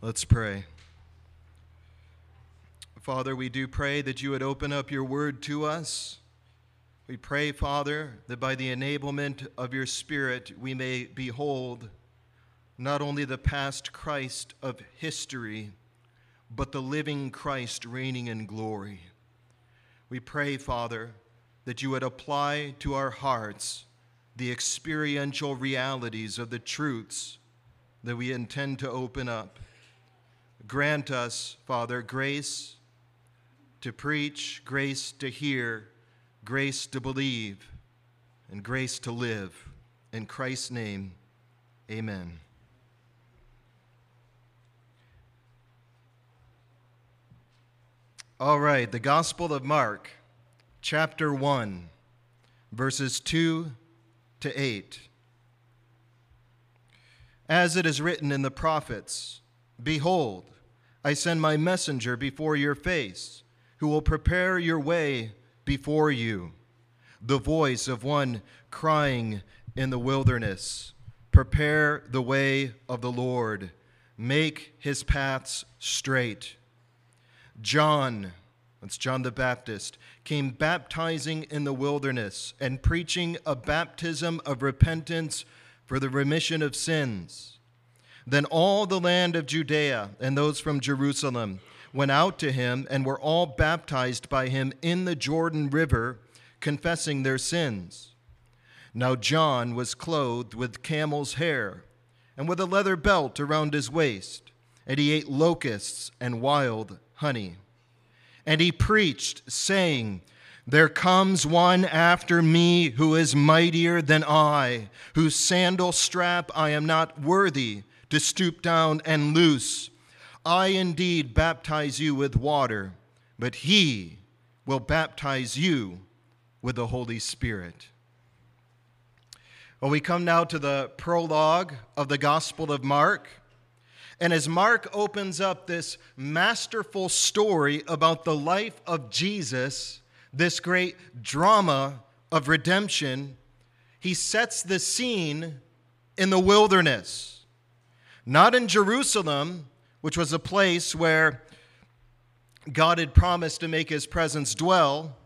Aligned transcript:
Let's 0.00 0.24
pray. 0.24 0.64
Father, 3.00 3.34
we 3.34 3.48
do 3.48 3.66
pray 3.66 4.00
that 4.02 4.22
you 4.22 4.30
would 4.30 4.44
open 4.44 4.72
up 4.72 4.92
your 4.92 5.02
word 5.02 5.42
to 5.42 5.64
us. 5.64 6.18
We 7.08 7.16
pray, 7.16 7.50
Father, 7.50 8.12
that 8.28 8.38
by 8.38 8.54
the 8.54 8.72
enablement 8.72 9.48
of 9.58 9.74
your 9.74 9.86
Spirit 9.86 10.52
we 10.56 10.72
may 10.72 11.06
behold 11.06 11.88
not 12.78 13.02
only 13.02 13.24
the 13.24 13.38
past 13.38 13.92
Christ 13.92 14.54
of 14.62 14.78
history, 14.98 15.72
but 16.48 16.70
the 16.70 16.80
living 16.80 17.32
Christ 17.32 17.84
reigning 17.84 18.28
in 18.28 18.46
glory. 18.46 19.00
We 20.10 20.20
pray, 20.20 20.58
Father, 20.58 21.10
that 21.64 21.82
you 21.82 21.90
would 21.90 22.04
apply 22.04 22.76
to 22.78 22.94
our 22.94 23.10
hearts 23.10 23.84
the 24.36 24.52
experiential 24.52 25.56
realities 25.56 26.38
of 26.38 26.50
the 26.50 26.60
truths 26.60 27.38
that 28.04 28.14
we 28.14 28.30
intend 28.30 28.78
to 28.78 28.88
open 28.88 29.28
up. 29.28 29.58
Grant 30.66 31.10
us, 31.10 31.56
Father, 31.66 32.02
grace 32.02 32.76
to 33.80 33.92
preach, 33.92 34.62
grace 34.64 35.12
to 35.12 35.30
hear, 35.30 35.88
grace 36.44 36.86
to 36.86 37.00
believe, 37.00 37.70
and 38.50 38.62
grace 38.62 38.98
to 38.98 39.12
live. 39.12 39.68
In 40.12 40.26
Christ's 40.26 40.70
name, 40.70 41.12
amen. 41.90 42.40
All 48.40 48.60
right, 48.60 48.90
the 48.90 49.00
Gospel 49.00 49.52
of 49.52 49.64
Mark, 49.64 50.10
chapter 50.80 51.32
1, 51.34 51.88
verses 52.72 53.20
2 53.20 53.72
to 54.40 54.60
8. 54.60 55.00
As 57.48 57.76
it 57.76 57.86
is 57.86 58.00
written 58.00 58.30
in 58.30 58.42
the 58.42 58.50
prophets, 58.50 59.40
Behold, 59.82 60.44
I 61.04 61.14
send 61.14 61.40
my 61.40 61.56
messenger 61.56 62.16
before 62.16 62.56
your 62.56 62.74
face, 62.74 63.42
who 63.78 63.88
will 63.88 64.02
prepare 64.02 64.58
your 64.58 64.80
way 64.80 65.32
before 65.64 66.10
you. 66.10 66.52
The 67.20 67.38
voice 67.38 67.88
of 67.88 68.04
one 68.04 68.42
crying 68.70 69.42
in 69.76 69.90
the 69.90 69.98
wilderness, 69.98 70.92
Prepare 71.30 72.02
the 72.10 72.22
way 72.22 72.72
of 72.88 73.00
the 73.00 73.12
Lord, 73.12 73.70
make 74.16 74.74
his 74.78 75.04
paths 75.04 75.64
straight. 75.78 76.56
John, 77.60 78.32
that's 78.80 78.98
John 78.98 79.22
the 79.22 79.30
Baptist, 79.30 79.98
came 80.24 80.50
baptizing 80.50 81.44
in 81.44 81.64
the 81.64 81.72
wilderness 81.72 82.54
and 82.60 82.82
preaching 82.82 83.36
a 83.46 83.54
baptism 83.54 84.40
of 84.44 84.62
repentance 84.62 85.44
for 85.86 86.00
the 86.00 86.10
remission 86.10 86.62
of 86.62 86.74
sins. 86.74 87.57
Then 88.30 88.44
all 88.44 88.84
the 88.84 89.00
land 89.00 89.36
of 89.36 89.46
Judea 89.46 90.10
and 90.20 90.36
those 90.36 90.60
from 90.60 90.80
Jerusalem 90.80 91.60
went 91.94 92.10
out 92.10 92.38
to 92.40 92.52
him 92.52 92.86
and 92.90 93.06
were 93.06 93.18
all 93.18 93.46
baptized 93.46 94.28
by 94.28 94.48
him 94.48 94.74
in 94.82 95.06
the 95.06 95.16
Jordan 95.16 95.70
River, 95.70 96.18
confessing 96.60 97.22
their 97.22 97.38
sins. 97.38 98.10
Now 98.92 99.16
John 99.16 99.74
was 99.74 99.94
clothed 99.94 100.52
with 100.52 100.82
camel's 100.82 101.34
hair 101.34 101.84
and 102.36 102.46
with 102.46 102.60
a 102.60 102.66
leather 102.66 102.96
belt 102.96 103.40
around 103.40 103.72
his 103.72 103.90
waist, 103.90 104.52
and 104.86 104.98
he 104.98 105.10
ate 105.10 105.30
locusts 105.30 106.10
and 106.20 106.42
wild 106.42 106.98
honey. 107.14 107.56
And 108.44 108.60
he 108.60 108.72
preached, 108.72 109.50
saying, 109.50 110.20
There 110.66 110.90
comes 110.90 111.46
one 111.46 111.86
after 111.86 112.42
me 112.42 112.90
who 112.90 113.14
is 113.14 113.34
mightier 113.34 114.02
than 114.02 114.22
I, 114.22 114.90
whose 115.14 115.34
sandal 115.34 115.92
strap 115.92 116.50
I 116.54 116.70
am 116.70 116.84
not 116.84 117.18
worthy 117.18 117.84
to 118.10 118.20
stoop 118.20 118.62
down 118.62 119.00
and 119.04 119.34
loose. 119.34 119.90
I 120.44 120.68
indeed 120.68 121.34
baptize 121.34 122.00
you 122.00 122.14
with 122.14 122.36
water, 122.36 122.94
but 123.38 123.56
he 123.56 124.18
will 124.64 124.80
baptize 124.80 125.58
you 125.58 126.00
with 126.62 126.76
the 126.76 126.88
Holy 126.88 127.18
Spirit. 127.18 127.88
Well, 129.80 129.90
we 129.90 130.00
come 130.00 130.24
now 130.24 130.44
to 130.44 130.58
the 130.58 130.90
prologue 130.96 131.74
of 131.96 132.08
the 132.08 132.18
Gospel 132.18 132.72
of 132.72 132.82
Mark. 132.82 133.28
And 134.20 134.32
as 134.32 134.48
Mark 134.48 134.88
opens 134.92 135.40
up 135.40 135.66
this 135.66 135.98
masterful 136.16 137.08
story 137.08 137.84
about 137.86 138.24
the 138.24 138.34
life 138.34 138.80
of 138.86 139.10
Jesus, 139.10 140.02
this 140.32 140.58
great 140.58 140.96
drama 141.22 142.02
of 142.32 142.48
redemption, 142.48 143.36
he 144.00 144.14
sets 144.14 144.62
the 144.62 144.80
scene 144.80 145.60
in 146.16 146.30
the 146.30 146.40
wilderness. 146.40 147.37
Not 148.28 148.54
in 148.54 148.68
Jerusalem, 148.68 149.70
which 150.02 150.18
was 150.18 150.34
a 150.34 150.38
place 150.38 150.94
where 150.94 151.42
God 152.70 152.98
had 152.98 153.14
promised 153.14 153.60
to 153.60 153.68
make 153.68 153.88
his 153.88 154.06
presence 154.06 154.54
dwell, 154.54 155.16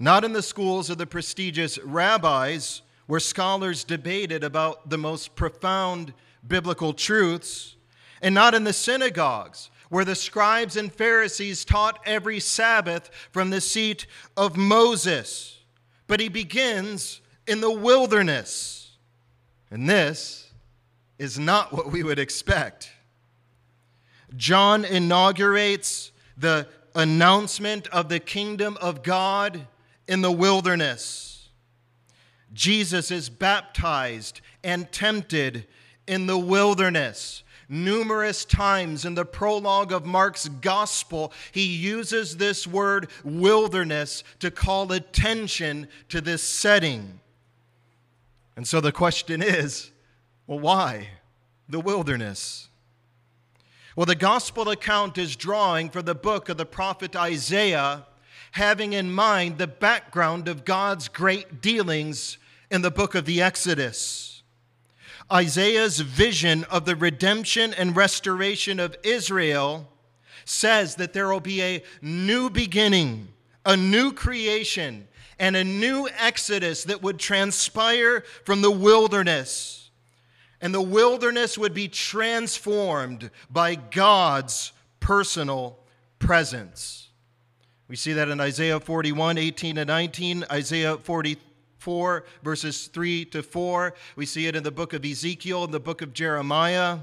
not 0.00 0.24
in 0.24 0.32
the 0.32 0.42
schools 0.42 0.90
of 0.90 0.98
the 0.98 1.06
prestigious 1.06 1.78
rabbis, 1.78 2.82
where 3.06 3.20
scholars 3.20 3.84
debated 3.84 4.42
about 4.42 4.90
the 4.90 4.98
most 4.98 5.36
profound 5.36 6.12
biblical 6.44 6.92
truths 6.92 7.76
and 8.20 8.34
not 8.34 8.54
in 8.54 8.64
the 8.64 8.72
synagogues, 8.72 9.70
where 9.88 10.04
the 10.04 10.16
scribes 10.16 10.76
and 10.76 10.92
Pharisees 10.92 11.64
taught 11.64 12.00
every 12.04 12.40
Sabbath 12.40 13.08
from 13.30 13.50
the 13.50 13.60
seat 13.60 14.08
of 14.36 14.56
Moses. 14.56 15.60
But 16.08 16.18
he 16.18 16.28
begins 16.28 17.20
in 17.46 17.60
the 17.60 17.70
wilderness. 17.70 18.96
And 19.70 19.88
this 19.88 20.41
is 21.18 21.38
not 21.38 21.72
what 21.72 21.90
we 21.90 22.02
would 22.02 22.18
expect. 22.18 22.90
John 24.36 24.84
inaugurates 24.84 26.12
the 26.36 26.66
announcement 26.94 27.86
of 27.88 28.08
the 28.08 28.20
kingdom 28.20 28.76
of 28.80 29.02
God 29.02 29.66
in 30.08 30.22
the 30.22 30.32
wilderness. 30.32 31.48
Jesus 32.52 33.10
is 33.10 33.30
baptized 33.30 34.40
and 34.62 34.90
tempted 34.92 35.66
in 36.06 36.26
the 36.26 36.38
wilderness. 36.38 37.42
Numerous 37.68 38.44
times 38.44 39.06
in 39.06 39.14
the 39.14 39.24
prologue 39.24 39.92
of 39.92 40.04
Mark's 40.04 40.48
gospel, 40.48 41.32
he 41.52 41.64
uses 41.64 42.36
this 42.36 42.66
word 42.66 43.08
wilderness 43.24 44.24
to 44.40 44.50
call 44.50 44.92
attention 44.92 45.88
to 46.10 46.20
this 46.20 46.42
setting. 46.42 47.20
And 48.56 48.68
so 48.68 48.80
the 48.80 48.92
question 48.92 49.42
is 49.42 49.91
well, 50.52 50.60
why 50.60 51.08
the 51.66 51.80
wilderness? 51.80 52.68
Well, 53.96 54.04
the 54.04 54.14
gospel 54.14 54.68
account 54.68 55.16
is 55.16 55.34
drawing 55.34 55.88
from 55.88 56.04
the 56.04 56.14
book 56.14 56.50
of 56.50 56.58
the 56.58 56.66
prophet 56.66 57.16
Isaiah, 57.16 58.04
having 58.50 58.92
in 58.92 59.10
mind 59.10 59.56
the 59.56 59.66
background 59.66 60.48
of 60.48 60.66
God's 60.66 61.08
great 61.08 61.62
dealings 61.62 62.36
in 62.70 62.82
the 62.82 62.90
book 62.90 63.14
of 63.14 63.24
the 63.24 63.40
Exodus. 63.40 64.42
Isaiah's 65.32 66.00
vision 66.00 66.64
of 66.64 66.84
the 66.84 66.96
redemption 66.96 67.72
and 67.72 67.96
restoration 67.96 68.78
of 68.78 68.94
Israel 69.02 69.88
says 70.44 70.96
that 70.96 71.14
there 71.14 71.32
will 71.32 71.40
be 71.40 71.62
a 71.62 71.82
new 72.02 72.50
beginning, 72.50 73.28
a 73.64 73.74
new 73.74 74.12
creation, 74.12 75.08
and 75.38 75.56
a 75.56 75.64
new 75.64 76.10
exodus 76.18 76.84
that 76.84 77.02
would 77.02 77.18
transpire 77.18 78.22
from 78.44 78.60
the 78.60 78.70
wilderness. 78.70 79.81
And 80.62 80.72
the 80.72 80.80
wilderness 80.80 81.58
would 81.58 81.74
be 81.74 81.88
transformed 81.88 83.30
by 83.50 83.74
God's 83.74 84.72
personal 85.00 85.80
presence. 86.20 87.08
We 87.88 87.96
see 87.96 88.12
that 88.14 88.28
in 88.28 88.40
Isaiah 88.40 88.80
41, 88.80 89.36
18 89.36 89.76
and 89.76 89.88
19, 89.88 90.44
Isaiah 90.50 90.96
44, 90.96 92.24
verses 92.44 92.86
3 92.86 93.24
to 93.26 93.42
4. 93.42 93.92
We 94.16 94.24
see 94.24 94.46
it 94.46 94.54
in 94.54 94.62
the 94.62 94.70
book 94.70 94.92
of 94.92 95.04
Ezekiel 95.04 95.64
and 95.64 95.74
the 95.74 95.80
book 95.80 96.00
of 96.00 96.14
Jeremiah. 96.14 97.00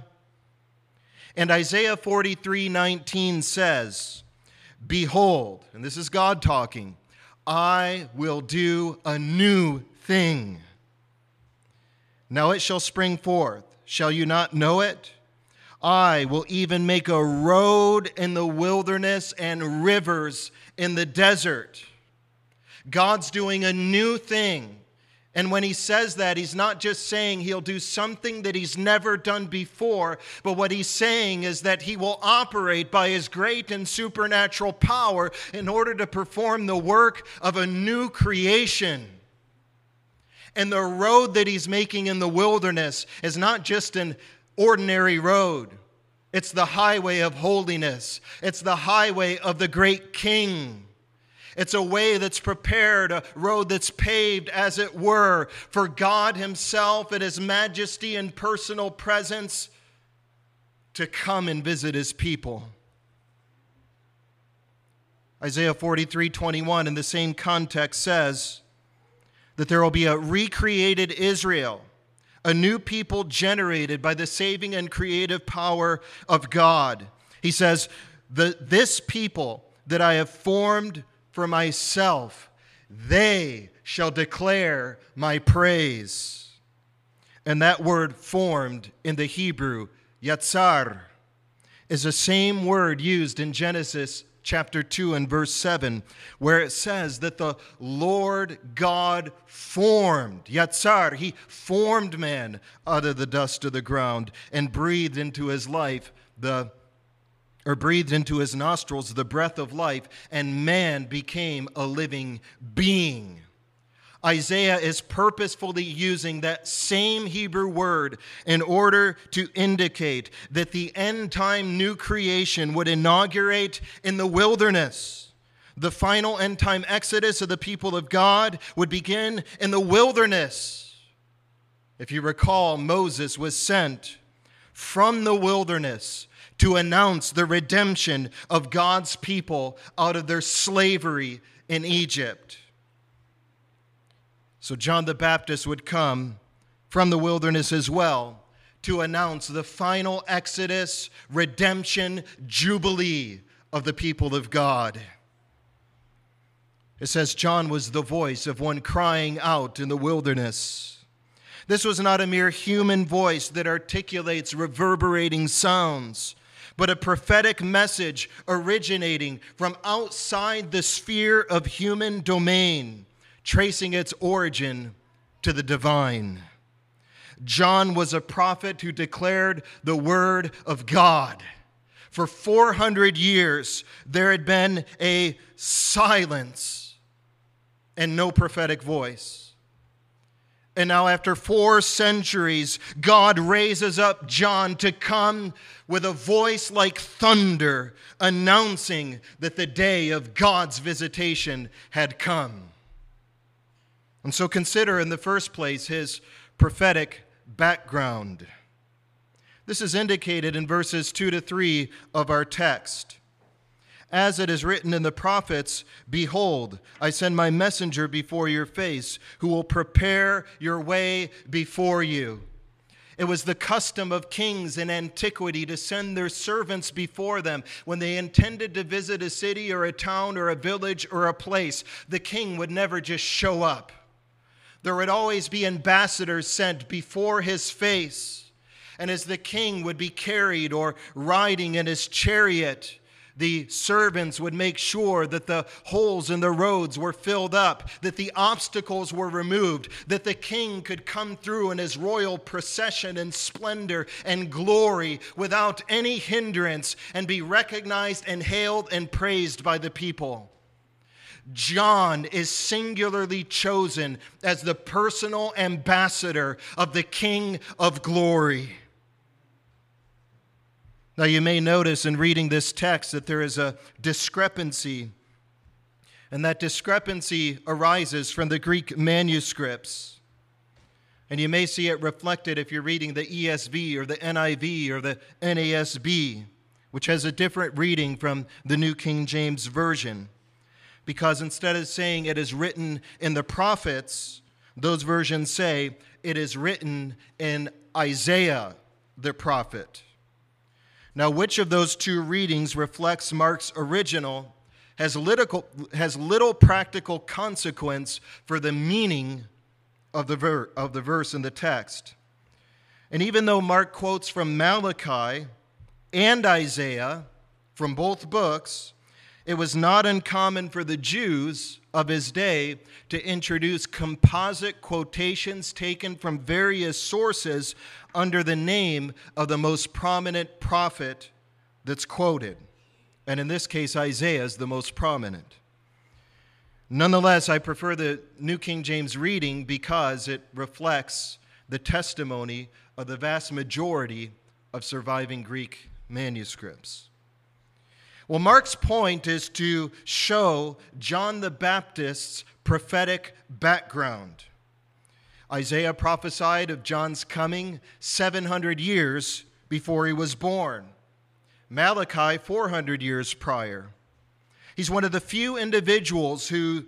And 1.35 1.51
Isaiah 1.51 1.97
43 1.97 2.69
19 2.69 3.41
says, 3.41 4.23
Behold, 4.88 5.65
and 5.73 5.83
this 5.83 5.97
is 5.97 6.09
God 6.09 6.41
talking, 6.41 6.95
I 7.45 8.09
will 8.15 8.41
do 8.41 9.00
a 9.03 9.19
new 9.19 9.81
thing. 10.03 10.61
Now 12.29 12.51
it 12.51 12.61
shall 12.61 12.79
spring 12.79 13.17
forth. 13.17 13.63
Shall 13.85 14.11
you 14.11 14.25
not 14.25 14.53
know 14.53 14.81
it? 14.81 15.11
I 15.81 16.25
will 16.25 16.45
even 16.47 16.85
make 16.85 17.07
a 17.07 17.23
road 17.23 18.11
in 18.17 18.33
the 18.33 18.45
wilderness 18.45 19.33
and 19.33 19.83
rivers 19.83 20.51
in 20.77 20.95
the 20.95 21.05
desert. 21.05 21.83
God's 22.89 23.31
doing 23.31 23.63
a 23.63 23.73
new 23.73 24.17
thing. 24.17 24.75
And 25.35 25.51
when 25.51 25.63
he 25.63 25.73
says 25.73 26.15
that, 26.15 26.37
he's 26.37 26.55
not 26.55 26.79
just 26.79 27.07
saying 27.07 27.41
he'll 27.41 27.61
do 27.61 27.79
something 27.79 28.41
that 28.41 28.55
he's 28.55 28.77
never 28.77 29.15
done 29.15 29.45
before, 29.45 30.17
but 30.43 30.53
what 30.53 30.71
he's 30.71 30.87
saying 30.87 31.43
is 31.43 31.61
that 31.61 31.83
he 31.83 31.95
will 31.95 32.19
operate 32.21 32.91
by 32.91 33.09
his 33.09 33.27
great 33.27 33.71
and 33.71 33.87
supernatural 33.87 34.73
power 34.73 35.31
in 35.53 35.69
order 35.69 35.93
to 35.93 36.07
perform 36.07 36.65
the 36.65 36.75
work 36.77 37.27
of 37.41 37.57
a 37.57 37.67
new 37.67 38.09
creation. 38.09 39.19
And 40.59 40.69
the 40.69 40.81
road 40.81 41.35
that 41.35 41.47
he's 41.47 41.69
making 41.69 42.07
in 42.07 42.19
the 42.19 42.27
wilderness 42.27 43.06
is 43.23 43.38
not 43.38 43.63
just 43.63 43.95
an 43.95 44.17
ordinary 44.57 45.17
road, 45.17 45.69
It's 46.33 46.51
the 46.51 46.65
highway 46.65 47.19
of 47.19 47.33
holiness. 47.35 48.19
It's 48.44 48.61
the 48.61 48.75
highway 48.75 49.38
of 49.38 49.57
the 49.57 49.69
great 49.69 50.11
king. 50.11 50.83
It's 51.56 51.73
a 51.73 51.81
way 51.81 52.17
that's 52.17 52.41
prepared, 52.41 53.13
a 53.13 53.23
road 53.35 53.69
that's 53.69 53.89
paved, 53.89 54.50
as 54.50 54.79
it 54.79 54.94
were, 55.00 55.47
for 55.69 55.88
God 55.88 56.35
Himself 56.35 57.13
and 57.13 57.23
His 57.23 57.39
majesty 57.39 58.17
and 58.17 58.35
personal 58.35 58.91
presence 58.91 59.69
to 60.94 61.07
come 61.07 61.47
and 61.47 61.63
visit 61.63 61.95
His 61.95 62.11
people. 62.11 62.67
Isaiah 65.41 65.73
43 65.73 66.29
21, 66.29 66.85
in 66.85 66.95
the 66.95 67.01
same 67.01 67.33
context, 67.33 68.01
says 68.01 68.59
that 69.59 69.67
there 69.67 69.83
will 69.83 69.91
be 69.91 70.06
a 70.06 70.17
recreated 70.17 71.11
Israel 71.11 71.81
a 72.45 72.53
new 72.53 72.79
people 72.79 73.25
generated 73.25 74.01
by 74.01 74.13
the 74.13 74.25
saving 74.25 74.73
and 74.73 74.89
creative 74.89 75.45
power 75.45 76.00
of 76.29 76.50
God. 76.50 77.07
He 77.41 77.51
says, 77.51 77.89
This 78.29 79.01
people 79.01 79.65
that 79.85 80.00
I 80.00 80.13
have 80.13 80.29
formed 80.29 81.03
for 81.31 81.45
myself, 81.45 82.50
they 82.89 83.71
shall 83.83 84.11
declare 84.11 84.97
my 85.13 85.39
praise. 85.39 86.51
And 87.45 87.61
that 87.61 87.83
word 87.83 88.15
formed 88.15 88.94
in 89.03 89.17
the 89.17 89.25
Hebrew, 89.25 89.89
yatsar, 90.23 91.01
is 91.89 92.03
the 92.03 92.13
same 92.13 92.63
word 92.63 93.01
used 93.01 93.41
in 93.41 93.51
Genesis 93.51 94.23
chapter 94.44 94.83
2 94.83 95.15
and 95.15 95.30
verse 95.30 95.53
7, 95.53 96.03
where 96.38 96.62
it 96.62 96.71
says 96.71 97.19
that 97.19 97.38
the 97.38 97.56
Lord 97.80 98.59
God 98.75 99.31
formed, 99.45 100.45
Yatsar, 100.45 101.15
he 101.15 101.33
formed 101.47 102.19
man 102.19 102.59
out 102.86 103.06
of 103.06 103.18
the 103.18 103.25
dust 103.25 103.65
of 103.65 103.74
the 103.74 103.81
ground 103.81 104.31
and 104.51 104.71
breathed 104.71 105.18
into 105.18 105.47
his 105.47 105.68
life 105.68 106.12
the 106.38 106.71
or 107.65 107.75
breathed 107.75 108.12
into 108.12 108.38
his 108.38 108.56
nostrils 108.56 109.13
the 109.13 109.25
breath 109.25 109.59
of 109.59 109.74
life, 109.74 110.07
and 110.31 110.65
man 110.65 111.06
became 111.06 111.68
a 111.75 111.85
living 111.85 112.39
being. 112.74 113.42
Isaiah 114.25 114.77
is 114.77 115.00
purposefully 115.00 115.83
using 115.83 116.42
that 116.42 116.68
same 116.68 117.25
Hebrew 117.25 117.69
word 117.69 118.19
in 118.45 118.62
order 118.62 119.16
to 119.31 119.48
indicate 119.56 120.30
that 120.51 120.71
the 120.71 120.92
end 120.95 121.31
time 121.31 121.77
new 121.77 121.95
creation 121.95 122.74
would 122.74 122.89
inaugurate 122.89 123.80
in 124.04 124.18
the 124.18 124.27
wilderness. 124.27 125.31
The 125.77 125.92
final 125.92 126.38
end 126.38 126.60
time 126.60 126.83
exodus 126.89 127.42
of 127.42 127.48
the 127.48 127.57
people 127.57 127.95
of 127.95 128.10
God 128.10 128.60
would 128.75 128.89
begin 128.89 129.45
in 129.62 129.71
the 129.71 129.80
wilderness. 129.80 130.94
If 131.98 132.12
you 132.12 132.21
recall, 132.21 132.77
Moses 132.77 133.38
was 133.38 133.57
sent 133.57 134.18
from 134.74 135.24
the 135.24 135.36
wilderness 135.36 136.27
to 136.57 136.75
announce 136.75 137.31
the 137.31 137.45
redemption 137.45 138.31
of 138.50 138.69
God's 138.69 139.16
people 139.16 139.77
out 139.98 140.18
of 140.18 140.27
their 140.27 140.42
slavery 140.42 141.39
in 141.69 141.86
Egypt. 141.86 142.57
So 144.69 144.75
John 144.75 145.06
the 145.06 145.16
Baptist 145.16 145.66
would 145.66 145.83
come 145.83 146.38
from 146.89 147.10
the 147.10 147.18
wilderness 147.18 147.71
as 147.71 147.89
well 147.89 148.44
to 148.83 149.01
announce 149.01 149.48
the 149.48 149.63
final 149.63 150.24
exodus, 150.27 151.10
redemption, 151.27 152.24
jubilee 152.45 153.39
of 153.74 153.83
the 153.83 153.94
people 153.94 154.36
of 154.36 154.51
God. 154.51 155.01
It 157.00 157.07
says 157.07 157.33
John 157.33 157.69
was 157.69 157.89
the 157.89 158.04
voice 158.04 158.45
of 158.45 158.60
one 158.60 158.80
crying 158.81 159.39
out 159.39 159.80
in 159.80 159.89
the 159.89 159.98
wilderness. 159.98 161.04
This 161.66 161.83
was 161.83 162.00
not 162.00 162.21
a 162.21 162.27
mere 162.27 162.51
human 162.51 163.07
voice 163.07 163.50
that 163.50 163.66
articulates 163.66 164.54
reverberating 164.54 165.48
sounds, 165.48 166.36
but 166.77 166.92
a 166.92 166.95
prophetic 166.95 167.63
message 167.63 168.30
originating 168.48 169.39
from 169.56 169.75
outside 169.83 170.69
the 170.69 170.83
sphere 170.83 171.42
of 171.42 171.66
human 171.66 172.21
domain 172.21 173.07
tracing 173.49 173.93
its 173.93 174.13
origin 174.19 174.93
to 175.41 175.51
the 175.51 175.63
divine. 175.63 176.39
John 177.43 177.95
was 177.95 178.13
a 178.13 178.21
prophet 178.21 178.79
who 178.79 178.91
declared 178.91 179.63
the 179.83 179.95
word 179.95 180.51
of 180.67 180.85
God. 180.85 181.41
For 182.11 182.27
400 182.27 183.17
years, 183.17 183.83
there 184.05 184.29
had 184.29 184.45
been 184.45 184.85
a 185.01 185.35
silence 185.55 186.93
and 187.97 188.15
no 188.15 188.31
prophetic 188.31 188.83
voice. 188.83 189.53
And 190.75 190.87
now, 190.87 191.07
after 191.07 191.35
four 191.35 191.81
centuries, 191.81 192.77
God 193.01 193.39
raises 193.39 193.97
up 193.97 194.27
John 194.27 194.75
to 194.75 194.91
come 194.91 195.55
with 195.87 196.05
a 196.05 196.13
voice 196.13 196.69
like 196.69 196.99
thunder, 196.99 197.95
announcing 198.19 199.21
that 199.39 199.55
the 199.55 199.65
day 199.65 200.11
of 200.11 200.35
God's 200.35 200.77
visitation 200.77 201.71
had 201.89 202.19
come. 202.19 202.69
And 204.24 204.33
so 204.33 204.48
consider 204.48 205.00
in 205.00 205.10
the 205.10 205.18
first 205.18 205.54
place 205.54 205.88
his 205.88 206.21
prophetic 206.57 207.21
background. 207.48 208.48
This 209.66 209.81
is 209.81 209.95
indicated 209.95 210.56
in 210.56 210.68
verses 210.68 211.12
2 211.12 211.31
to 211.31 211.42
3 211.42 211.89
of 212.13 212.30
our 212.30 212.44
text. 212.44 213.19
As 214.12 214.39
it 214.39 214.50
is 214.50 214.66
written 214.66 214.94
in 214.94 215.04
the 215.04 215.12
prophets, 215.12 215.86
Behold, 216.10 216.80
I 217.00 217.12
send 217.12 217.36
my 217.36 217.51
messenger 217.51 218.07
before 218.07 218.48
your 218.48 218.66
face, 218.66 219.19
who 219.38 219.48
will 219.48 219.63
prepare 219.63 220.45
your 220.60 220.81
way 220.81 221.30
before 221.50 222.01
you. 222.01 222.42
It 223.19 223.25
was 223.25 223.44
the 223.44 223.54
custom 223.54 224.12
of 224.12 224.30
kings 224.30 224.77
in 224.77 224.89
antiquity 224.89 225.66
to 225.66 225.77
send 225.77 226.18
their 226.18 226.30
servants 226.30 226.89
before 226.89 227.42
them 227.42 227.63
when 227.86 228.00
they 228.00 228.18
intended 228.18 228.74
to 228.74 228.83
visit 228.83 229.21
a 229.21 229.30
city 229.30 229.71
or 229.71 229.83
a 229.83 229.92
town 229.92 230.38
or 230.38 230.50
a 230.50 230.56
village 230.56 231.06
or 231.12 231.27
a 231.27 231.33
place. 231.33 231.83
The 232.07 232.19
king 232.19 232.57
would 232.57 232.71
never 232.71 233.01
just 233.01 233.24
show 233.24 233.62
up. 233.62 233.92
There 234.83 234.95
would 234.95 235.09
always 235.09 235.49
be 235.49 235.65
ambassadors 235.65 236.47
sent 236.47 236.87
before 236.87 237.41
his 237.41 237.69
face. 237.69 238.51
And 238.97 239.09
as 239.09 239.25
the 239.25 239.37
king 239.37 239.83
would 239.83 239.97
be 239.97 240.09
carried 240.09 240.73
or 240.73 240.95
riding 241.15 241.75
in 241.75 241.85
his 241.85 242.07
chariot, 242.07 242.99
the 243.39 243.68
servants 243.69 244.39
would 244.39 244.54
make 244.54 244.77
sure 244.77 245.25
that 245.25 245.47
the 245.47 245.65
holes 245.85 246.30
in 246.30 246.42
the 246.42 246.51
roads 246.51 246.99
were 246.99 247.13
filled 247.13 247.56
up, 247.56 247.89
that 248.01 248.18
the 248.18 248.31
obstacles 248.35 249.13
were 249.13 249.30
removed, 249.30 249.87
that 250.07 250.25
the 250.25 250.33
king 250.33 250.81
could 250.81 251.06
come 251.06 251.37
through 251.37 251.71
in 251.71 251.77
his 251.77 251.95
royal 251.95 252.37
procession 252.37 253.18
and 253.18 253.33
splendor 253.33 254.06
and 254.25 254.51
glory 254.51 255.21
without 255.37 255.81
any 255.87 256.18
hindrance 256.18 256.97
and 257.13 257.27
be 257.27 257.42
recognized 257.42 258.25
and 258.27 258.44
hailed 258.44 258.89
and 258.92 259.09
praised 259.09 259.63
by 259.63 259.77
the 259.77 259.89
people. 259.89 260.51
John 261.53 262.25
is 262.25 262.49
singularly 262.49 263.44
chosen 263.44 264.19
as 264.44 264.61
the 264.61 264.75
personal 264.75 265.53
ambassador 265.57 266.57
of 266.77 266.94
the 266.94 267.03
King 267.03 267.59
of 267.79 268.01
glory. 268.01 268.71
Now, 271.18 271.25
you 271.25 271.41
may 271.41 271.59
notice 271.59 272.06
in 272.06 272.18
reading 272.18 272.49
this 272.49 272.71
text 272.71 273.11
that 273.11 273.25
there 273.25 273.41
is 273.41 273.57
a 273.57 273.77
discrepancy, 273.99 275.11
and 276.31 276.45
that 276.45 276.59
discrepancy 276.59 277.59
arises 277.68 278.31
from 278.31 278.49
the 278.49 278.59
Greek 278.59 278.97
manuscripts. 278.97 280.19
And 281.29 281.39
you 281.39 281.49
may 281.49 281.65
see 281.65 281.89
it 281.89 282.01
reflected 282.01 282.57
if 282.57 282.71
you're 282.71 282.81
reading 282.81 283.13
the 283.13 283.25
ESV 283.25 283.97
or 283.97 284.06
the 284.06 284.18
NIV 284.18 284.89
or 284.89 285.01
the 285.01 285.19
NASB, 285.41 286.45
which 286.91 287.07
has 287.07 287.25
a 287.25 287.31
different 287.31 287.77
reading 287.77 288.15
from 288.15 288.47
the 288.63 288.77
New 288.77 288.95
King 288.95 289.25
James 289.25 289.65
Version 289.65 290.29
because 291.09 291.42
instead 291.42 291.75
of 291.75 291.87
saying 291.87 292.28
it 292.28 292.37
is 292.37 292.54
written 292.54 293.01
in 293.19 293.33
the 293.33 293.42
prophets, 293.42 294.44
those 294.78 295.01
versions 295.01 295.49
say 295.49 295.97
it 296.21 296.37
is 296.37 296.56
written 296.56 297.16
in 297.39 297.68
Isaiah 297.97 298.75
the 299.18 299.33
prophet. 299.33 300.04
Now, 301.16 301.31
which 301.31 301.57
of 301.57 301.71
those 301.71 301.95
two 301.95 302.21
readings 302.21 302.75
reflects 302.75 303.33
Mark's 303.33 303.73
original 303.75 304.54
has 304.99 305.16
little, 305.16 305.66
has 305.95 306.16
little 306.16 306.54
practical 306.54 307.18
consequence 307.18 308.21
for 308.45 308.59
the 308.59 308.71
meaning 308.71 309.45
of 310.13 310.28
the, 310.28 310.35
ver, 310.35 310.69
of 310.78 310.94
the 310.94 311.01
verse 311.01 311.33
in 311.33 311.42
the 311.42 311.49
text. 311.49 312.13
And 313.09 313.23
even 313.23 313.47
though 313.47 313.61
Mark 313.61 313.94
quotes 313.94 314.30
from 314.30 314.56
Malachi 314.56 315.47
and 316.13 316.45
Isaiah 316.45 317.25
from 317.73 317.95
both 317.95 318.30
books, 318.30 318.94
it 319.49 319.57
was 319.57 319.75
not 319.75 320.06
uncommon 320.06 320.69
for 320.69 320.83
the 320.83 320.95
Jews 320.95 321.79
of 321.91 322.07
his 322.07 322.31
day 322.31 322.77
to 323.09 323.19
introduce 323.25 323.87
composite 323.87 324.79
quotations 324.79 325.73
taken 325.73 326.15
from 326.15 326.37
various 326.37 327.01
sources 327.01 327.73
under 328.13 328.44
the 328.44 328.56
name 328.56 329.11
of 329.35 329.47
the 329.47 329.57
most 329.57 329.91
prominent 329.91 330.59
prophet 330.59 331.31
that's 331.83 332.06
quoted. 332.06 332.57
And 333.25 333.39
in 333.39 333.47
this 333.47 333.65
case, 333.65 333.95
Isaiah 333.95 334.44
is 334.44 334.57
the 334.57 334.68
most 334.68 334.94
prominent. 334.94 335.56
Nonetheless, 336.87 337.49
I 337.49 337.57
prefer 337.57 337.95
the 337.95 338.21
New 338.39 338.59
King 338.59 338.83
James 338.83 339.18
reading 339.18 339.65
because 339.65 340.27
it 340.27 340.44
reflects 340.53 341.39
the 341.68 341.79
testimony 341.79 342.69
of 342.99 343.07
the 343.07 343.18
vast 343.18 343.51
majority 343.51 344.29
of 344.73 344.83
surviving 344.83 345.41
Greek 345.41 345.89
manuscripts. 346.07 347.08
Well, 348.30 348.38
Mark's 348.38 348.76
point 348.76 349.26
is 349.26 349.50
to 349.50 349.92
show 350.04 350.78
John 351.00 351.42
the 351.42 351.50
Baptist's 351.50 352.45
prophetic 352.64 353.33
background. 353.50 354.44
Isaiah 355.52 355.95
prophesied 355.95 356.69
of 356.69 356.83
John's 356.83 357.24
coming 357.24 357.81
700 358.00 358.80
years 358.80 359.45
before 359.68 360.06
he 360.06 360.14
was 360.14 360.36
born, 360.36 360.90
Malachi 361.71 362.38
400 362.38 363.02
years 363.02 363.33
prior. 363.33 363.90
He's 364.76 364.92
one 364.92 365.04
of 365.04 365.12
the 365.12 365.19
few 365.19 365.57
individuals 365.57 366.50
who 366.50 366.86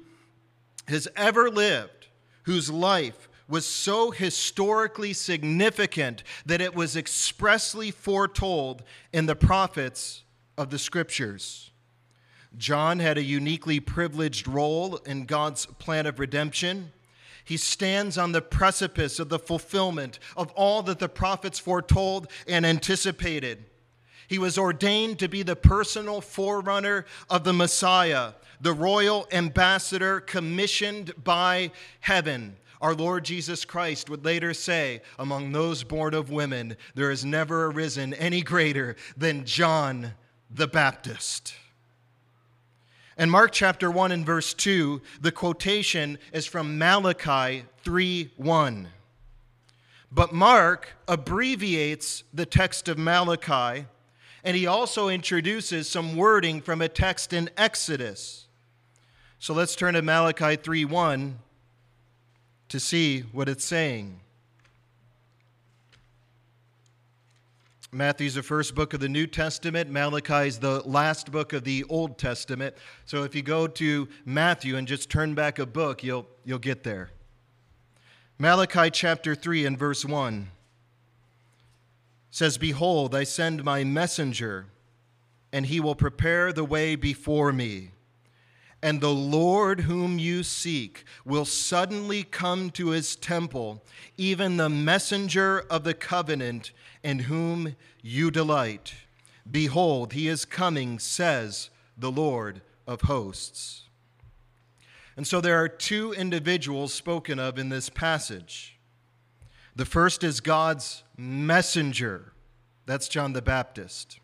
has 0.87 1.07
ever 1.15 1.49
lived 1.49 2.05
whose 2.43 2.69
life 2.69 3.27
was 3.49 3.65
so 3.65 4.11
historically 4.11 5.13
significant 5.13 6.23
that 6.45 6.61
it 6.61 6.75
was 6.75 6.95
expressly 6.95 7.89
foretold 7.89 8.83
in 9.11 9.25
the 9.25 9.35
prophets 9.35 10.21
of 10.61 10.69
the 10.69 10.79
scriptures. 10.79 11.71
John 12.57 12.99
had 12.99 13.17
a 13.17 13.23
uniquely 13.23 13.79
privileged 13.79 14.47
role 14.47 14.97
in 14.97 15.25
God's 15.25 15.65
plan 15.65 16.05
of 16.05 16.19
redemption. 16.19 16.91
He 17.43 17.57
stands 17.57 18.17
on 18.17 18.31
the 18.31 18.41
precipice 18.41 19.19
of 19.19 19.29
the 19.29 19.39
fulfillment 19.39 20.19
of 20.37 20.51
all 20.51 20.83
that 20.83 20.99
the 20.99 21.09
prophets 21.09 21.59
foretold 21.59 22.27
and 22.47 22.65
anticipated. 22.65 23.65
He 24.27 24.37
was 24.37 24.57
ordained 24.57 25.19
to 25.19 25.27
be 25.27 25.43
the 25.43 25.55
personal 25.55 26.21
forerunner 26.21 27.05
of 27.29 27.43
the 27.43 27.53
Messiah, 27.53 28.33
the 28.61 28.73
royal 28.73 29.27
ambassador 29.31 30.19
commissioned 30.19 31.11
by 31.23 31.71
heaven. 32.01 32.57
Our 32.81 32.95
Lord 32.95 33.25
Jesus 33.25 33.65
Christ 33.65 34.09
would 34.09 34.25
later 34.25 34.53
say, 34.53 35.01
Among 35.19 35.51
those 35.51 35.83
born 35.83 36.13
of 36.13 36.31
women, 36.31 36.77
there 36.95 37.09
has 37.09 37.23
never 37.23 37.65
arisen 37.65 38.13
any 38.13 38.41
greater 38.41 38.95
than 39.17 39.45
John 39.45 40.13
the 40.53 40.67
Baptist. 40.67 41.53
In 43.17 43.29
Mark 43.29 43.51
chapter 43.51 43.91
1 43.91 44.11
and 44.11 44.25
verse 44.25 44.53
2, 44.53 45.01
the 45.21 45.31
quotation 45.31 46.17
is 46.33 46.45
from 46.45 46.77
Malachi 46.77 47.65
3 47.83 48.31
1. 48.37 48.87
But 50.11 50.33
Mark 50.33 50.89
abbreviates 51.07 52.23
the 52.33 52.45
text 52.45 52.89
of 52.89 52.97
Malachi 52.97 53.85
and 54.43 54.57
he 54.57 54.65
also 54.65 55.07
introduces 55.07 55.87
some 55.87 56.15
wording 56.15 56.61
from 56.61 56.81
a 56.81 56.89
text 56.89 57.31
in 57.31 57.49
Exodus. 57.57 58.47
So 59.39 59.53
let's 59.53 59.75
turn 59.75 59.93
to 59.93 60.01
Malachi 60.01 60.55
3 60.55 60.85
1 60.85 61.39
to 62.69 62.79
see 62.79 63.21
what 63.21 63.47
it's 63.47 63.63
saying. 63.63 64.21
Matthew's 67.93 68.35
the 68.35 68.43
first 68.43 68.73
book 68.73 68.93
of 68.93 69.01
the 69.01 69.09
New 69.09 69.27
Testament. 69.27 69.89
Malachi 69.89 70.47
is 70.47 70.59
the 70.59 70.81
last 70.87 71.29
book 71.29 71.51
of 71.51 71.65
the 71.65 71.83
Old 71.89 72.17
Testament. 72.17 72.73
So 73.03 73.23
if 73.23 73.35
you 73.35 73.41
go 73.41 73.67
to 73.67 74.07
Matthew 74.23 74.77
and 74.77 74.87
just 74.87 75.09
turn 75.09 75.33
back 75.35 75.59
a 75.59 75.65
book, 75.65 76.01
you'll, 76.01 76.25
you'll 76.45 76.57
get 76.57 76.83
there. 76.83 77.11
Malachi 78.39 78.89
chapter 78.91 79.35
3 79.35 79.65
and 79.65 79.77
verse 79.77 80.05
1 80.05 80.47
says, 82.29 82.57
Behold, 82.57 83.13
I 83.13 83.25
send 83.25 83.65
my 83.65 83.83
messenger, 83.83 84.67
and 85.51 85.65
he 85.65 85.81
will 85.81 85.93
prepare 85.93 86.53
the 86.53 86.63
way 86.63 86.95
before 86.95 87.51
me. 87.51 87.91
And 88.83 88.99
the 88.99 89.13
Lord 89.13 89.81
whom 89.81 90.17
you 90.17 90.41
seek 90.41 91.05
will 91.23 91.45
suddenly 91.45 92.23
come 92.23 92.71
to 92.71 92.89
his 92.89 93.15
temple, 93.15 93.83
even 94.17 94.57
the 94.57 94.69
messenger 94.69 95.59
of 95.69 95.83
the 95.83 95.93
covenant 95.93 96.71
in 97.03 97.19
whom 97.19 97.75
you 98.01 98.31
delight. 98.31 98.95
Behold, 99.49 100.13
he 100.13 100.27
is 100.27 100.45
coming, 100.45 100.97
says 100.97 101.69
the 101.97 102.11
Lord 102.11 102.61
of 102.87 103.01
hosts. 103.01 103.83
And 105.15 105.27
so 105.27 105.41
there 105.41 105.61
are 105.61 105.67
two 105.67 106.13
individuals 106.13 106.93
spoken 106.93 107.37
of 107.37 107.59
in 107.59 107.69
this 107.69 107.89
passage. 107.89 108.77
The 109.75 109.85
first 109.85 110.23
is 110.23 110.39
God's 110.39 111.03
messenger. 111.17 112.33
That's 112.85 113.07
John 113.07 113.33
the 113.33 113.41
Baptist. 113.41 114.19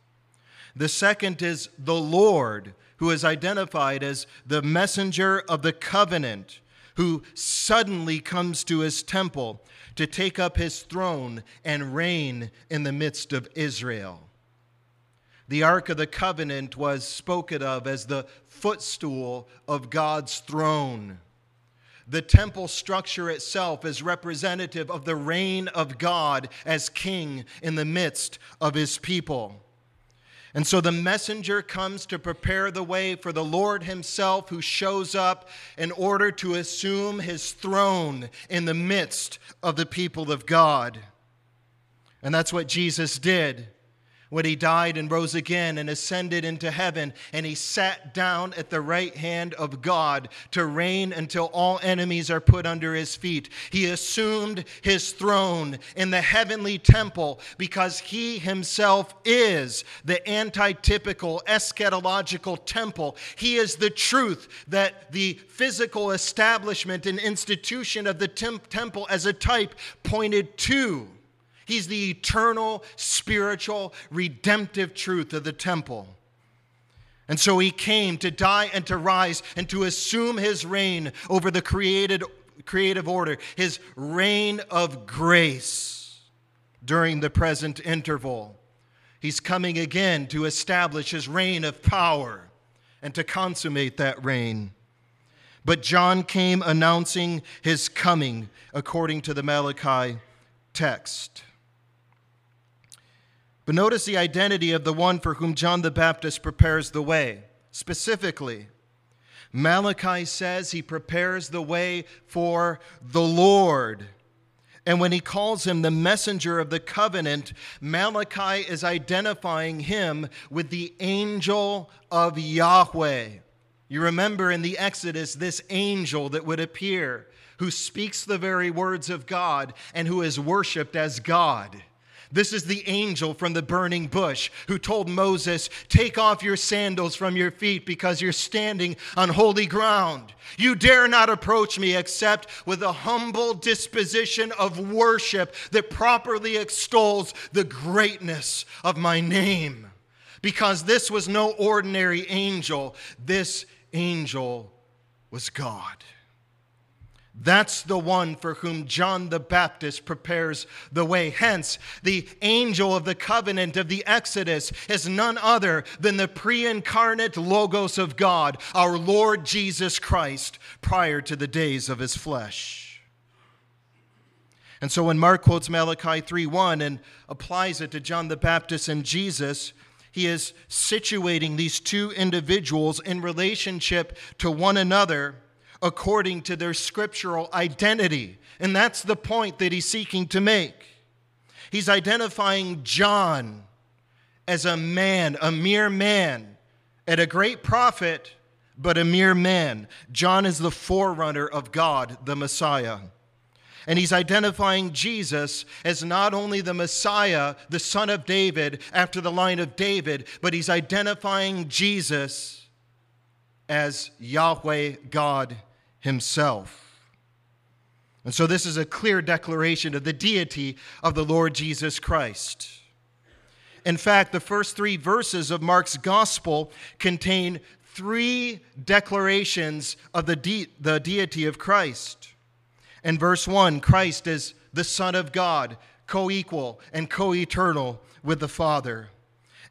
The 0.76 0.90
second 0.90 1.42
is 1.42 1.70
the 1.78 1.96
Lord, 1.96 2.74
who 2.98 3.10
is 3.10 3.24
identified 3.24 4.04
as 4.04 4.27
the 4.46 4.62
messenger 4.62 5.44
of 5.48 5.62
the 5.62 5.74
covenant, 5.74 6.60
who 6.96 7.24
suddenly 7.34 8.20
comes 8.20 8.63
to 8.63 8.80
his 8.80 9.04
temple 9.04 9.63
to 9.96 10.08
take 10.08 10.39
up 10.39 10.58
his 10.58 10.82
throne 10.82 11.44
and 11.63 11.96
reign 11.96 12.51
in 12.70 12.84
the 12.84 12.92
midst 12.92 13.34
of 13.34 13.48
Israel. 13.56 14.27
The 15.48 15.63
Ark 15.63 15.89
of 15.89 15.98
the 15.98 16.08
Covenant 16.08 16.75
was 16.75 17.08
spoken 17.08 17.63
of 17.63 17.88
as 17.88 18.06
the 18.06 18.25
footstool 18.48 19.48
of 19.68 19.89
God's 19.89 20.39
throne. 20.39 21.20
The 22.08 22.22
temple 22.22 22.68
structure 22.68 23.30
itself 23.30 23.86
is 23.86 24.01
representative 24.01 24.89
of 24.89 25.06
the 25.06 25.16
reign 25.16 25.68
of 25.70 25.98
God 25.98 26.50
as 26.66 26.89
king 26.89 27.46
in 27.62 27.75
the 27.75 27.86
midst 27.86 28.39
of 28.60 28.74
his 28.74 28.98
people. 28.98 29.63
And 30.58 30.66
so 30.66 30.82
the 30.82 30.92
messenger 30.92 31.62
comes 31.62 32.08
to 32.08 32.18
prepare 32.18 32.72
the 32.72 32.82
way 32.82 33.14
for 33.14 33.32
the 33.32 33.44
Lord 33.44 33.84
himself, 33.84 34.50
who 34.50 34.60
shows 34.60 35.14
up 35.14 35.50
in 35.78 35.92
order 35.92 36.32
to 36.32 36.56
assume 36.56 37.20
his 37.20 37.52
throne 37.52 38.32
in 38.50 38.66
the 38.66 38.74
midst 38.74 39.38
of 39.62 39.76
the 39.76 39.86
people 39.86 40.32
of 40.32 40.48
God. 40.48 40.98
And 42.24 42.34
that's 42.34 42.52
what 42.52 42.68
Jesus 42.68 43.20
did 43.20 43.68
when 44.29 44.46
he 44.46 44.55
died 44.55 44.98
and 44.98 45.12
rose 45.12 45.36
again 45.36 45.77
and 45.77 45.89
ascended 45.89 46.43
into 46.43 46.72
heaven, 46.72 47.13
and 47.34 47.46
he 47.46 47.55
sat 47.55 48.13
down 48.13 48.53
at 48.55 48.69
the 48.69 48.81
right 48.81 49.15
hand 49.15 49.53
of 49.55 49.81
God 49.81 50.29
to 50.51 50.65
reign 50.65 51.13
until 51.13 51.46
all 51.53 51.79
enemies 51.81 52.29
are 52.29 52.39
put 52.39 52.65
under 52.65 52.93
his 52.93 53.15
feet. 53.15 53.50
He 53.69 53.86
assumed 53.86 54.65
his 54.81 55.12
throne 55.12 55.79
in 55.96 56.10
the 56.10 56.22
heavenly 56.22 56.77
temple 56.77 57.39
because 57.57 58.00
he 58.00 58.38
himself 58.39 59.13
is 59.25 59.84
the 60.05 60.22
antitypical 60.27 61.43
eschatological 61.46 62.60
temple. 62.65 63.17
He 63.36 63.55
is 63.55 63.75
the 63.75 63.89
truth 63.89 64.65
that 64.67 65.12
the 65.12 65.39
physical 65.48 66.12
establishment 66.12 67.05
and 67.05 67.19
institution 67.19 68.07
of 68.07 68.19
the 68.19 68.27
temple 68.27 69.07
as 69.10 69.25
a 69.25 69.34
type 69.34 69.75
pointed 70.03 70.57
to. 70.57 71.07
He's 71.68 71.88
the 71.88 72.12
eternal, 72.12 72.84
spiritual, 72.96 73.94
redemptive 74.10 74.94
truth 74.94 75.34
of 75.34 75.44
the 75.44 75.52
temple. 75.52 76.08
And 77.28 77.38
so 77.38 77.60
he 77.60 77.72
came 77.72 78.18
to 78.20 78.32
die 78.32 78.72
and 78.74 78.88
to 78.88 78.96
rise 78.96 79.44
and 79.58 79.68
to 79.70 79.84
assume 79.84 80.38
his 80.38 80.66
reign 80.66 81.12
over 81.30 81.52
the 81.52 81.62
created 81.62 82.24
creative 82.66 83.08
order, 83.08 83.38
his 83.56 83.80
reign 83.98 84.62
of 84.72 85.06
grace 85.06 86.22
during 86.86 87.20
the 87.20 87.30
present 87.30 87.86
interval. 87.86 88.58
He's 89.20 89.42
coming 89.42 89.78
again 89.78 90.28
to 90.28 90.46
establish 90.46 91.12
his 91.12 91.28
reign 91.28 91.66
of 91.66 91.84
power 91.84 92.50
and 93.02 93.14
to 93.14 93.26
consummate 93.26 93.98
that 93.98 94.24
reign. 94.24 94.72
But 95.66 95.82
John 95.82 96.24
came 96.24 96.62
announcing 96.62 97.42
his 97.62 97.90
coming 97.90 98.50
according 98.74 99.22
to 99.24 99.34
the 99.34 99.44
Malachi 99.44 100.18
text. 100.74 101.44
But 103.68 103.76
notice 103.76 104.06
the 104.06 104.16
identity 104.16 104.72
of 104.72 104.86
the 104.86 104.94
one 104.94 105.20
for 105.20 105.34
whom 105.34 105.54
John 105.54 105.82
the 105.82 105.92
Baptist 105.92 106.42
prepares 106.42 106.92
the 106.92 107.02
way. 107.02 107.44
Specifically, 107.72 108.68
Malachi 109.52 110.24
says 110.24 110.72
he 110.72 110.82
prepares 110.82 111.50
the 111.50 111.62
way 111.62 112.06
for 112.28 112.80
the 113.02 113.22
Lord. 113.22 114.06
And 114.86 115.02
when 115.02 115.12
he 115.12 115.20
calls 115.20 115.68
him 115.68 115.82
the 115.82 115.92
messenger 115.92 116.60
of 116.60 116.70
the 116.70 116.80
covenant, 116.80 117.52
Malachi 117.82 118.62
is 118.62 118.86
identifying 118.86 119.82
him 119.82 120.30
with 120.50 120.70
the 120.70 120.94
angel 121.02 121.90
of 122.10 122.40
Yahweh. 122.40 123.28
You 123.90 124.02
remember 124.02 124.50
in 124.50 124.62
the 124.62 124.78
Exodus 124.78 125.36
this 125.36 125.62
angel 125.70 126.30
that 126.30 126.46
would 126.46 126.62
appear, 126.62 127.28
who 127.58 127.70
speaks 127.70 128.24
the 128.24 128.38
very 128.38 128.72
words 128.72 129.10
of 129.10 129.26
God 129.26 129.74
and 129.94 130.08
who 130.08 130.22
is 130.22 130.40
worshiped 130.40 130.96
as 130.96 131.20
God. 131.20 131.84
This 132.31 132.51
is 132.53 132.65
the 132.65 132.88
angel 132.88 133.34
from 133.34 133.53
the 133.53 133.62
burning 133.62 134.07
bush 134.07 134.51
who 134.67 134.77
told 134.77 135.10
Moses, 135.10 135.69
Take 135.89 136.17
off 136.17 136.43
your 136.43 136.57
sandals 136.57 137.15
from 137.15 137.38
your 137.38 137.51
feet 137.51 137.86
because 137.86 138.22
you're 138.22 138.31
standing 138.31 138.98
on 139.15 139.29
holy 139.29 139.65
ground. 139.65 140.34
You 140.57 140.75
dare 140.75 141.07
not 141.07 141.29
approach 141.29 141.79
me 141.79 141.96
except 141.96 142.48
with 142.65 142.84
a 142.84 142.91
humble 142.91 143.53
disposition 143.53 144.51
of 144.53 144.91
worship 144.91 145.55
that 145.72 145.89
properly 145.89 146.57
extols 146.57 147.34
the 147.53 147.63
greatness 147.63 148.65
of 148.84 148.98
my 148.98 149.22
name. 149.22 149.91
Because 150.41 150.84
this 150.84 151.10
was 151.10 151.27
no 151.27 151.51
ordinary 151.51 152.27
angel, 152.29 152.96
this 153.24 153.65
angel 153.93 154.72
was 155.31 155.50
God. 155.50 156.03
That's 157.39 157.84
the 157.84 158.00
one 158.00 158.36
for 158.36 158.56
whom 158.56 158.88
John 158.88 159.29
the 159.29 159.39
Baptist 159.39 160.06
prepares 160.06 160.65
the 160.91 161.06
way. 161.06 161.29
Hence, 161.29 161.77
the 162.01 162.27
angel 162.41 162.96
of 162.96 163.06
the 163.06 163.13
covenant 163.13 163.77
of 163.77 163.89
the 163.89 164.06
Exodus 164.08 164.72
is 164.89 165.08
none 165.08 165.38
other 165.38 165.84
than 166.00 166.17
the 166.17 166.27
pre 166.27 166.65
incarnate 166.65 167.38
Logos 167.38 168.00
of 168.00 168.17
God, 168.17 168.58
our 168.74 168.98
Lord 168.98 169.46
Jesus 169.46 170.00
Christ, 170.00 170.58
prior 170.82 171.22
to 171.22 171.36
the 171.36 171.48
days 171.48 171.89
of 171.89 172.00
his 172.00 172.17
flesh. 172.17 173.01
And 174.82 174.91
so 174.91 175.03
when 175.03 175.20
Mark 175.20 175.44
quotes 175.44 175.70
Malachi 175.70 176.22
3:1 176.22 176.82
and 176.82 177.00
applies 177.29 177.82
it 177.82 177.91
to 177.91 178.00
John 178.00 178.29
the 178.29 178.38
Baptist 178.38 178.88
and 178.89 179.03
Jesus, 179.03 179.74
he 180.12 180.25
is 180.25 180.53
situating 180.67 181.56
these 181.56 181.79
two 181.79 182.12
individuals 182.12 183.00
in 183.00 183.22
relationship 183.22 184.17
to 184.39 184.50
one 184.50 184.77
another 184.77 185.36
according 185.81 186.41
to 186.43 186.55
their 186.55 186.74
scriptural 186.74 187.50
identity. 187.53 188.38
And 188.60 188.75
that's 188.75 189.01
the 189.01 189.15
point 189.15 189.60
that 189.60 189.72
he's 189.72 189.86
seeking 189.86 190.27
to 190.27 190.41
make. 190.41 190.74
He's 191.72 191.89
identifying 191.89 192.84
John 192.84 193.63
as 194.48 194.65
a 194.65 194.77
man, 194.77 195.38
a 195.41 195.51
mere 195.51 195.89
man, 195.89 196.57
and 197.05 197.19
a 197.19 197.27
great 197.27 197.63
prophet, 197.63 198.31
but 198.77 198.98
a 198.98 199.03
mere 199.03 199.36
man. 199.36 199.88
John 200.12 200.46
is 200.46 200.57
the 200.57 200.72
forerunner 200.72 201.48
of 201.48 201.72
God, 201.72 202.17
the 202.25 202.36
Messiah. 202.36 203.00
And 203.86 203.98
he's 203.98 204.12
identifying 204.12 204.91
Jesus 204.91 205.65
as 205.86 206.03
not 206.03 206.34
only 206.34 206.62
the 206.62 206.74
Messiah, 206.74 207.55
the 207.69 207.79
son 207.79 208.10
of 208.10 208.25
David, 208.25 208.81
after 208.91 209.22
the 209.22 209.31
line 209.31 209.60
of 209.60 209.75
David, 209.75 210.27
but 210.41 210.53
he's 210.53 210.69
identifying 210.69 211.69
Jesus 211.69 212.65
as 213.69 214.12
Yahweh 214.19 214.96
God 215.10 215.55
himself. 216.08 216.88
And 218.26 218.34
so 218.34 218.48
this 218.48 218.66
is 218.66 218.78
a 218.78 218.86
clear 218.86 219.22
declaration 219.22 219.94
of 219.94 220.04
the 220.04 220.14
deity 220.14 220.78
of 221.04 221.14
the 221.14 221.24
Lord 221.24 221.54
Jesus 221.54 222.00
Christ. 222.00 222.68
In 223.86 223.98
fact, 223.98 224.32
the 224.32 224.40
first 224.40 224.76
three 224.76 224.98
verses 224.98 225.52
of 225.52 225.62
Mark's 225.62 225.96
gospel 225.98 226.72
contain 226.98 227.60
three 227.94 228.62
declarations 228.84 229.96
of 230.14 230.26
the, 230.26 230.36
de- 230.36 230.68
the 230.80 231.00
deity 231.00 231.46
of 231.46 231.58
Christ. 231.58 232.30
In 233.04 233.18
verse 233.18 233.48
1, 233.48 233.80
Christ 233.80 234.28
is 234.28 234.54
the 234.74 234.84
Son 234.84 235.16
of 235.16 235.32
God, 235.32 235.78
co 236.06 236.30
equal 236.30 236.80
and 236.92 237.10
co 237.10 237.34
eternal 237.34 238.02
with 238.24 238.40
the 238.40 238.48
Father. 238.48 239.10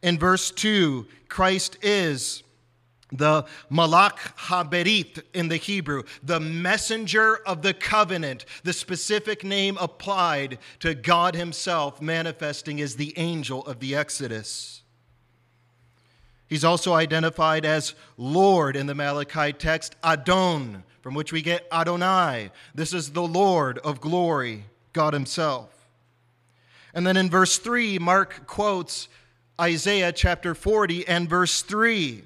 In 0.02 0.18
verse 0.18 0.50
2, 0.50 1.06
Christ 1.28 1.76
is 1.82 2.42
the 3.18 3.44
Malach 3.70 4.18
Haberith 4.36 5.22
in 5.34 5.48
the 5.48 5.56
Hebrew, 5.56 6.02
the 6.22 6.40
messenger 6.40 7.36
of 7.46 7.62
the 7.62 7.74
covenant, 7.74 8.44
the 8.64 8.72
specific 8.72 9.44
name 9.44 9.76
applied 9.80 10.58
to 10.80 10.94
God 10.94 11.34
Himself, 11.34 12.00
manifesting 12.00 12.80
as 12.80 12.96
the 12.96 13.16
angel 13.18 13.64
of 13.66 13.80
the 13.80 13.94
Exodus. 13.94 14.82
He's 16.48 16.64
also 16.64 16.94
identified 16.94 17.64
as 17.64 17.94
Lord 18.16 18.76
in 18.76 18.86
the 18.86 18.94
Malachi 18.94 19.52
text, 19.52 19.96
Adon, 20.02 20.84
from 21.00 21.14
which 21.14 21.32
we 21.32 21.42
get 21.42 21.66
Adonai. 21.72 22.50
This 22.74 22.92
is 22.92 23.10
the 23.10 23.22
Lord 23.22 23.78
of 23.78 24.00
glory, 24.00 24.64
God 24.92 25.12
Himself. 25.12 25.88
And 26.94 27.06
then 27.06 27.16
in 27.16 27.28
verse 27.28 27.58
3, 27.58 27.98
Mark 27.98 28.46
quotes 28.46 29.08
Isaiah 29.60 30.12
chapter 30.12 30.54
40 30.54 31.06
and 31.08 31.28
verse 31.28 31.62
3 31.62 32.22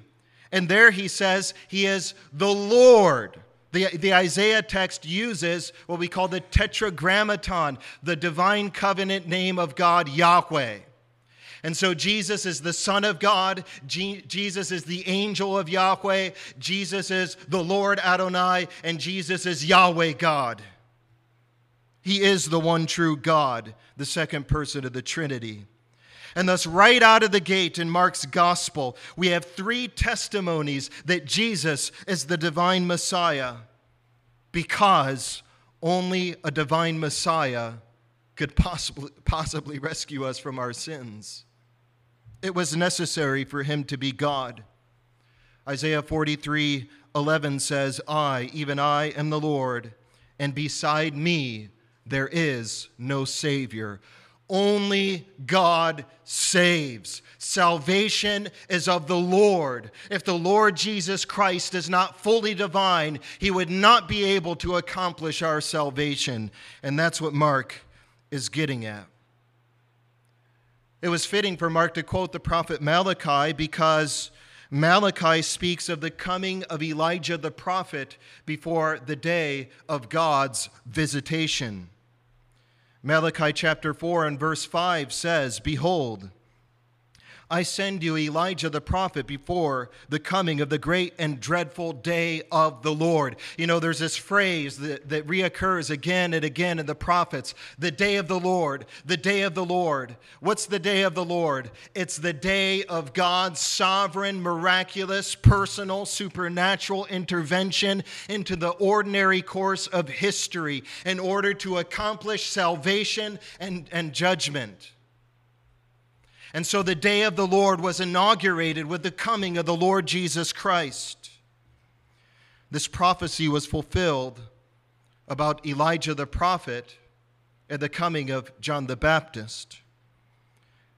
and 0.51 0.67
there 0.67 0.91
he 0.91 1.07
says 1.07 1.53
he 1.67 1.85
is 1.85 2.13
the 2.33 2.53
Lord. 2.53 3.39
The, 3.71 3.87
the 3.95 4.13
Isaiah 4.13 4.61
text 4.61 5.05
uses 5.05 5.71
what 5.87 5.99
we 5.99 6.09
call 6.09 6.27
the 6.27 6.41
tetragrammaton, 6.41 7.77
the 8.03 8.17
divine 8.17 8.69
covenant 8.69 9.27
name 9.27 9.57
of 9.57 9.75
God, 9.75 10.09
Yahweh. 10.09 10.79
And 11.63 11.77
so 11.77 11.93
Jesus 11.93 12.45
is 12.45 12.61
the 12.61 12.73
Son 12.73 13.05
of 13.05 13.19
God. 13.19 13.63
Je- 13.85 14.21
Jesus 14.21 14.71
is 14.71 14.83
the 14.83 15.07
angel 15.07 15.57
of 15.57 15.69
Yahweh. 15.69 16.31
Jesus 16.57 17.11
is 17.11 17.37
the 17.47 17.63
Lord 17.63 17.99
Adonai. 17.99 18.67
And 18.83 18.99
Jesus 18.99 19.45
is 19.45 19.65
Yahweh 19.65 20.13
God. 20.13 20.61
He 22.01 22.21
is 22.23 22.49
the 22.49 22.59
one 22.59 22.87
true 22.87 23.15
God, 23.15 23.75
the 23.95 24.07
second 24.07 24.47
person 24.47 24.85
of 24.85 24.93
the 24.93 25.03
Trinity. 25.03 25.65
And 26.35 26.47
thus, 26.47 26.65
right 26.65 27.03
out 27.03 27.23
of 27.23 27.31
the 27.31 27.39
gate 27.39 27.77
in 27.77 27.89
Mark's 27.89 28.25
gospel, 28.25 28.95
we 29.17 29.27
have 29.27 29.45
three 29.45 29.87
testimonies 29.87 30.89
that 31.05 31.25
Jesus 31.25 31.91
is 32.07 32.25
the 32.25 32.37
divine 32.37 32.87
Messiah 32.87 33.55
because 34.51 35.43
only 35.81 36.35
a 36.43 36.51
divine 36.51 36.99
Messiah 36.99 37.73
could 38.35 38.55
possibly, 38.55 39.11
possibly 39.25 39.79
rescue 39.79 40.25
us 40.25 40.39
from 40.39 40.57
our 40.57 40.73
sins. 40.73 41.45
It 42.41 42.55
was 42.55 42.75
necessary 42.75 43.43
for 43.43 43.63
him 43.63 43.83
to 43.85 43.97
be 43.97 44.11
God. 44.11 44.63
Isaiah 45.67 46.01
43 46.01 46.89
11 47.13 47.59
says, 47.59 47.99
I, 48.07 48.49
even 48.53 48.79
I, 48.79 49.07
am 49.09 49.29
the 49.29 49.39
Lord, 49.39 49.93
and 50.39 50.55
beside 50.55 51.13
me 51.13 51.69
there 52.05 52.29
is 52.31 52.87
no 52.97 53.25
Savior. 53.25 53.99
Only 54.51 55.25
God 55.45 56.03
saves. 56.25 57.21
Salvation 57.37 58.49
is 58.69 58.89
of 58.89 59.07
the 59.07 59.17
Lord. 59.17 59.91
If 60.11 60.25
the 60.25 60.37
Lord 60.37 60.75
Jesus 60.75 61.23
Christ 61.23 61.73
is 61.73 61.89
not 61.89 62.19
fully 62.19 62.53
divine, 62.53 63.19
he 63.39 63.49
would 63.49 63.69
not 63.69 64.09
be 64.09 64.25
able 64.25 64.57
to 64.57 64.75
accomplish 64.75 65.41
our 65.41 65.61
salvation. 65.61 66.51
And 66.83 66.99
that's 66.99 67.21
what 67.21 67.33
Mark 67.33 67.75
is 68.29 68.49
getting 68.49 68.85
at. 68.85 69.07
It 71.01 71.07
was 71.07 71.25
fitting 71.25 71.55
for 71.55 71.69
Mark 71.69 71.93
to 71.93 72.03
quote 72.03 72.33
the 72.33 72.39
prophet 72.39 72.81
Malachi 72.81 73.53
because 73.53 74.31
Malachi 74.69 75.41
speaks 75.41 75.87
of 75.87 76.01
the 76.01 76.11
coming 76.11 76.63
of 76.63 76.83
Elijah 76.83 77.37
the 77.37 77.51
prophet 77.51 78.17
before 78.45 78.99
the 79.05 79.15
day 79.15 79.69
of 79.87 80.09
God's 80.09 80.69
visitation. 80.85 81.89
Malachi 83.03 83.51
chapter 83.51 83.95
4 83.95 84.27
and 84.27 84.39
verse 84.39 84.63
5 84.63 85.11
says, 85.11 85.59
Behold, 85.59 86.29
I 87.51 87.63
send 87.63 88.01
you 88.01 88.15
Elijah 88.15 88.69
the 88.69 88.79
prophet 88.79 89.27
before 89.27 89.89
the 90.07 90.19
coming 90.19 90.61
of 90.61 90.69
the 90.69 90.77
great 90.77 91.13
and 91.19 91.37
dreadful 91.37 91.91
day 91.91 92.43
of 92.49 92.81
the 92.81 92.93
Lord. 92.93 93.35
You 93.57 93.67
know, 93.67 93.81
there's 93.81 93.99
this 93.99 94.15
phrase 94.15 94.77
that, 94.77 95.09
that 95.09 95.27
reoccurs 95.27 95.89
again 95.89 96.33
and 96.33 96.45
again 96.45 96.79
in 96.79 96.85
the 96.85 96.95
prophets 96.95 97.53
the 97.77 97.91
day 97.91 98.15
of 98.15 98.29
the 98.29 98.39
Lord, 98.39 98.85
the 99.05 99.17
day 99.17 99.41
of 99.41 99.53
the 99.53 99.65
Lord. 99.65 100.15
What's 100.39 100.65
the 100.65 100.79
day 100.79 101.01
of 101.01 101.13
the 101.13 101.25
Lord? 101.25 101.71
It's 101.93 102.15
the 102.15 102.31
day 102.31 102.85
of 102.85 103.11
God's 103.11 103.59
sovereign, 103.59 104.41
miraculous, 104.41 105.35
personal, 105.35 106.05
supernatural 106.05 107.05
intervention 107.07 108.05
into 108.29 108.55
the 108.55 108.69
ordinary 108.69 109.41
course 109.41 109.87
of 109.87 110.07
history 110.07 110.85
in 111.05 111.19
order 111.19 111.53
to 111.55 111.79
accomplish 111.79 112.45
salvation 112.45 113.39
and, 113.59 113.89
and 113.91 114.13
judgment. 114.13 114.93
And 116.53 116.67
so 116.67 116.83
the 116.83 116.95
day 116.95 117.23
of 117.23 117.35
the 117.35 117.47
Lord 117.47 117.79
was 117.79 117.99
inaugurated 117.99 118.85
with 118.85 119.03
the 119.03 119.11
coming 119.11 119.57
of 119.57 119.65
the 119.65 119.75
Lord 119.75 120.05
Jesus 120.05 120.51
Christ. 120.51 121.29
This 122.69 122.87
prophecy 122.87 123.47
was 123.47 123.65
fulfilled 123.65 124.41
about 125.27 125.65
Elijah 125.65 126.13
the 126.13 126.27
prophet 126.27 126.97
and 127.69 127.79
the 127.79 127.89
coming 127.89 128.29
of 128.29 128.51
John 128.59 128.87
the 128.87 128.97
Baptist. 128.97 129.79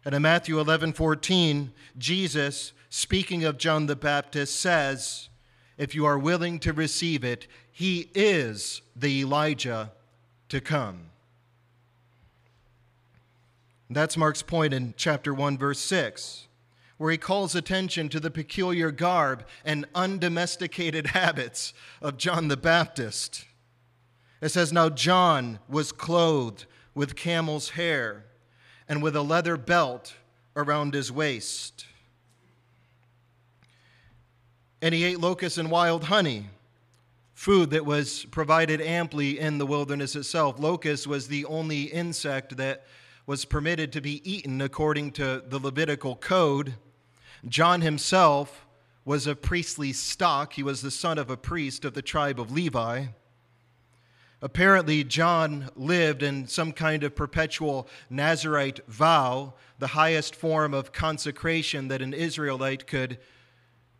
And 0.05 0.15
in 0.15 0.23
Matthew 0.23 0.59
11 0.59 0.93
14, 0.93 1.71
Jesus, 1.97 2.73
speaking 2.89 3.43
of 3.43 3.57
John 3.57 3.85
the 3.85 3.95
Baptist, 3.95 4.59
says, 4.59 5.29
If 5.77 5.93
you 5.93 6.05
are 6.05 6.17
willing 6.17 6.59
to 6.59 6.73
receive 6.73 7.23
it, 7.23 7.47
he 7.71 8.09
is 8.13 8.81
the 8.95 9.21
Elijah 9.21 9.91
to 10.49 10.59
come. 10.59 11.09
That's 13.93 14.17
Mark's 14.17 14.41
point 14.41 14.73
in 14.73 14.93
chapter 14.97 15.33
1, 15.33 15.57
verse 15.57 15.79
6, 15.79 16.47
where 16.97 17.11
he 17.11 17.17
calls 17.17 17.55
attention 17.55 18.09
to 18.09 18.19
the 18.19 18.31
peculiar 18.31 18.91
garb 18.91 19.45
and 19.63 19.85
undomesticated 19.93 21.07
habits 21.07 21.73
of 22.01 22.17
John 22.17 22.47
the 22.47 22.57
Baptist. 22.57 23.45
It 24.41 24.49
says, 24.49 24.73
Now 24.73 24.89
John 24.89 25.59
was 25.69 25.91
clothed 25.91 26.65
with 26.95 27.15
camel's 27.15 27.71
hair 27.71 28.25
and 28.87 29.01
with 29.01 29.15
a 29.15 29.21
leather 29.21 29.57
belt 29.57 30.15
around 30.55 30.93
his 30.93 31.11
waist. 31.11 31.85
And 34.81 34.93
he 34.93 35.05
ate 35.05 35.19
locusts 35.19 35.57
and 35.57 35.71
wild 35.71 36.05
honey, 36.05 36.49
food 37.33 37.69
that 37.69 37.85
was 37.85 38.25
provided 38.25 38.81
amply 38.81 39.39
in 39.39 39.57
the 39.57 39.65
wilderness 39.65 40.15
itself. 40.15 40.59
Locust 40.59 41.07
was 41.07 41.27
the 41.27 41.45
only 41.45 41.83
insect 41.83 42.57
that 42.57 42.85
was 43.25 43.45
permitted 43.45 43.91
to 43.93 44.01
be 44.01 44.21
eaten 44.29 44.61
according 44.61 45.11
to 45.11 45.43
the 45.47 45.59
Levitical 45.59 46.15
code. 46.15 46.75
John 47.47 47.81
himself 47.81 48.65
was 49.05 49.27
of 49.27 49.41
priestly 49.41 49.93
stock, 49.93 50.53
he 50.53 50.63
was 50.63 50.81
the 50.81 50.91
son 50.91 51.17
of 51.17 51.29
a 51.29 51.37
priest 51.37 51.85
of 51.85 51.93
the 51.93 52.01
tribe 52.01 52.39
of 52.39 52.51
Levi. 52.51 53.05
Apparently, 54.41 55.05
John 55.05 55.69
lived 55.75 56.21
in 56.21 56.47
some 56.47 56.73
kind 56.73 57.03
of 57.03 57.15
perpetual 57.15 57.87
Nazarite 58.09 58.81
vow, 58.87 59.53
the 59.79 59.87
highest 59.87 60.35
form 60.35 60.73
of 60.73 60.91
consecration 60.91 61.87
that 61.87 62.01
an 62.01 62.13
Israelite 62.13 62.85
could 62.85 63.19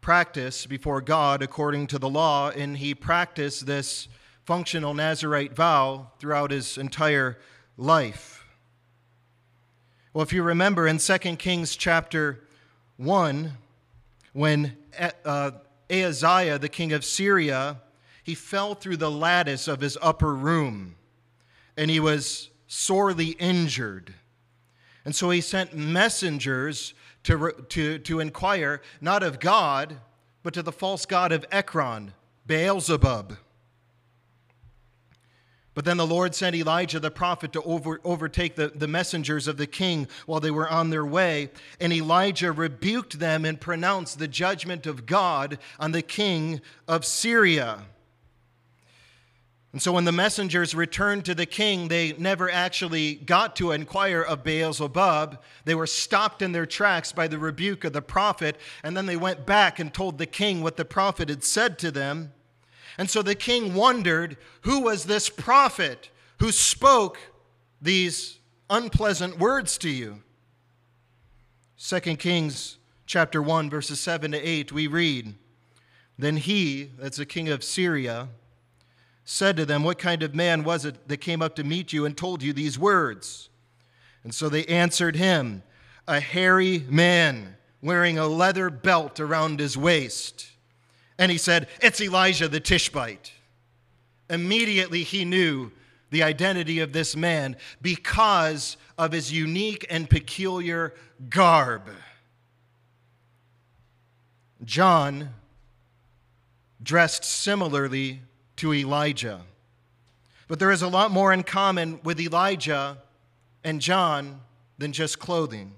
practice 0.01 0.65
before 0.65 0.99
God 0.99 1.41
according 1.41 1.87
to 1.87 1.97
the 1.97 2.09
law, 2.09 2.49
and 2.49 2.77
he 2.77 2.93
practiced 2.93 3.65
this 3.65 4.09
functional 4.43 4.93
Nazarite 4.93 5.55
vow 5.55 6.11
throughout 6.19 6.51
his 6.51 6.77
entire 6.77 7.39
life. 7.77 8.42
Well, 10.13 10.21
if 10.21 10.31
you 10.31 10.43
remember 10.43 10.85
in 10.87 10.99
2 10.99 11.17
Kings 11.37 11.75
chapter 11.75 12.43
1, 12.97 13.51
when 14.33 14.77
uh, 15.25 15.51
Ahaziah, 15.89 16.59
the 16.59 16.69
king 16.69 16.93
of 16.93 17.03
Syria, 17.03 17.81
he 18.23 18.35
fell 18.35 18.75
through 18.75 18.97
the 18.97 19.09
lattice 19.09 19.67
of 19.67 19.81
his 19.81 19.97
upper 20.03 20.35
room 20.35 20.97
and 21.75 21.89
he 21.89 21.99
was 21.99 22.51
sorely 22.67 23.29
injured. 23.39 24.13
And 25.03 25.15
so 25.15 25.31
he 25.31 25.41
sent 25.41 25.75
messengers 25.75 26.93
to, 27.23 27.51
to, 27.69 27.97
to 27.97 28.19
inquire, 28.19 28.83
not 29.01 29.23
of 29.23 29.39
God, 29.39 29.97
but 30.43 30.53
to 30.53 30.61
the 30.61 30.71
false 30.71 31.07
god 31.07 31.31
of 31.31 31.43
Ekron, 31.51 32.13
Beelzebub. 32.45 33.37
But 35.75 35.85
then 35.85 35.97
the 35.97 36.05
Lord 36.05 36.35
sent 36.35 36.55
Elijah 36.55 36.99
the 36.99 37.09
prophet 37.09 37.51
to 37.53 37.61
over, 37.63 37.99
overtake 38.03 38.55
the, 38.55 38.67
the 38.67 38.87
messengers 38.87 39.47
of 39.47 39.57
the 39.57 39.65
king 39.65 40.07
while 40.25 40.39
they 40.39 40.51
were 40.51 40.69
on 40.69 40.91
their 40.91 41.05
way. 41.05 41.49
And 41.79 41.91
Elijah 41.91 42.51
rebuked 42.51 43.19
them 43.19 43.43
and 43.43 43.59
pronounced 43.59 44.19
the 44.19 44.27
judgment 44.27 44.85
of 44.85 45.05
God 45.05 45.57
on 45.79 45.91
the 45.91 46.03
king 46.03 46.61
of 46.87 47.05
Syria. 47.05 47.85
And 49.71 49.81
so 49.81 49.91
when 49.91 50.05
the 50.05 50.11
messengers 50.11 50.75
returned 50.75 51.25
to 51.25 51.33
the 51.33 51.47
king, 51.47 51.87
they 51.87 52.13
never 52.13 52.47
actually 52.51 53.15
got 53.15 53.55
to 53.55 53.71
inquire 53.71 54.21
of 54.21 54.43
Beelzebub. 54.43 55.41
They 55.65 55.73
were 55.73 55.87
stopped 55.87 56.43
in 56.43 56.51
their 56.51 56.67
tracks 56.67 57.11
by 57.11 57.27
the 57.27 57.39
rebuke 57.39 57.83
of 57.83 57.93
the 57.93 58.01
prophet, 58.03 58.57
and 58.83 58.95
then 58.95 59.07
they 59.07 59.17
went 59.17 59.47
back 59.47 59.79
and 59.79 59.91
told 59.91 60.19
the 60.19 60.27
king 60.27 60.61
what 60.61 60.77
the 60.77 60.85
prophet 60.85 61.29
had 61.29 61.43
said 61.43 61.79
to 61.79 61.89
them. 61.89 62.33
And 62.97 63.09
so 63.09 63.21
the 63.21 63.35
king 63.35 63.73
wondered 63.73 64.37
who 64.61 64.81
was 64.81 65.05
this 65.05 65.29
prophet 65.29 66.09
who 66.39 66.51
spoke 66.51 67.17
these 67.81 68.39
unpleasant 68.69 69.39
words 69.39 69.77
to 69.79 69.89
you. 69.89 70.21
2 71.77 71.99
Kings 72.17 72.77
chapter 73.05 73.41
1 73.41 73.69
verses 73.69 73.99
7 73.99 74.31
to 74.31 74.37
8 74.37 74.71
we 74.71 74.87
read, 74.87 75.35
Then 76.17 76.37
he, 76.37 76.91
that's 76.97 77.17
the 77.17 77.25
king 77.25 77.49
of 77.49 77.63
Syria, 77.63 78.29
said 79.25 79.57
to 79.57 79.65
them, 79.65 79.83
What 79.83 79.99
kind 79.99 80.23
of 80.23 80.35
man 80.35 80.63
was 80.63 80.85
it 80.85 81.07
that 81.07 81.17
came 81.17 81.41
up 81.41 81.55
to 81.55 81.63
meet 81.63 81.91
you 81.93 82.05
and 82.05 82.15
told 82.15 82.41
you 82.41 82.53
these 82.53 82.79
words? 82.79 83.49
And 84.23 84.33
so 84.33 84.49
they 84.49 84.65
answered 84.65 85.15
him, 85.15 85.63
A 86.07 86.19
hairy 86.19 86.85
man 86.87 87.57
wearing 87.81 88.17
a 88.17 88.27
leather 88.27 88.69
belt 88.69 89.19
around 89.19 89.59
his 89.59 89.77
waist. 89.77 90.52
And 91.17 91.31
he 91.31 91.37
said, 91.37 91.67
It's 91.81 92.01
Elijah 92.01 92.47
the 92.47 92.59
Tishbite. 92.59 93.31
Immediately 94.29 95.03
he 95.03 95.25
knew 95.25 95.71
the 96.09 96.23
identity 96.23 96.79
of 96.79 96.93
this 96.93 97.15
man 97.15 97.55
because 97.81 98.77
of 98.97 99.11
his 99.11 99.31
unique 99.31 99.85
and 99.89 100.09
peculiar 100.09 100.93
garb. 101.29 101.89
John 104.63 105.29
dressed 106.81 107.23
similarly 107.23 108.21
to 108.57 108.73
Elijah. 108.73 109.41
But 110.47 110.59
there 110.59 110.71
is 110.71 110.81
a 110.81 110.87
lot 110.87 111.11
more 111.11 111.33
in 111.33 111.43
common 111.43 111.99
with 112.03 112.19
Elijah 112.19 112.97
and 113.63 113.81
John 113.81 114.41
than 114.77 114.91
just 114.91 115.19
clothing. 115.19 115.73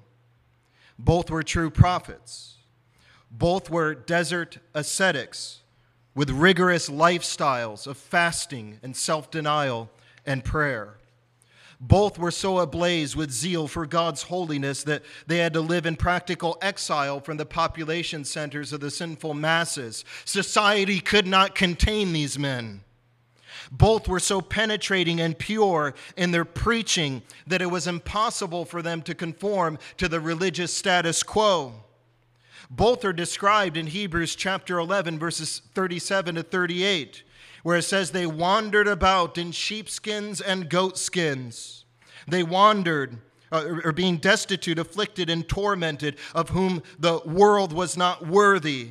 Both 0.97 1.29
were 1.29 1.43
true 1.43 1.69
prophets. 1.69 2.54
Both 3.31 3.69
were 3.69 3.93
desert 3.93 4.59
ascetics 4.73 5.61
with 6.13 6.29
rigorous 6.29 6.89
lifestyles 6.89 7.85
of 7.85 7.97
fasting 7.97 8.79
and 8.81 8.95
self 8.95 9.29
denial 9.29 9.89
and 10.25 10.43
prayer. 10.43 10.97
Both 11.79 12.17
were 12.17 12.31
so 12.31 12.59
ablaze 12.59 13.15
with 13.15 13.31
zeal 13.31 13.67
for 13.67 13.85
God's 13.85 14.23
holiness 14.23 14.83
that 14.83 15.03
they 15.27 15.39
had 15.39 15.53
to 15.53 15.61
live 15.61 15.85
in 15.85 15.97
practical 15.97 16.57
exile 16.61 17.19
from 17.19 17.35
the 17.37 17.45
population 17.45 18.23
centers 18.23 18.71
of 18.71 18.79
the 18.79 18.89
sinful 18.89 19.33
masses. 19.33 20.05
Society 20.23 21.01
could 21.01 21.27
not 21.27 21.53
contain 21.53 22.13
these 22.13 22.39
men. 22.39 22.81
Both 23.71 24.07
were 24.07 24.19
so 24.19 24.41
penetrating 24.41 25.19
and 25.19 25.37
pure 25.37 25.95
in 26.15 26.31
their 26.31 26.45
preaching 26.45 27.23
that 27.47 27.61
it 27.61 27.71
was 27.71 27.87
impossible 27.87 28.63
for 28.63 28.81
them 28.81 29.01
to 29.03 29.15
conform 29.15 29.77
to 29.97 30.07
the 30.07 30.19
religious 30.19 30.73
status 30.73 31.23
quo. 31.23 31.73
Both 32.69 33.05
are 33.05 33.13
described 33.13 33.77
in 33.77 33.87
Hebrews 33.87 34.35
chapter 34.35 34.79
11, 34.79 35.19
verses 35.19 35.61
37 35.73 36.35
to 36.35 36.43
38 36.43 37.23
where 37.65 37.77
it 37.77 37.81
says 37.81 38.11
they 38.11 38.27
wandered 38.27 38.87
about 38.87 39.39
in 39.39 39.51
sheepskins 39.51 40.39
and 40.39 40.69
goatskins. 40.69 41.83
They 42.27 42.43
wandered, 42.43 43.17
uh, 43.51 43.79
or 43.83 43.91
being 43.91 44.17
destitute, 44.17 44.77
afflicted, 44.77 45.31
and 45.31 45.49
tormented, 45.49 46.17
of 46.35 46.49
whom 46.49 46.83
the 46.99 47.21
world 47.25 47.73
was 47.73 47.97
not 47.97 48.27
worthy. 48.27 48.89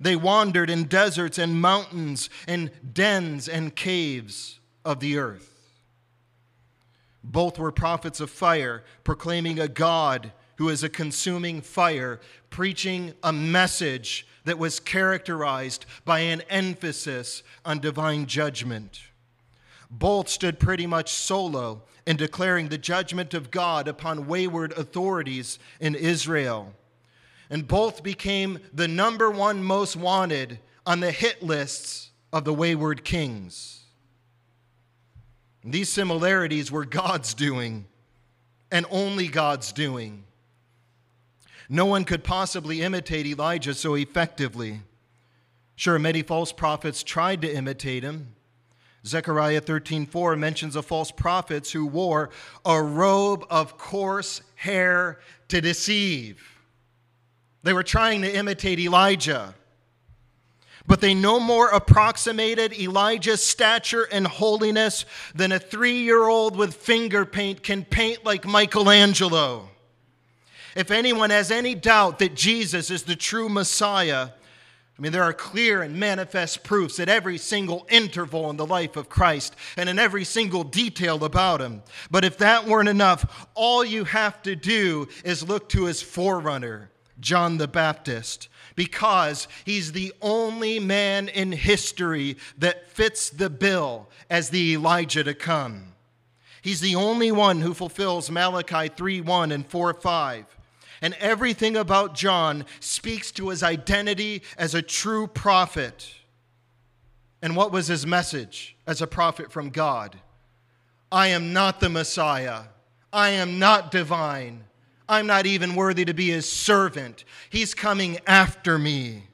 They 0.00 0.16
wandered 0.16 0.70
in 0.70 0.84
deserts 0.84 1.36
and 1.36 1.60
mountains, 1.60 2.30
in 2.46 2.70
dens 2.94 3.46
and 3.46 3.76
caves 3.76 4.58
of 4.86 5.00
the 5.00 5.18
earth. 5.18 5.68
Both 7.22 7.58
were 7.58 7.70
prophets 7.70 8.20
of 8.20 8.30
fire, 8.30 8.84
proclaiming 9.04 9.60
a 9.60 9.68
God 9.68 10.32
who 10.58 10.68
is 10.68 10.82
a 10.82 10.88
consuming 10.88 11.60
fire, 11.60 12.20
preaching 12.50 13.14
a 13.22 13.32
message 13.32 14.26
that 14.44 14.58
was 14.58 14.80
characterized 14.80 15.86
by 16.04 16.18
an 16.18 16.42
emphasis 16.50 17.44
on 17.64 17.78
divine 17.78 18.26
judgment. 18.26 19.00
Both 19.88 20.28
stood 20.28 20.58
pretty 20.58 20.86
much 20.86 21.12
solo 21.12 21.82
in 22.06 22.16
declaring 22.16 22.68
the 22.68 22.76
judgment 22.76 23.34
of 23.34 23.52
God 23.52 23.86
upon 23.86 24.26
wayward 24.26 24.72
authorities 24.72 25.60
in 25.80 25.94
Israel. 25.94 26.74
And 27.50 27.68
both 27.68 28.02
became 28.02 28.58
the 28.72 28.88
number 28.88 29.30
one 29.30 29.62
most 29.62 29.94
wanted 29.94 30.58
on 30.84 30.98
the 30.98 31.12
hit 31.12 31.40
lists 31.40 32.10
of 32.32 32.44
the 32.44 32.52
wayward 32.52 33.04
kings. 33.04 33.84
These 35.62 35.88
similarities 35.88 36.72
were 36.72 36.84
God's 36.84 37.32
doing 37.32 37.86
and 38.72 38.86
only 38.90 39.28
God's 39.28 39.70
doing. 39.72 40.24
No 41.68 41.84
one 41.84 42.04
could 42.04 42.24
possibly 42.24 42.82
imitate 42.82 43.26
Elijah 43.26 43.74
so 43.74 43.94
effectively. 43.94 44.80
Sure, 45.76 45.98
many 45.98 46.22
false 46.22 46.50
prophets 46.50 47.02
tried 47.02 47.42
to 47.42 47.54
imitate 47.54 48.02
him. 48.02 48.34
Zechariah 49.06 49.60
13:4 49.60 50.36
mentions 50.36 50.76
of 50.76 50.86
false 50.86 51.10
prophets 51.10 51.72
who 51.72 51.86
wore 51.86 52.30
a 52.64 52.82
robe 52.82 53.46
of 53.48 53.78
coarse 53.78 54.42
hair 54.56 55.20
to 55.48 55.60
deceive. 55.60 56.42
They 57.62 57.72
were 57.72 57.82
trying 57.82 58.22
to 58.22 58.34
imitate 58.34 58.78
Elijah. 58.78 59.54
But 60.86 61.02
they 61.02 61.12
no 61.12 61.38
more 61.38 61.68
approximated 61.68 62.72
Elijah's 62.72 63.44
stature 63.44 64.04
and 64.04 64.26
holiness 64.26 65.04
than 65.34 65.52
a 65.52 65.58
three 65.58 65.98
year 65.98 66.26
old 66.26 66.56
with 66.56 66.74
finger 66.74 67.26
paint 67.26 67.62
can 67.62 67.84
paint 67.84 68.24
like 68.24 68.46
Michelangelo. 68.46 69.68
If 70.78 70.92
anyone 70.92 71.30
has 71.30 71.50
any 71.50 71.74
doubt 71.74 72.20
that 72.20 72.36
Jesus 72.36 72.88
is 72.88 73.02
the 73.02 73.16
true 73.16 73.48
Messiah, 73.48 74.28
I 74.96 75.02
mean, 75.02 75.10
there 75.10 75.24
are 75.24 75.32
clear 75.32 75.82
and 75.82 75.96
manifest 75.96 76.62
proofs 76.62 77.00
at 77.00 77.08
every 77.08 77.36
single 77.36 77.84
interval 77.90 78.48
in 78.48 78.56
the 78.56 78.64
life 78.64 78.94
of 78.96 79.08
Christ 79.08 79.56
and 79.76 79.88
in 79.88 79.98
every 79.98 80.22
single 80.22 80.62
detail 80.62 81.24
about 81.24 81.60
him. 81.60 81.82
But 82.12 82.24
if 82.24 82.38
that 82.38 82.64
weren't 82.64 82.88
enough, 82.88 83.48
all 83.54 83.84
you 83.84 84.04
have 84.04 84.40
to 84.44 84.54
do 84.54 85.08
is 85.24 85.42
look 85.42 85.68
to 85.70 85.86
his 85.86 86.00
forerunner, 86.00 86.92
John 87.18 87.58
the 87.58 87.66
Baptist, 87.66 88.48
because 88.76 89.48
he's 89.64 89.90
the 89.90 90.12
only 90.22 90.78
man 90.78 91.26
in 91.26 91.50
history 91.50 92.36
that 92.56 92.88
fits 92.88 93.30
the 93.30 93.50
bill 93.50 94.08
as 94.30 94.50
the 94.50 94.74
Elijah 94.74 95.24
to 95.24 95.34
come. 95.34 95.94
He's 96.62 96.80
the 96.80 96.94
only 96.94 97.32
one 97.32 97.62
who 97.62 97.74
fulfills 97.74 98.30
Malachi 98.30 98.86
3 98.94 99.22
1 99.22 99.50
and 99.50 99.66
4 99.66 99.94
5. 99.94 100.57
And 101.00 101.14
everything 101.14 101.76
about 101.76 102.14
John 102.14 102.64
speaks 102.80 103.30
to 103.32 103.50
his 103.50 103.62
identity 103.62 104.42
as 104.56 104.74
a 104.74 104.82
true 104.82 105.26
prophet. 105.26 106.12
And 107.40 107.54
what 107.54 107.72
was 107.72 107.86
his 107.86 108.06
message 108.06 108.76
as 108.86 109.00
a 109.00 109.06
prophet 109.06 109.52
from 109.52 109.70
God? 109.70 110.16
I 111.10 111.28
am 111.28 111.52
not 111.52 111.80
the 111.80 111.88
Messiah. 111.88 112.62
I 113.12 113.30
am 113.30 113.58
not 113.58 113.90
divine. 113.90 114.64
I'm 115.08 115.26
not 115.26 115.46
even 115.46 115.74
worthy 115.74 116.04
to 116.04 116.12
be 116.12 116.30
his 116.30 116.50
servant. 116.50 117.24
He's 117.48 117.74
coming 117.74 118.18
after 118.26 118.78
me. 118.78 119.24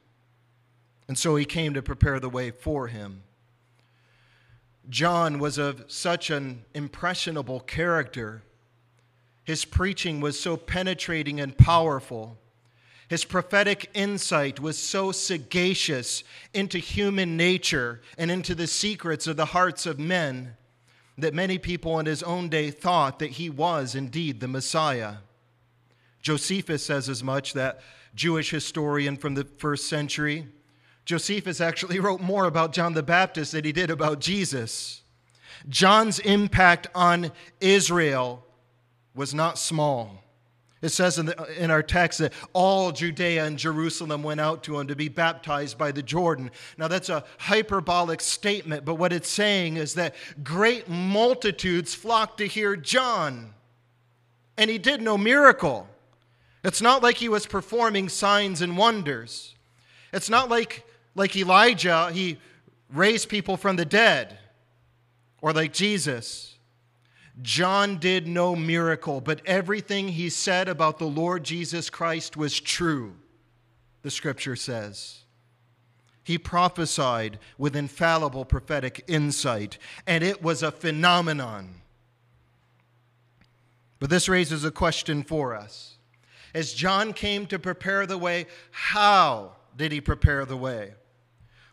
And 1.07 1.17
so 1.17 1.35
he 1.35 1.45
came 1.45 1.73
to 1.73 1.81
prepare 1.81 2.19
the 2.19 2.29
way 2.29 2.51
for 2.51 2.87
him. 2.87 3.23
John 4.89 5.39
was 5.39 5.57
of 5.57 5.83
such 5.87 6.29
an 6.29 6.63
impressionable 6.73 7.59
character. 7.59 8.43
His 9.45 9.63
preaching 9.63 10.19
was 10.19 10.39
so 10.39 10.57
penetrating 10.57 11.39
and 11.39 11.57
powerful. 11.57 12.37
His 13.07 13.23
prophetic 13.23 13.89
insight 13.93 14.59
was 14.59 14.77
so 14.77 15.11
sagacious 15.11 16.23
into 16.53 16.79
human 16.79 17.37
nature 17.37 18.01
and 18.17 18.31
into 18.31 18.55
the 18.55 18.65
secrets 18.65 19.27
of 19.27 19.37
the 19.37 19.45
hearts 19.45 19.85
of 19.85 19.99
men 19.99 20.55
that 21.17 21.33
many 21.33 21.59
people 21.59 21.99
in 21.99 22.07
his 22.07 22.23
own 22.23 22.49
day 22.49 22.71
thought 22.71 23.19
that 23.19 23.31
he 23.31 23.49
was 23.49 23.95
indeed 23.95 24.39
the 24.39 24.47
Messiah. 24.47 25.17
Josephus 26.21 26.83
says 26.83 27.07
as 27.07 27.23
much, 27.23 27.53
that 27.53 27.81
Jewish 28.15 28.49
historian 28.49 29.17
from 29.17 29.35
the 29.35 29.43
first 29.43 29.87
century. 29.87 30.47
Josephus 31.05 31.61
actually 31.61 31.99
wrote 32.01 32.21
more 32.21 32.45
about 32.45 32.73
John 32.73 32.93
the 32.93 33.03
Baptist 33.03 33.51
than 33.51 33.63
he 33.63 33.71
did 33.71 33.91
about 33.91 34.19
Jesus. 34.19 35.03
John's 35.69 36.19
impact 36.19 36.87
on 36.95 37.31
Israel 37.61 38.44
was 39.15 39.33
not 39.33 39.57
small. 39.57 40.21
It 40.81 40.89
says 40.89 41.17
in, 41.17 41.25
the, 41.27 41.63
in, 41.63 41.71
our 41.71 41.81
text 41.81 42.19
that 42.19 42.33
all 42.53 42.91
Judea 42.91 43.45
and 43.45 43.57
Jerusalem 43.57 44.21
went 44.21 44.39
out 44.39 44.61
to 44.63 44.79
him 44.79 44.87
to 44.87 44.95
be 44.95 45.07
baptized 45.07 45.77
by 45.77 45.91
the 45.91 46.03
Jordan. 46.03 46.51
Now, 46.77 46.87
that's 46.87 47.09
a 47.09 47.23
hyperbolic 47.39 48.21
statement, 48.21 48.85
but 48.85 48.95
what 48.95 49.11
it's 49.11 49.29
saying 49.29 49.77
is 49.77 49.95
that 49.95 50.13
great 50.43 50.87
multitudes 50.87 51.95
flocked 51.95 52.37
to 52.37 52.45
hear 52.45 52.75
John, 52.75 53.55
and 54.57 54.69
he 54.69 54.77
did 54.77 55.01
no 55.01 55.17
miracle. 55.17 55.87
It's 56.63 56.81
not 56.81 57.01
like 57.01 57.17
he 57.17 57.29
was 57.29 57.47
performing 57.47 58.09
signs 58.09 58.61
and 58.61 58.77
wonders. 58.77 59.55
It's 60.13 60.29
not 60.29 60.49
like, 60.49 60.85
like 61.15 61.35
Elijah, 61.35 62.11
he 62.11 62.37
raised 62.93 63.29
people 63.29 63.57
from 63.57 63.75
the 63.75 63.85
dead, 63.85 64.37
or 65.41 65.53
like 65.53 65.73
Jesus. 65.73 66.54
John 67.41 67.97
did 67.97 68.27
no 68.27 68.55
miracle, 68.55 69.19
but 69.19 69.41
everything 69.45 70.07
he 70.07 70.29
said 70.29 70.69
about 70.69 70.99
the 70.99 71.05
Lord 71.07 71.43
Jesus 71.43 71.89
Christ 71.89 72.37
was 72.37 72.59
true, 72.59 73.15
the 74.03 74.11
scripture 74.11 74.55
says. 74.55 75.23
He 76.23 76.37
prophesied 76.37 77.37
with 77.57 77.75
infallible 77.75 78.45
prophetic 78.45 79.03
insight, 79.07 79.77
and 80.07 80.23
it 80.23 80.41
was 80.41 80.63
a 80.63 80.71
phenomenon. 80.71 81.81
But 83.99 84.09
this 84.09 84.29
raises 84.29 84.63
a 84.63 84.71
question 84.71 85.23
for 85.23 85.53
us. 85.53 85.97
As 86.53 86.73
John 86.73 87.11
came 87.11 87.45
to 87.47 87.59
prepare 87.59 88.05
the 88.05 88.17
way, 88.17 88.47
how 88.71 89.57
did 89.75 89.91
he 89.91 89.99
prepare 89.99 90.45
the 90.45 90.57
way? 90.57 90.93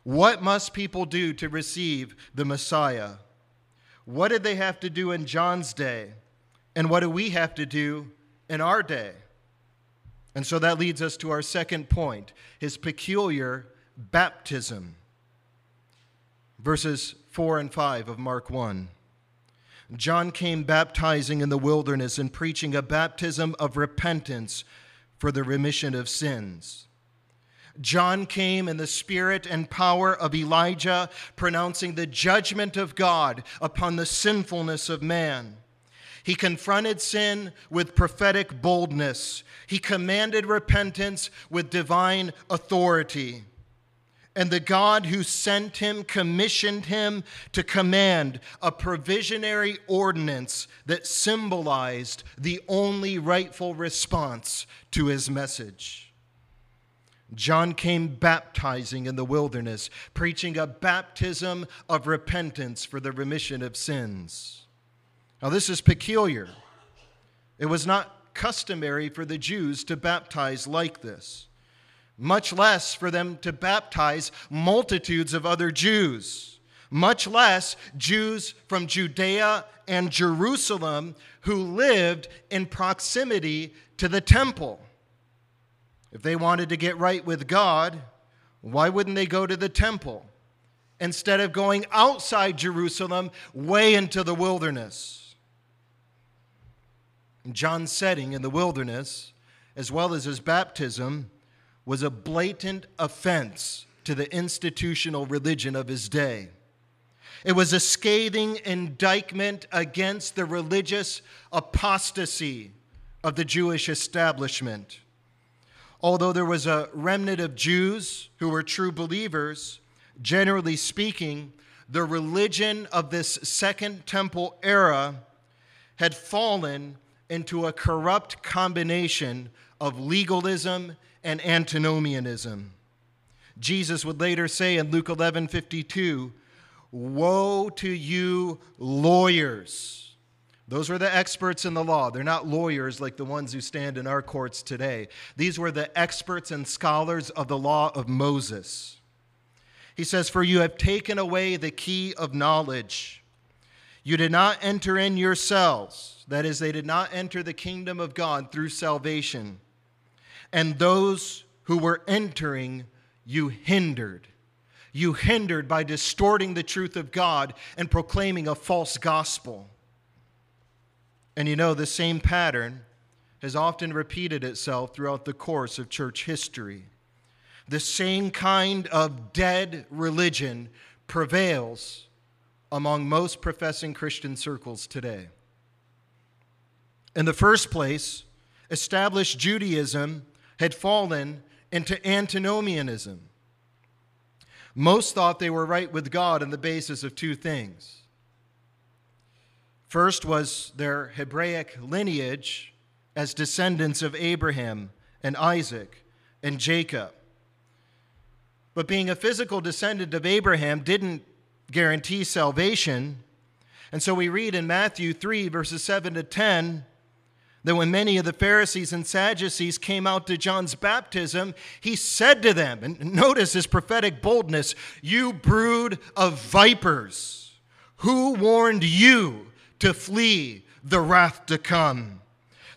What 0.03 0.43
must 0.43 0.75
people 0.75 1.05
do 1.05 1.33
to 1.35 1.49
receive 1.49 2.17
the 2.35 2.45
Messiah? 2.45 3.13
What 4.05 4.29
did 4.29 4.43
they 4.43 4.57
have 4.57 4.81
to 4.81 4.91
do 4.91 5.13
in 5.13 5.27
John's 5.27 5.73
day? 5.73 6.13
And 6.75 6.91
what 6.91 7.01
do 7.01 7.11
we 7.11 7.31
have 7.31 7.55
to 7.57 7.67
do 7.67 8.11
in 8.49 8.61
our 8.61 8.83
day? 8.83 9.13
And 10.35 10.47
so 10.47 10.59
that 10.59 10.79
leads 10.79 11.03
us 11.03 11.17
to 11.19 11.31
our 11.31 11.43
second 11.43 11.91
point 11.91 12.33
his 12.59 12.77
peculiar 12.77 13.67
baptism. 13.97 14.97
Verses 16.59 17.15
4 17.31 17.59
and 17.59 17.73
5 17.73 18.09
of 18.09 18.19
Mark 18.19 18.51
1. 18.51 18.89
John 19.95 20.31
came 20.31 20.63
baptizing 20.63 21.43
in 21.43 21.51
the 21.51 21.59
wilderness 21.59 22.19
and 22.19 22.33
preaching 22.33 22.75
a 22.75 22.83
baptism 22.83 23.55
of 23.59 23.77
repentance 23.77 24.65
for 25.19 25.31
the 25.31 25.45
remission 25.45 25.95
of 25.95 26.09
sins. 26.09 26.87
John 27.81 28.27
came 28.27 28.69
in 28.69 28.77
the 28.77 28.87
spirit 28.87 29.47
and 29.47 29.71
power 29.71 30.15
of 30.15 30.35
Elijah, 30.35 31.09
pronouncing 31.37 31.95
the 31.95 32.07
judgment 32.07 32.77
of 32.77 32.95
God 32.95 33.43
upon 33.61 33.97
the 33.97 34.07
sinfulness 34.07 34.89
of 34.89 35.03
man. 35.03 35.57
He 36.23 36.35
confronted 36.35 37.01
sin 37.01 37.53
with 37.71 37.97
prophetic 37.97 38.63
boldness. 38.63 39.43
He 39.67 39.79
commanded 39.79 40.47
repentance 40.47 41.31
with 41.51 41.71
divine 41.71 42.33
authority. 42.49 43.45
And 44.35 44.51
the 44.51 44.61
God 44.61 45.07
who 45.07 45.23
sent 45.25 45.79
him 45.79 46.05
commissioned 46.05 46.87
him 46.87 47.25
to 47.53 47.63
command 47.63 48.41
a 48.63 48.73
provisionary 48.73 49.79
ordinance 49.89 50.69
that 50.87 51.07
symbolized 51.07 52.23
the 52.39 52.61
only 52.69 53.19
rightful 53.19 53.75
response 53.75 54.67
to 54.93 55.07
his 55.07 55.29
message. 55.29 56.12
John 57.35 57.73
came 57.73 58.09
baptizing 58.09 59.07
in 59.07 59.17
the 59.17 59.25
wilderness, 59.25 59.91
preaching 60.15 60.59
a 60.59 60.67
baptism 60.67 61.67
of 61.89 62.07
repentance 62.07 62.85
for 62.85 63.01
the 63.01 63.13
remission 63.13 63.63
of 63.63 63.77
sins. 63.77 64.67
Now, 65.43 65.49
this 65.49 65.69
is 65.69 65.81
peculiar. 65.81 66.49
It 67.59 67.67
was 67.67 67.87
not 67.87 68.35
customary 68.35 69.09
for 69.09 69.25
the 69.25 69.39
Jews 69.39 69.85
to 69.85 69.97
baptize 69.97 70.67
like 70.67 71.01
this, 71.01 71.49
much 72.17 72.53
less 72.53 72.95
for 72.95 73.11
them 73.11 73.39
to 73.39 73.53
baptize 73.53 74.33
multitudes 74.51 75.35
of 75.35 75.47
other 75.47 75.71
Jews, 75.71 76.61
much 76.91 77.27
less 77.27 77.77
Jews 77.97 78.55
from 78.69 78.87
Judea 78.87 79.65
and 79.89 80.11
Jerusalem 80.11 81.15
who 81.43 81.57
lived 81.57 82.29
in 82.51 82.67
proximity 82.67 83.75
to 83.97 84.09
the 84.09 84.21
temple. 84.21 84.81
If 86.13 86.23
they 86.23 86.37
wanted 86.37 86.69
to 86.69 86.77
get 86.77 86.99
right 86.99 87.25
with 87.25 87.49
God, 87.49 88.01
why 88.61 88.89
wouldn't 88.89 89.17
they 89.17 89.27
go 89.27 89.47
to 89.47 89.57
the 89.57 89.69
temple 89.69 90.27
instead 91.01 91.41
of 91.41 91.53
going 91.53 91.87
outside 91.91 92.59
Jerusalem 92.59 93.31
way 93.55 93.95
into 93.95 94.23
the 94.23 94.35
wilderness? 94.35 95.35
John's 97.51 97.91
setting 97.91 98.35
in 98.35 98.43
the 98.43 98.51
wilderness, 98.51 99.33
as 99.75 99.91
well 99.91 100.15
as 100.15 100.25
his 100.25 100.39
baptism, 100.39 101.31
was 101.85 102.03
a 102.03 102.11
blatant 102.11 102.87
offense 102.99 103.87
to 104.05 104.15
the 104.15 104.33
institutional 104.33 105.27
religion 105.27 105.75
of 105.75 105.89
his 105.89 106.09
day. 106.09 106.51
It 107.45 107.53
was 107.53 107.73
a 107.73 107.81
scathing 107.81 108.61
indictment 108.65 109.67
against 109.73 110.37
the 110.37 110.45
religious 110.45 111.23
apostasy 111.53 112.73
of 113.25 113.35
the 113.35 113.45
Jewish 113.45 113.89
establishment. 113.89 115.01
Although 116.03 116.33
there 116.33 116.45
was 116.45 116.67
a 116.67 116.89
remnant 116.93 117.41
of 117.41 117.55
Jews 117.55 118.29
who 118.39 118.49
were 118.49 118.63
true 118.63 118.91
believers, 118.91 119.79
generally 120.21 120.77
speaking, 120.77 121.53
the 121.89 122.05
religion 122.05 122.89
of 122.93 123.11
this 123.11 123.39
Second 123.43 124.07
Temple 124.07 124.57
era 124.63 125.23
had 125.97 126.15
fallen 126.15 126.97
into 127.29 127.67
a 127.67 127.73
corrupt 127.73 128.43
combination 128.43 129.51
of 129.81 130.01
legalism 130.01 130.97
and 131.23 131.45
antinomianism. 131.47 132.73
Jesus 133.59 134.05
would 134.05 134.21
later 134.21 134.49
say 134.49 134.79
in 134.79 134.91
Luke 134.91 135.09
11 135.09 135.49
52, 135.49 136.33
Woe 136.91 137.69
to 137.71 137.89
you, 137.89 138.59
lawyers! 138.79 140.12
Those 140.73 140.89
were 140.89 140.97
the 140.97 141.15
experts 141.15 141.67
in 141.67 141.75
the 141.75 141.85
law. 141.85 142.09
They're 142.09 142.25
not 142.25 142.49
lawyers 142.49 142.99
like 142.99 143.19
the 143.19 143.27
ones 143.27 143.53
who 143.53 143.61
stand 143.61 143.99
in 143.99 144.07
our 144.07 144.23
courts 144.23 144.63
today. 144.63 145.09
These 145.37 145.59
were 145.59 145.71
the 145.71 145.97
experts 145.99 146.51
and 146.51 146.67
scholars 146.67 147.29
of 147.29 147.47
the 147.47 147.59
law 147.59 147.93
of 147.95 148.09
Moses. 148.09 148.99
He 149.95 150.05
says, 150.05 150.31
For 150.31 150.43
you 150.43 150.61
have 150.61 150.79
taken 150.79 151.19
away 151.19 151.57
the 151.57 151.71
key 151.71 152.15
of 152.15 152.33
knowledge. 152.33 153.23
You 154.03 154.17
did 154.17 154.33
not 154.33 154.57
enter 154.63 154.97
in 154.97 155.19
yourselves. 155.19 156.25
That 156.29 156.47
is, 156.47 156.59
they 156.59 156.73
did 156.73 156.87
not 156.87 157.11
enter 157.13 157.43
the 157.43 157.53
kingdom 157.53 158.01
of 158.01 158.15
God 158.15 158.51
through 158.51 158.71
salvation. 158.71 159.61
And 160.55 160.79
those 160.79 161.45
who 161.65 161.77
were 161.77 162.01
entering, 162.09 162.85
you 163.27 163.49
hindered. 163.49 164.27
You 164.95 165.13
hindered 165.13 165.69
by 165.69 165.83
distorting 165.83 166.55
the 166.55 166.63
truth 166.63 166.97
of 166.97 167.13
God 167.13 167.53
and 167.77 167.91
proclaiming 167.91 168.49
a 168.49 168.55
false 168.55 168.97
gospel. 168.97 169.69
And 171.37 171.49
you 171.49 171.57
know, 171.57 171.75
the 171.75 171.87
same 171.87 172.21
pattern 172.21 172.83
has 173.41 173.57
often 173.57 173.93
repeated 173.93 174.45
itself 174.45 174.95
throughout 174.95 175.25
the 175.25 175.33
course 175.33 175.79
of 175.79 175.89
church 175.89 176.25
history. 176.25 176.85
The 177.69 177.81
same 177.81 178.31
kind 178.31 178.87
of 178.89 179.33
dead 179.33 179.87
religion 179.91 180.69
prevails 181.07 182.07
among 182.71 183.09
most 183.09 183.41
professing 183.41 183.95
Christian 183.95 184.37
circles 184.37 184.87
today. 184.87 185.29
In 187.15 187.25
the 187.25 187.33
first 187.33 187.71
place, 187.71 188.25
established 188.71 189.39
Judaism 189.39 190.25
had 190.59 190.75
fallen 190.75 191.43
into 191.71 192.07
antinomianism. 192.07 193.29
Most 194.75 195.15
thought 195.15 195.39
they 195.39 195.51
were 195.51 195.67
right 195.67 195.93
with 195.93 196.11
God 196.11 196.43
on 196.43 196.51
the 196.51 196.59
basis 196.59 197.03
of 197.03 197.15
two 197.15 197.35
things 197.35 198.02
First 199.93 200.25
was 200.25 200.73
their 200.75 201.09
Hebraic 201.17 201.77
lineage 201.79 202.73
as 203.15 203.35
descendants 203.35 204.01
of 204.01 204.15
Abraham 204.15 204.89
and 205.23 205.37
Isaac 205.37 206.07
and 206.43 206.59
Jacob. 206.59 207.13
But 208.73 208.87
being 208.87 209.11
a 209.11 209.15
physical 209.15 209.61
descendant 209.61 210.15
of 210.15 210.25
Abraham 210.25 210.81
didn't 210.81 211.25
guarantee 211.71 212.25
salvation. 212.25 213.23
And 213.93 214.03
so 214.03 214.15
we 214.15 214.31
read 214.31 214.55
in 214.55 214.67
Matthew 214.67 215.13
3, 215.13 215.49
verses 215.49 215.85
7 215.85 216.15
to 216.15 216.23
10, 216.23 216.87
that 217.65 217.77
when 217.77 217.91
many 217.91 218.17
of 218.17 218.25
the 218.25 218.33
Pharisees 218.33 218.95
and 218.95 219.07
Sadducees 219.07 219.77
came 219.77 220.07
out 220.07 220.27
to 220.29 220.39
John's 220.39 220.75
baptism, 220.75 221.55
he 221.83 221.97
said 221.97 222.43
to 222.45 222.55
them, 222.55 222.83
and 222.83 223.13
notice 223.13 223.53
his 223.53 223.67
prophetic 223.67 224.23
boldness, 224.23 224.75
You 225.03 225.35
brood 225.35 225.99
of 226.17 226.41
vipers, 226.41 227.59
who 227.97 228.33
warned 228.33 228.85
you 228.85 229.49
to 229.83 229.93
flee 229.93 230.65
the 230.85 231.01
wrath 231.01 231.45
to 231.47 231.59
come? 231.59 232.21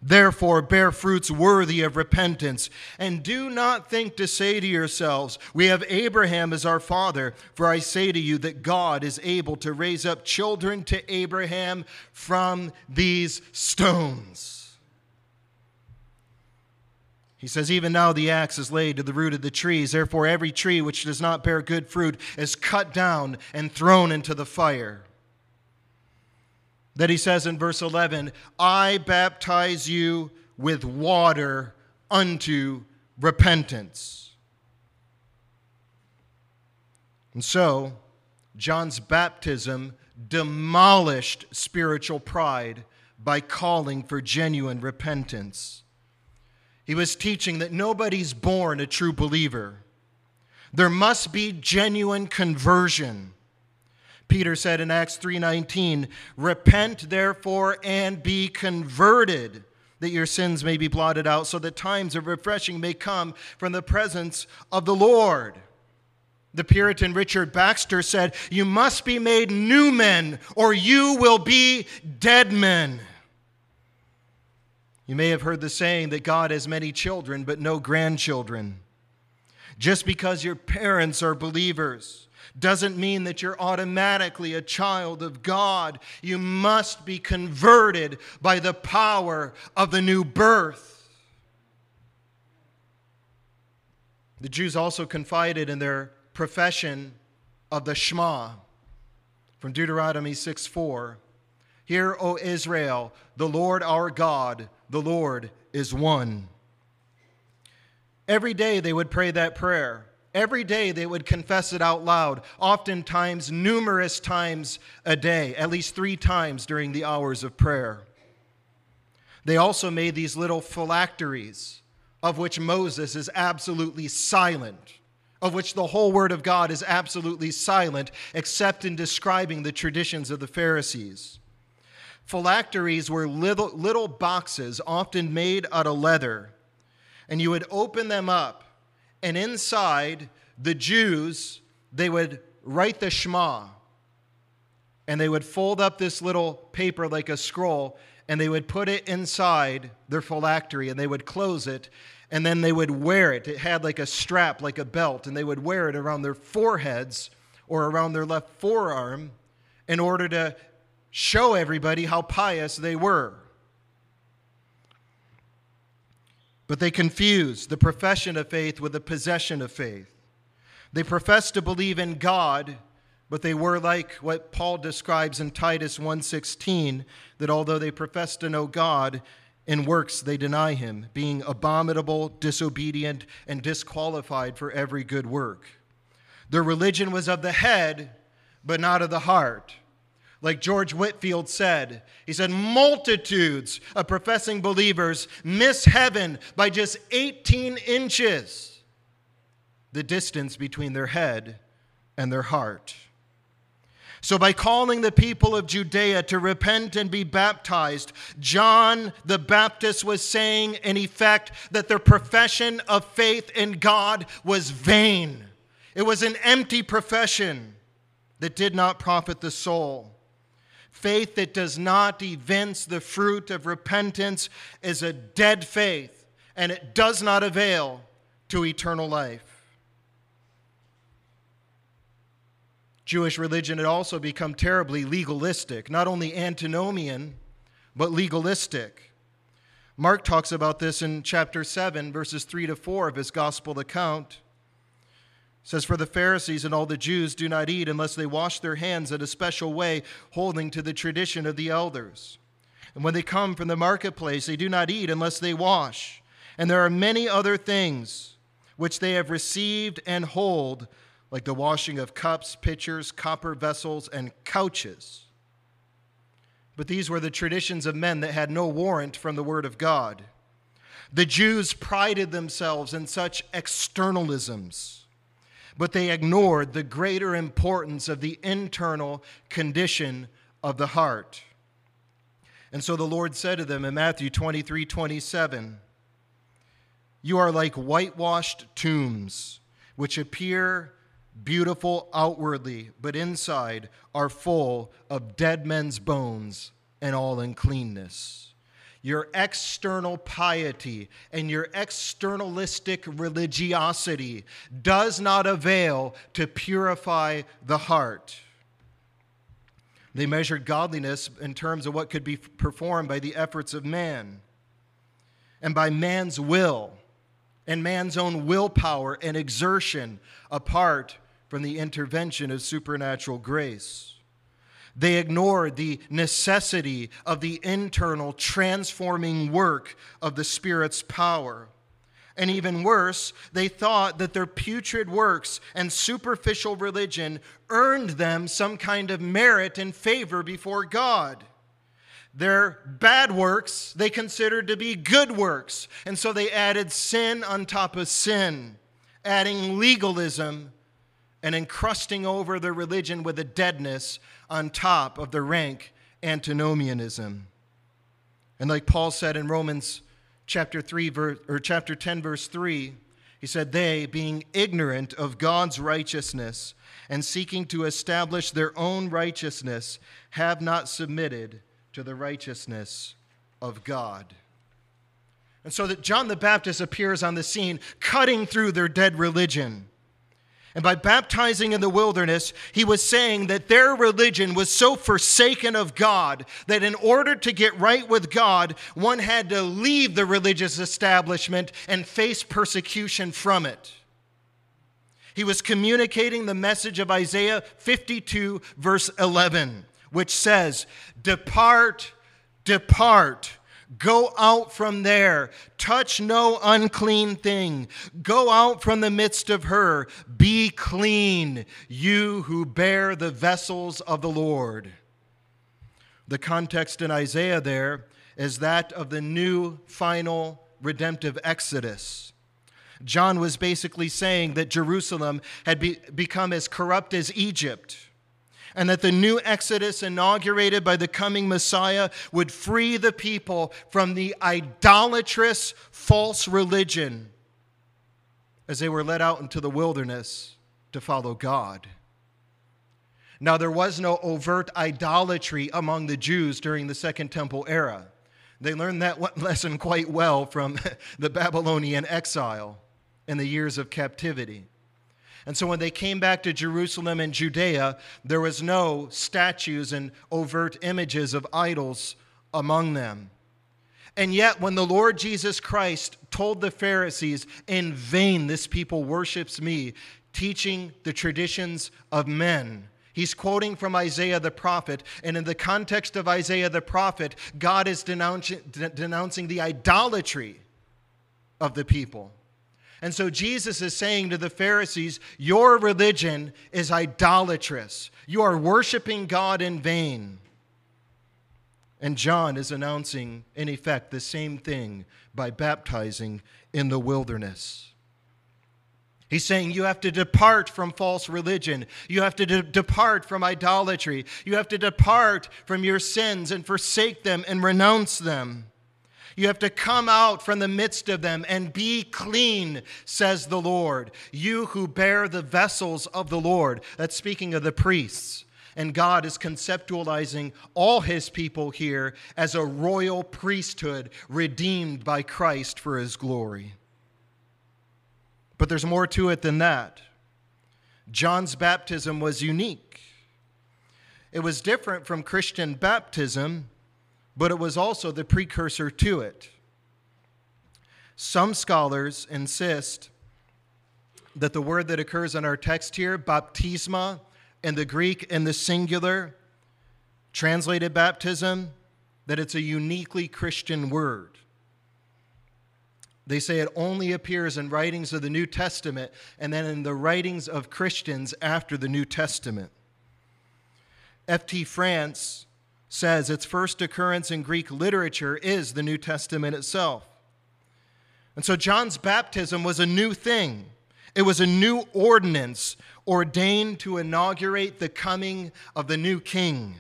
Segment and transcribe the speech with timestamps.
[0.02, 2.70] Therefore, bear fruits worthy of repentance.
[3.00, 7.34] And do not think to say to yourselves, We have Abraham as our father.
[7.54, 11.86] For I say to you that God is able to raise up children to Abraham
[12.12, 14.78] from these stones.
[17.38, 19.92] He says, Even now the axe is laid to the root of the trees.
[19.92, 24.34] Therefore, every tree which does not bear good fruit is cut down and thrown into
[24.34, 25.05] the fire
[26.96, 31.76] that he says in verse 11, I baptize you with water
[32.10, 32.84] unto
[33.20, 34.32] repentance.
[37.34, 37.94] And so,
[38.56, 39.94] John's baptism
[40.30, 42.86] demolished spiritual pride
[43.22, 45.84] by calling for genuine repentance.
[46.86, 49.80] He was teaching that nobody's born a true believer.
[50.74, 53.35] There must be genuine conversion.
[54.28, 59.64] Peter said in Acts 3:19, "Repent therefore and be converted,
[60.00, 63.72] that your sins may be blotted out, so that times of refreshing may come from
[63.72, 65.60] the presence of the Lord."
[66.54, 71.86] The Puritan Richard Baxter said, "You must be made new men or you will be
[72.20, 73.02] dead men."
[75.06, 78.80] You may have heard the saying that God has many children but no grandchildren.
[79.78, 82.25] Just because your parents are believers
[82.58, 86.00] doesn't mean that you're automatically a child of God.
[86.22, 91.10] You must be converted by the power of the new birth.
[94.40, 97.14] The Jews also confided in their profession
[97.72, 98.52] of the Shema
[99.60, 101.18] from Deuteronomy 6 4.
[101.86, 106.48] Hear, O Israel, the Lord our God, the Lord is one.
[108.28, 110.06] Every day they would pray that prayer.
[110.36, 115.96] Every day they would confess it out loud, oftentimes numerous times a day, at least
[115.96, 118.02] three times during the hours of prayer.
[119.46, 121.82] They also made these little phylacteries,
[122.22, 124.96] of which Moses is absolutely silent,
[125.42, 130.32] of which the whole Word of God is absolutely silent, except in describing the traditions
[130.32, 131.40] of the Pharisees.
[132.26, 136.50] Phylacteries were little, little boxes, often made out of leather,
[137.30, 138.65] and you would open them up
[139.26, 140.30] and inside,
[140.62, 141.60] the Jews,
[141.92, 143.70] they would write the Shema.
[145.08, 148.88] And they would fold up this little paper like a scroll, and they would put
[148.88, 151.90] it inside their phylactery, and they would close it,
[152.30, 153.48] and then they would wear it.
[153.48, 156.36] It had like a strap, like a belt, and they would wear it around their
[156.36, 157.32] foreheads
[157.68, 159.32] or around their left forearm
[159.88, 160.56] in order to
[161.10, 163.34] show everybody how pious they were.
[166.68, 170.12] But they confused the profession of faith with the possession of faith.
[170.94, 172.78] They professed to believe in God,
[173.30, 177.06] but they were like what Paul describes in Titus 1:16
[177.38, 179.22] that although they profess to know God,
[179.68, 185.66] in works they deny him, being abominable, disobedient, and disqualified for every good work.
[186.50, 188.12] Their religion was of the head,
[188.64, 189.76] but not of the heart.
[190.46, 197.78] Like George Whitefield said, he said, multitudes of professing believers miss heaven by just 18
[197.78, 198.84] inches,
[199.92, 201.58] the distance between their head
[202.16, 202.96] and their heart.
[204.22, 210.04] So, by calling the people of Judea to repent and be baptized, John the Baptist
[210.04, 215.44] was saying, in effect, that their profession of faith in God was vain.
[215.96, 217.74] It was an empty profession
[218.42, 220.15] that did not profit the soul.
[220.96, 224.50] Faith that does not evince the fruit of repentance
[224.82, 226.26] is a dead faith,
[226.56, 228.02] and it does not avail
[228.48, 229.66] to eternal life.
[233.04, 237.36] Jewish religion had also become terribly legalistic, not only antinomian,
[237.94, 239.12] but legalistic.
[239.98, 244.40] Mark talks about this in chapter 7, verses 3 to 4 of his gospel account
[245.66, 248.76] says, For the Pharisees and all the Jews do not eat unless they wash their
[248.76, 252.38] hands in a special way, holding to the tradition of the elders.
[252.94, 256.22] And when they come from the marketplace, they do not eat unless they wash.
[256.58, 258.38] And there are many other things
[258.78, 260.88] which they have received and hold,
[261.32, 265.24] like the washing of cups, pitchers, copper vessels, and couches.
[266.78, 269.80] But these were the traditions of men that had no warrant from the Word of
[269.80, 270.26] God.
[271.12, 275.05] The Jews prided themselves in such externalisms
[275.78, 280.28] but they ignored the greater importance of the internal condition
[280.64, 281.44] of the heart.
[282.72, 285.80] And so the Lord said to them in Matthew 23 27,
[287.22, 289.60] You are like whitewashed tombs,
[289.96, 290.94] which appear
[291.44, 296.72] beautiful outwardly, but inside are full of dead men's bones
[297.02, 298.55] and all uncleanness.
[299.06, 304.46] Your external piety and your externalistic religiosity
[304.82, 308.36] does not avail to purify the heart.
[310.16, 314.42] They measured godliness in terms of what could be performed by the efforts of man
[315.62, 316.92] and by man's will
[317.68, 321.16] and man's own willpower and exertion apart
[321.48, 324.15] from the intervention of supernatural grace.
[324.96, 331.68] They ignored the necessity of the internal transforming work of the Spirit's power.
[332.38, 337.40] And even worse, they thought that their putrid works and superficial religion
[337.70, 341.44] earned them some kind of merit and favor before God.
[342.34, 347.66] Their bad works they considered to be good works, and so they added sin on
[347.66, 348.78] top of sin,
[349.24, 350.74] adding legalism
[351.46, 354.18] and encrusting over their religion with a deadness
[354.50, 355.94] on top of the rank
[356.24, 357.46] antinomianism.
[358.60, 360.02] And like Paul said in Romans
[360.48, 362.96] chapter 3 verse, or chapter 10 verse 3,
[363.40, 366.74] he said they being ignorant of God's righteousness
[367.10, 370.00] and seeking to establish their own righteousness
[370.32, 371.62] have not submitted
[371.94, 373.14] to the righteousness
[373.62, 374.34] of God.
[375.64, 379.90] And so that John the Baptist appears on the scene cutting through their dead religion
[380.76, 385.74] and by baptizing in the wilderness, he was saying that their religion was so forsaken
[385.74, 390.26] of God that in order to get right with God, one had to leave the
[390.26, 393.94] religious establishment and face persecution from it.
[395.34, 400.88] He was communicating the message of Isaiah 52, verse 11, which says,
[401.22, 402.12] Depart,
[402.66, 403.52] depart
[403.98, 405.52] Go out from there.
[405.78, 407.88] Touch no unclean thing.
[408.22, 410.08] Go out from the midst of her.
[410.38, 414.92] Be clean, you who bear the vessels of the Lord.
[416.28, 418.06] The context in Isaiah there
[418.36, 422.34] is that of the new final redemptive exodus.
[423.04, 427.98] John was basically saying that Jerusalem had be, become as corrupt as Egypt
[428.76, 434.14] and that the new Exodus, inaugurated by the coming Messiah, would free the people from
[434.14, 437.32] the idolatrous false religion
[438.68, 440.56] as they were led out into the wilderness
[440.92, 441.88] to follow God.
[443.40, 448.08] Now, there was no overt idolatry among the Jews during the Second Temple era.
[448.62, 450.80] They learned that lesson quite well from
[451.20, 452.80] the Babylonian exile
[453.28, 454.66] and the years of captivity.
[455.46, 460.12] And so when they came back to Jerusalem and Judea, there was no statues and
[460.32, 462.16] overt images of idols
[462.54, 463.30] among them.
[464.18, 469.62] And yet, when the Lord Jesus Christ told the Pharisees, In vain this people worships
[469.62, 469.94] me,
[470.32, 475.02] teaching the traditions of men, He's quoting from Isaiah the prophet.
[475.24, 478.60] And in the context of Isaiah the prophet, God is denouncing,
[478.94, 480.60] denouncing the idolatry
[481.62, 482.34] of the people.
[483.02, 488.10] And so Jesus is saying to the Pharisees, Your religion is idolatrous.
[488.26, 490.40] You are worshiping God in vain.
[492.02, 496.42] And John is announcing, in effect, the same thing by baptizing
[496.74, 497.94] in the wilderness.
[499.30, 501.88] He's saying you have to depart from false religion.
[502.08, 504.26] You have to de- depart from idolatry.
[504.46, 508.68] You have to depart from your sins and forsake them and renounce them.
[509.36, 513.60] You have to come out from the midst of them and be clean, says the
[513.60, 514.12] Lord.
[514.32, 516.82] You who bear the vessels of the Lord.
[516.96, 518.46] That's speaking of the priests.
[518.78, 525.80] And God is conceptualizing all his people here as a royal priesthood redeemed by Christ
[525.80, 526.74] for his glory.
[528.58, 530.02] But there's more to it than that.
[531.12, 533.02] John's baptism was unique.
[534.32, 536.70] It was different from Christian baptism
[537.38, 539.50] but it was also the precursor to it.
[541.16, 543.10] Some scholars insist
[544.36, 547.22] that the word that occurs in our text here, baptisma,
[547.64, 549.36] in the Greek in the singular,
[550.34, 551.72] translated baptism,
[552.26, 554.38] that it's a uniquely Christian word.
[556.28, 559.94] They say it only appears in writings of the New Testament and then in the
[559.94, 562.72] writings of Christians after the New Testament.
[564.28, 564.64] R.T.
[564.64, 565.46] France
[565.96, 570.04] says its first occurrence in Greek literature is the New Testament itself.
[571.38, 573.68] And so John's baptism was a new thing.
[574.14, 579.76] It was a new ordinance ordained to inaugurate the coming of the new king.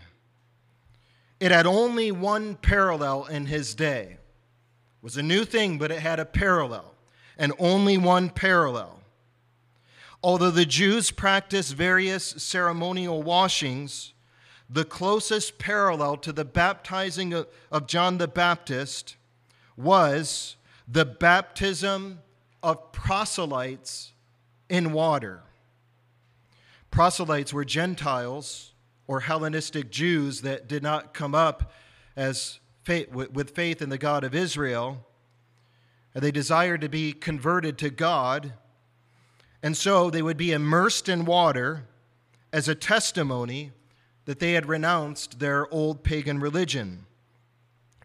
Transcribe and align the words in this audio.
It 1.41 1.51
had 1.51 1.67
only 1.67 2.13
one 2.13 2.55
parallel 2.55 3.25
in 3.25 3.47
his 3.47 3.75
day. 3.75 4.03
It 4.11 4.19
was 5.01 5.17
a 5.17 5.23
new 5.23 5.43
thing, 5.43 5.77
but 5.77 5.91
it 5.91 5.99
had 5.99 6.21
a 6.21 6.25
parallel, 6.25 6.95
and 7.37 7.51
only 7.59 7.97
one 7.97 8.29
parallel. 8.29 9.01
Although 10.23 10.51
the 10.51 10.65
Jews 10.65 11.11
practiced 11.11 11.73
various 11.73 12.25
ceremonial 12.37 13.21
washings, 13.21 14.13
the 14.69 14.85
closest 14.85 15.57
parallel 15.57 16.17
to 16.17 16.31
the 16.31 16.45
baptizing 16.45 17.33
of 17.71 17.87
John 17.87 18.17
the 18.17 18.27
Baptist 18.27 19.15
was 19.77 20.55
the 20.87 21.05
baptism 21.05 22.19
of 22.63 22.91
proselytes 22.91 24.13
in 24.69 24.91
water. 24.91 25.41
Proselytes 26.89 27.53
were 27.53 27.65
Gentiles 27.65 28.73
or 29.07 29.19
Hellenistic 29.21 29.91
Jews 29.91 30.41
that 30.41 30.67
did 30.67 30.81
not 30.81 31.13
come 31.13 31.35
up 31.35 31.71
as 32.15 32.59
faith, 32.83 33.11
with 33.11 33.51
faith 33.51 33.81
in 33.81 33.89
the 33.89 33.97
God 33.97 34.23
of 34.23 34.33
Israel. 34.33 35.05
And 36.13 36.23
they 36.23 36.31
desired 36.31 36.81
to 36.81 36.89
be 36.89 37.13
converted 37.13 37.77
to 37.79 37.89
God. 37.89 38.53
And 39.61 39.75
so 39.75 40.09
they 40.09 40.21
would 40.21 40.37
be 40.37 40.53
immersed 40.53 41.09
in 41.09 41.25
water 41.25 41.83
as 42.53 42.67
a 42.67 42.75
testimony 42.75 43.71
that 44.25 44.39
they 44.39 44.53
had 44.53 44.65
renounced 44.65 45.39
their 45.39 45.71
old 45.73 46.03
pagan 46.03 46.39
religion 46.39 47.05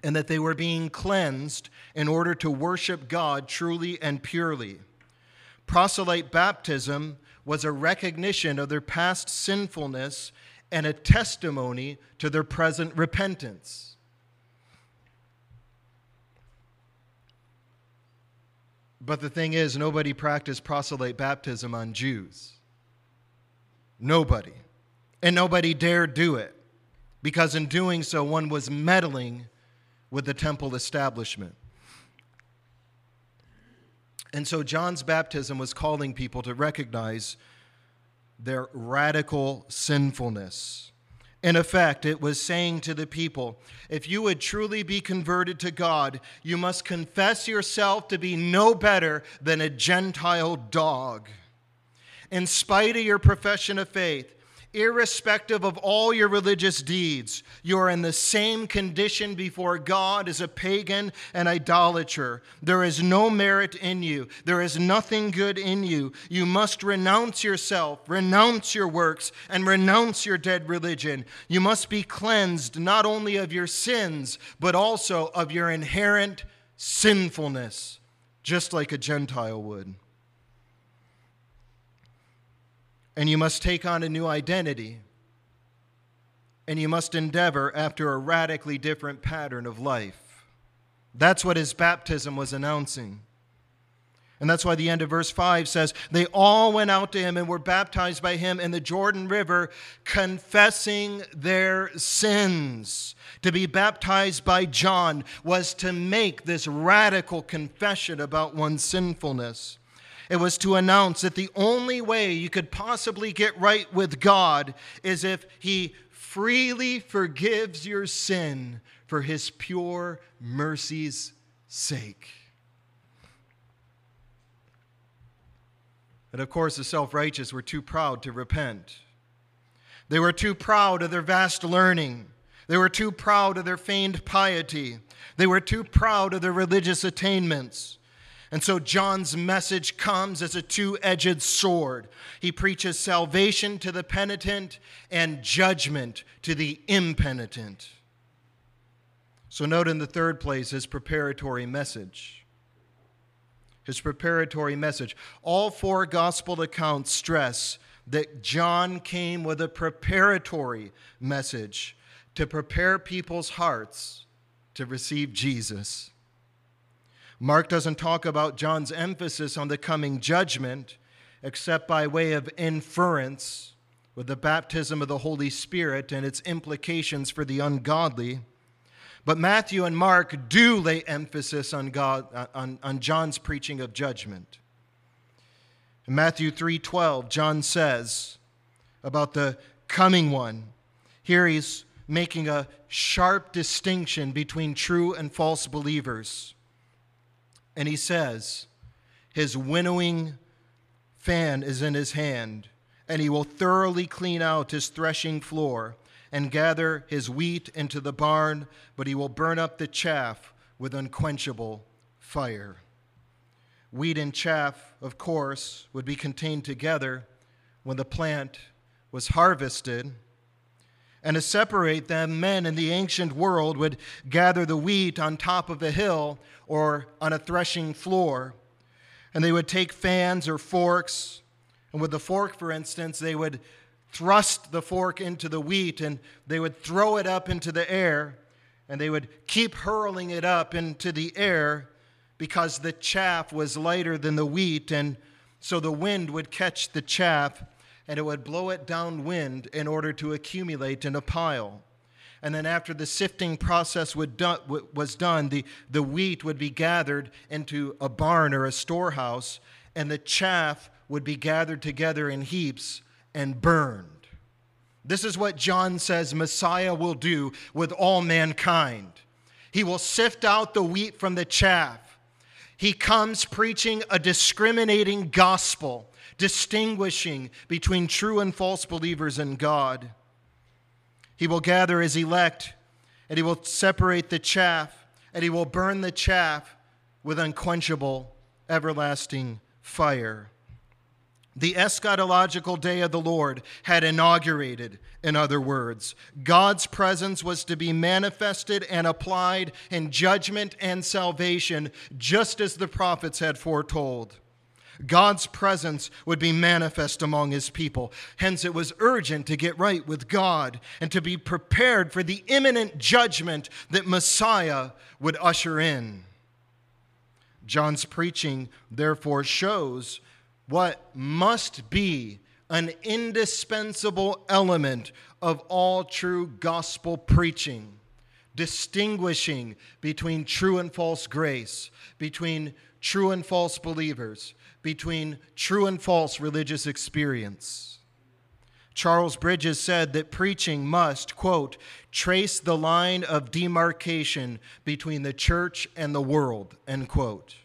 and 0.02 0.16
that 0.16 0.28
they 0.28 0.38
were 0.38 0.54
being 0.54 0.88
cleansed 0.88 1.68
in 1.94 2.08
order 2.08 2.34
to 2.34 2.50
worship 2.50 3.08
God 3.08 3.48
truly 3.48 4.00
and 4.00 4.22
purely. 4.22 4.78
Proselyte 5.66 6.30
baptism 6.30 7.18
was 7.44 7.64
a 7.64 7.72
recognition 7.72 8.58
of 8.58 8.68
their 8.68 8.80
past 8.80 9.28
sinfulness 9.28 10.32
and 10.72 10.86
a 10.86 10.92
testimony 10.92 11.98
to 12.18 12.30
their 12.30 12.44
present 12.44 12.94
repentance. 12.96 13.96
But 19.00 19.20
the 19.20 19.30
thing 19.30 19.54
is, 19.54 19.76
nobody 19.76 20.12
practiced 20.12 20.62
proselyte 20.62 21.16
baptism 21.16 21.74
on 21.74 21.94
Jews. 21.94 22.52
Nobody. 23.98 24.52
And 25.22 25.34
nobody 25.34 25.74
dared 25.74 26.14
do 26.14 26.36
it 26.36 26.54
because 27.22 27.54
in 27.54 27.66
doing 27.66 28.02
so, 28.02 28.24
one 28.24 28.48
was 28.48 28.70
meddling 28.70 29.46
with 30.10 30.24
the 30.24 30.34
temple 30.34 30.74
establishment. 30.74 31.54
And 34.32 34.46
so 34.46 34.62
John's 34.62 35.02
baptism 35.02 35.58
was 35.58 35.74
calling 35.74 36.14
people 36.14 36.42
to 36.42 36.54
recognize 36.54 37.36
their 38.38 38.68
radical 38.72 39.66
sinfulness. 39.68 40.92
In 41.42 41.56
effect, 41.56 42.04
it 42.04 42.20
was 42.20 42.40
saying 42.40 42.80
to 42.80 42.94
the 42.94 43.06
people, 43.06 43.58
if 43.88 44.08
you 44.08 44.22
would 44.22 44.40
truly 44.40 44.82
be 44.82 45.00
converted 45.00 45.58
to 45.60 45.70
God, 45.70 46.20
you 46.42 46.56
must 46.56 46.84
confess 46.84 47.48
yourself 47.48 48.08
to 48.08 48.18
be 48.18 48.36
no 48.36 48.74
better 48.74 49.22
than 49.40 49.60
a 49.60 49.70
Gentile 49.70 50.56
dog. 50.56 51.28
In 52.30 52.46
spite 52.46 52.96
of 52.96 53.02
your 53.02 53.18
profession 53.18 53.78
of 53.78 53.88
faith, 53.88 54.34
irrespective 54.72 55.64
of 55.64 55.76
all 55.78 56.12
your 56.12 56.28
religious 56.28 56.82
deeds. 56.82 57.42
You 57.62 57.78
are 57.78 57.90
in 57.90 58.02
the 58.02 58.12
same 58.12 58.66
condition 58.66 59.34
before 59.34 59.78
God 59.78 60.28
as 60.28 60.40
a 60.40 60.48
pagan 60.48 61.12
and 61.34 61.48
idolater. 61.48 62.42
There 62.62 62.84
is 62.84 63.02
no 63.02 63.30
merit 63.30 63.74
in 63.74 64.02
you, 64.02 64.28
there 64.44 64.60
is 64.60 64.78
nothing 64.78 65.30
good 65.30 65.58
in 65.58 65.84
you. 65.84 66.12
You 66.28 66.46
must 66.46 66.82
renounce 66.82 67.42
yourself, 67.42 68.00
renounce 68.08 68.74
your 68.74 68.88
works, 68.88 69.32
and 69.48 69.66
renounce 69.66 70.24
your 70.24 70.38
dead 70.38 70.68
religion. 70.68 71.24
You 71.48 71.60
must 71.60 71.88
be 71.88 72.02
cleansed 72.02 72.78
not 72.78 73.06
only 73.06 73.36
of 73.36 73.52
your 73.52 73.66
sins, 73.66 74.38
but 74.58 74.74
also 74.74 75.30
of 75.34 75.52
your 75.52 75.70
inherent 75.70 76.44
sinfulness, 76.76 77.98
just 78.42 78.72
like 78.72 78.92
a 78.92 78.98
Gentile 78.98 79.62
would 79.62 79.94
and 83.16 83.28
you 83.28 83.38
must 83.38 83.62
take 83.62 83.84
on 83.84 84.02
a 84.02 84.08
new 84.08 84.26
identity, 84.26 84.98
and 86.66 86.78
you 86.78 86.88
must 86.88 87.14
endeavor 87.14 87.74
after 87.74 88.12
a 88.12 88.18
radically 88.18 88.78
different 88.78 89.22
pattern 89.22 89.66
of 89.66 89.78
life. 89.78 90.46
That's 91.14 91.44
what 91.44 91.56
his 91.56 91.72
baptism 91.72 92.36
was 92.36 92.52
announcing. 92.52 93.22
And 94.40 94.48
that's 94.48 94.64
why 94.64 94.74
the 94.74 94.88
end 94.88 95.02
of 95.02 95.10
verse 95.10 95.30
5 95.30 95.68
says, 95.68 95.92
They 96.10 96.24
all 96.26 96.72
went 96.72 96.90
out 96.90 97.12
to 97.12 97.18
him 97.18 97.36
and 97.36 97.46
were 97.46 97.58
baptized 97.58 98.22
by 98.22 98.36
him 98.36 98.58
in 98.58 98.70
the 98.70 98.80
Jordan 98.80 99.28
River, 99.28 99.68
confessing 100.04 101.22
their 101.36 101.90
sins. 101.98 103.14
To 103.42 103.52
be 103.52 103.66
baptized 103.66 104.44
by 104.44 104.64
John 104.64 105.24
was 105.44 105.74
to 105.74 105.92
make 105.92 106.44
this 106.44 106.66
radical 106.66 107.42
confession 107.42 108.18
about 108.18 108.54
one's 108.54 108.82
sinfulness. 108.82 109.78
It 110.30 110.36
was 110.36 110.56
to 110.58 110.76
announce 110.76 111.22
that 111.22 111.34
the 111.34 111.50
only 111.56 112.00
way 112.00 112.32
you 112.32 112.48
could 112.48 112.70
possibly 112.70 113.32
get 113.32 113.60
right 113.60 113.92
with 113.92 114.20
God 114.20 114.74
is 115.02 115.24
if 115.24 115.44
He 115.58 115.96
freely 116.08 117.00
forgives 117.00 117.84
your 117.84 118.06
sin 118.06 118.80
for 119.08 119.22
His 119.22 119.50
pure 119.50 120.20
mercy's 120.40 121.32
sake. 121.66 122.28
And 126.32 126.40
of 126.40 126.48
course, 126.48 126.76
the 126.76 126.84
self 126.84 127.12
righteous 127.12 127.52
were 127.52 127.60
too 127.60 127.82
proud 127.82 128.22
to 128.22 128.30
repent. 128.30 128.98
They 130.10 130.20
were 130.20 130.32
too 130.32 130.54
proud 130.54 131.02
of 131.02 131.10
their 131.10 131.22
vast 131.22 131.64
learning. 131.64 132.28
They 132.68 132.76
were 132.76 132.88
too 132.88 133.10
proud 133.10 133.58
of 133.58 133.64
their 133.64 133.76
feigned 133.76 134.24
piety. 134.24 135.00
They 135.38 135.48
were 135.48 135.60
too 135.60 135.82
proud 135.82 136.34
of 136.34 136.40
their 136.40 136.52
religious 136.52 137.02
attainments. 137.02 137.98
And 138.52 138.62
so 138.62 138.80
John's 138.80 139.36
message 139.36 139.96
comes 139.96 140.42
as 140.42 140.56
a 140.56 140.62
two 140.62 140.98
edged 141.02 141.40
sword. 141.40 142.08
He 142.40 142.50
preaches 142.50 142.98
salvation 142.98 143.78
to 143.78 143.92
the 143.92 144.02
penitent 144.02 144.80
and 145.10 145.42
judgment 145.42 146.24
to 146.42 146.54
the 146.54 146.80
impenitent. 146.88 147.90
So, 149.48 149.66
note 149.66 149.88
in 149.88 149.98
the 149.98 150.06
third 150.06 150.40
place 150.40 150.70
his 150.70 150.86
preparatory 150.86 151.66
message. 151.66 152.46
His 153.84 154.00
preparatory 154.00 154.76
message. 154.76 155.16
All 155.42 155.70
four 155.70 156.06
gospel 156.06 156.60
accounts 156.60 157.10
stress 157.10 157.78
that 158.06 158.42
John 158.42 159.00
came 159.00 159.44
with 159.44 159.60
a 159.60 159.68
preparatory 159.68 160.92
message 161.20 161.96
to 162.34 162.46
prepare 162.46 162.98
people's 162.98 163.50
hearts 163.50 164.26
to 164.74 164.86
receive 164.86 165.32
Jesus. 165.32 166.10
Mark 167.42 167.68
doesn't 167.68 167.96
talk 167.96 168.26
about 168.26 168.58
John's 168.58 168.92
emphasis 168.92 169.56
on 169.56 169.68
the 169.68 169.78
coming 169.78 170.20
judgment 170.20 170.98
except 171.42 171.88
by 171.88 172.06
way 172.06 172.32
of 172.32 172.50
inference 172.58 173.72
with 174.14 174.26
the 174.26 174.36
baptism 174.36 175.00
of 175.00 175.08
the 175.08 175.18
Holy 175.18 175.48
Spirit 175.48 176.12
and 176.12 176.26
its 176.26 176.42
implications 176.42 177.30
for 177.30 177.46
the 177.46 177.58
ungodly. 177.58 178.40
But 179.24 179.38
Matthew 179.38 179.86
and 179.86 179.96
Mark 179.96 180.50
do 180.50 180.76
lay 180.76 181.02
emphasis 181.04 181.72
on, 181.72 181.88
God, 181.88 182.26
on, 182.54 182.78
on 182.82 183.00
John's 183.00 183.38
preaching 183.38 183.80
of 183.80 183.94
judgment. 183.94 184.58
In 186.06 186.14
Matthew 186.14 186.50
3:12, 186.50 187.30
John 187.30 187.62
says 187.62 188.36
about 189.02 189.32
the 189.32 189.56
coming 189.88 190.30
one. 190.30 190.74
Here 191.22 191.46
he's 191.46 191.86
making 192.06 192.48
a 192.48 192.68
sharp 192.88 193.52
distinction 193.52 194.32
between 194.32 194.74
true 194.74 195.14
and 195.14 195.32
false 195.32 195.66
believers. 195.66 196.54
And 197.80 197.88
he 197.88 197.96
says, 197.96 198.66
His 199.32 199.56
winnowing 199.56 200.34
fan 201.16 201.62
is 201.62 201.80
in 201.80 201.94
his 201.94 202.12
hand, 202.12 202.68
and 203.08 203.22
he 203.22 203.30
will 203.30 203.42
thoroughly 203.42 204.06
clean 204.06 204.42
out 204.42 204.72
his 204.72 204.88
threshing 204.88 205.40
floor 205.40 205.96
and 206.30 206.50
gather 206.50 207.06
his 207.08 207.30
wheat 207.30 207.70
into 207.70 207.98
the 207.98 208.12
barn, 208.12 208.66
but 208.96 209.06
he 209.06 209.14
will 209.14 209.30
burn 209.30 209.58
up 209.58 209.78
the 209.78 209.86
chaff 209.86 210.52
with 210.78 210.92
unquenchable 210.92 211.82
fire. 212.18 212.76
Wheat 213.90 214.18
and 214.18 214.34
chaff, 214.34 214.92
of 215.00 215.16
course, 215.16 215.88
would 215.94 216.04
be 216.04 216.16
contained 216.16 216.66
together 216.66 217.26
when 217.82 217.96
the 217.96 218.04
plant 218.04 218.58
was 219.10 219.28
harvested. 219.28 220.12
And 221.22 221.34
to 221.34 221.40
separate 221.40 222.08
them, 222.08 222.40
men 222.40 222.64
in 222.64 222.74
the 222.74 222.90
ancient 222.90 223.34
world 223.34 223.76
would 223.76 223.98
gather 224.28 224.64
the 224.64 224.76
wheat 224.76 225.18
on 225.18 225.36
top 225.36 225.68
of 225.68 225.82
a 225.82 225.90
hill 225.90 226.38
or 226.66 227.08
on 227.20 227.32
a 227.32 227.38
threshing 227.38 227.92
floor. 227.92 228.54
And 229.34 229.44
they 229.44 229.52
would 229.52 229.68
take 229.68 229.92
fans 229.92 230.48
or 230.48 230.58
forks, 230.58 231.42
and 231.92 232.00
with 232.00 232.10
the 232.10 232.18
fork, 232.18 232.58
for 232.58 232.70
instance, 232.70 233.18
they 233.18 233.34
would 233.34 233.60
thrust 234.12 234.72
the 234.72 234.82
fork 234.82 235.20
into 235.20 235.48
the 235.48 235.60
wheat 235.60 236.00
and 236.00 236.18
they 236.46 236.58
would 236.58 236.82
throw 236.82 237.16
it 237.16 237.26
up 237.26 237.48
into 237.48 237.70
the 237.70 237.90
air, 237.90 238.38
and 238.88 239.00
they 239.00 239.10
would 239.10 239.28
keep 239.46 239.74
hurling 239.74 240.30
it 240.30 240.44
up 240.44 240.74
into 240.74 241.12
the 241.12 241.32
air 241.36 241.88
because 242.38 242.78
the 242.78 242.92
chaff 242.92 243.52
was 243.52 243.76
lighter 243.76 244.16
than 244.16 244.36
the 244.36 244.46
wheat, 244.46 244.90
and 244.90 245.16
So 245.60 245.78
the 245.78 245.92
wind 245.92 246.30
would 246.30 246.50
catch 246.50 246.92
the 246.92 247.02
chaff 247.02 247.62
and 248.10 248.18
it 248.18 248.22
would 248.22 248.42
blow 248.42 248.70
it 248.70 248.88
downwind 248.88 249.68
in 249.68 249.86
order 249.86 250.12
to 250.12 250.32
accumulate 250.32 251.04
in 251.04 251.14
a 251.14 251.20
pile. 251.20 251.80
And 252.42 252.52
then, 252.52 252.66
after 252.66 252.92
the 252.92 253.06
sifting 253.06 253.56
process 253.56 254.14
do- 254.14 254.88
was 254.92 255.14
done, 255.14 255.48
the, 255.48 255.64
the 255.88 256.02
wheat 256.02 256.42
would 256.42 256.58
be 256.58 256.70
gathered 256.70 257.30
into 257.48 257.94
a 258.00 258.08
barn 258.08 258.52
or 258.52 258.64
a 258.64 258.72
storehouse, 258.72 259.60
and 259.94 260.10
the 260.10 260.18
chaff 260.18 260.90
would 261.08 261.22
be 261.22 261.36
gathered 261.36 261.82
together 261.82 262.28
in 262.28 262.42
heaps 262.42 263.02
and 263.32 263.60
burned. 263.60 264.26
This 265.04 265.24
is 265.24 265.38
what 265.38 265.54
John 265.54 266.00
says 266.00 266.34
Messiah 266.34 266.96
will 266.96 267.14
do 267.14 267.52
with 267.72 267.92
all 267.92 268.22
mankind. 268.22 269.12
He 269.70 269.84
will 269.84 269.98
sift 269.98 270.44
out 270.44 270.74
the 270.74 270.82
wheat 270.82 271.20
from 271.20 271.36
the 271.36 271.44
chaff. 271.44 272.09
He 272.80 272.94
comes 272.94 273.44
preaching 273.44 274.02
a 274.08 274.18
discriminating 274.18 275.28
gospel, 275.28 276.10
distinguishing 276.38 277.50
between 277.68 278.06
true 278.06 278.40
and 278.40 278.54
false 278.54 278.86
believers 278.86 279.38
in 279.38 279.56
God. 279.56 280.12
He 281.36 281.46
will 281.46 281.60
gather 281.60 282.00
his 282.00 282.16
elect, 282.16 282.72
and 283.28 283.36
he 283.36 283.42
will 283.42 283.62
separate 283.64 284.30
the 284.30 284.38
chaff, 284.38 285.04
and 285.34 285.42
he 285.42 285.50
will 285.50 285.66
burn 285.66 286.00
the 286.00 286.10
chaff 286.10 286.74
with 287.22 287.38
unquenchable, 287.38 288.34
everlasting 288.66 289.60
fire. 289.82 290.50
The 291.60 291.74
eschatological 291.74 292.80
day 292.80 293.02
of 293.02 293.10
the 293.10 293.20
Lord 293.20 293.60
had 293.82 294.02
inaugurated, 294.02 294.98
in 295.22 295.36
other 295.36 295.60
words. 295.60 296.14
God's 296.42 296.86
presence 296.86 297.44
was 297.44 297.64
to 297.64 297.76
be 297.76 297.92
manifested 297.92 298.84
and 298.84 299.06
applied 299.06 299.72
in 299.90 300.10
judgment 300.10 300.74
and 300.80 301.04
salvation, 301.04 301.92
just 302.16 302.62
as 302.62 302.76
the 302.76 302.88
prophets 302.88 303.40
had 303.40 303.58
foretold. 303.58 304.38
God's 305.06 305.46
presence 305.46 306.10
would 306.24 306.38
be 306.38 306.50
manifest 306.50 307.20
among 307.20 307.50
his 307.50 307.68
people. 307.68 308.10
Hence, 308.36 308.64
it 308.64 308.72
was 308.72 308.94
urgent 308.98 309.46
to 309.48 309.56
get 309.56 309.78
right 309.78 310.06
with 310.06 310.28
God 310.28 310.80
and 310.98 311.12
to 311.12 311.20
be 311.20 311.36
prepared 311.36 312.10
for 312.10 312.22
the 312.22 312.42
imminent 312.46 312.96
judgment 312.96 313.68
that 313.90 314.06
Messiah 314.06 314.92
would 315.18 315.36
usher 315.42 315.78
in. 315.78 316.24
John's 317.66 318.06
preaching, 318.06 318.70
therefore, 318.90 319.44
shows 319.44 320.20
what 320.70 321.10
must 321.14 321.90
be 321.90 322.40
an 322.70 322.90
indispensable 323.02 324.44
element 324.48 325.10
of 325.42 325.58
all 325.68 326.04
true 326.04 326.46
gospel 326.46 327.18
preaching, 327.18 327.92
distinguishing 328.54 329.74
between 330.00 330.44
true 330.44 330.78
and 330.78 330.94
false 330.94 331.26
grace, 331.26 331.90
between 332.18 332.72
true 333.00 333.32
and 333.32 333.44
false 333.44 333.78
believers, 333.78 334.54
between 334.82 335.38
true 335.56 335.86
and 335.86 336.00
false 336.00 336.38
religious 336.38 336.86
experience. 336.86 337.98
Charles 338.94 339.36
Bridges 339.36 339.80
said 339.80 340.12
that 340.12 340.30
preaching 340.30 340.86
must, 340.86 341.34
quote, 341.34 341.76
trace 342.12 342.60
the 342.60 342.76
line 342.76 343.24
of 343.24 343.50
demarcation 343.50 344.60
between 344.84 345.22
the 345.22 345.32
church 345.32 345.88
and 345.96 346.14
the 346.14 346.22
world, 346.22 346.76
end 346.86 347.08
quote. 347.08 347.56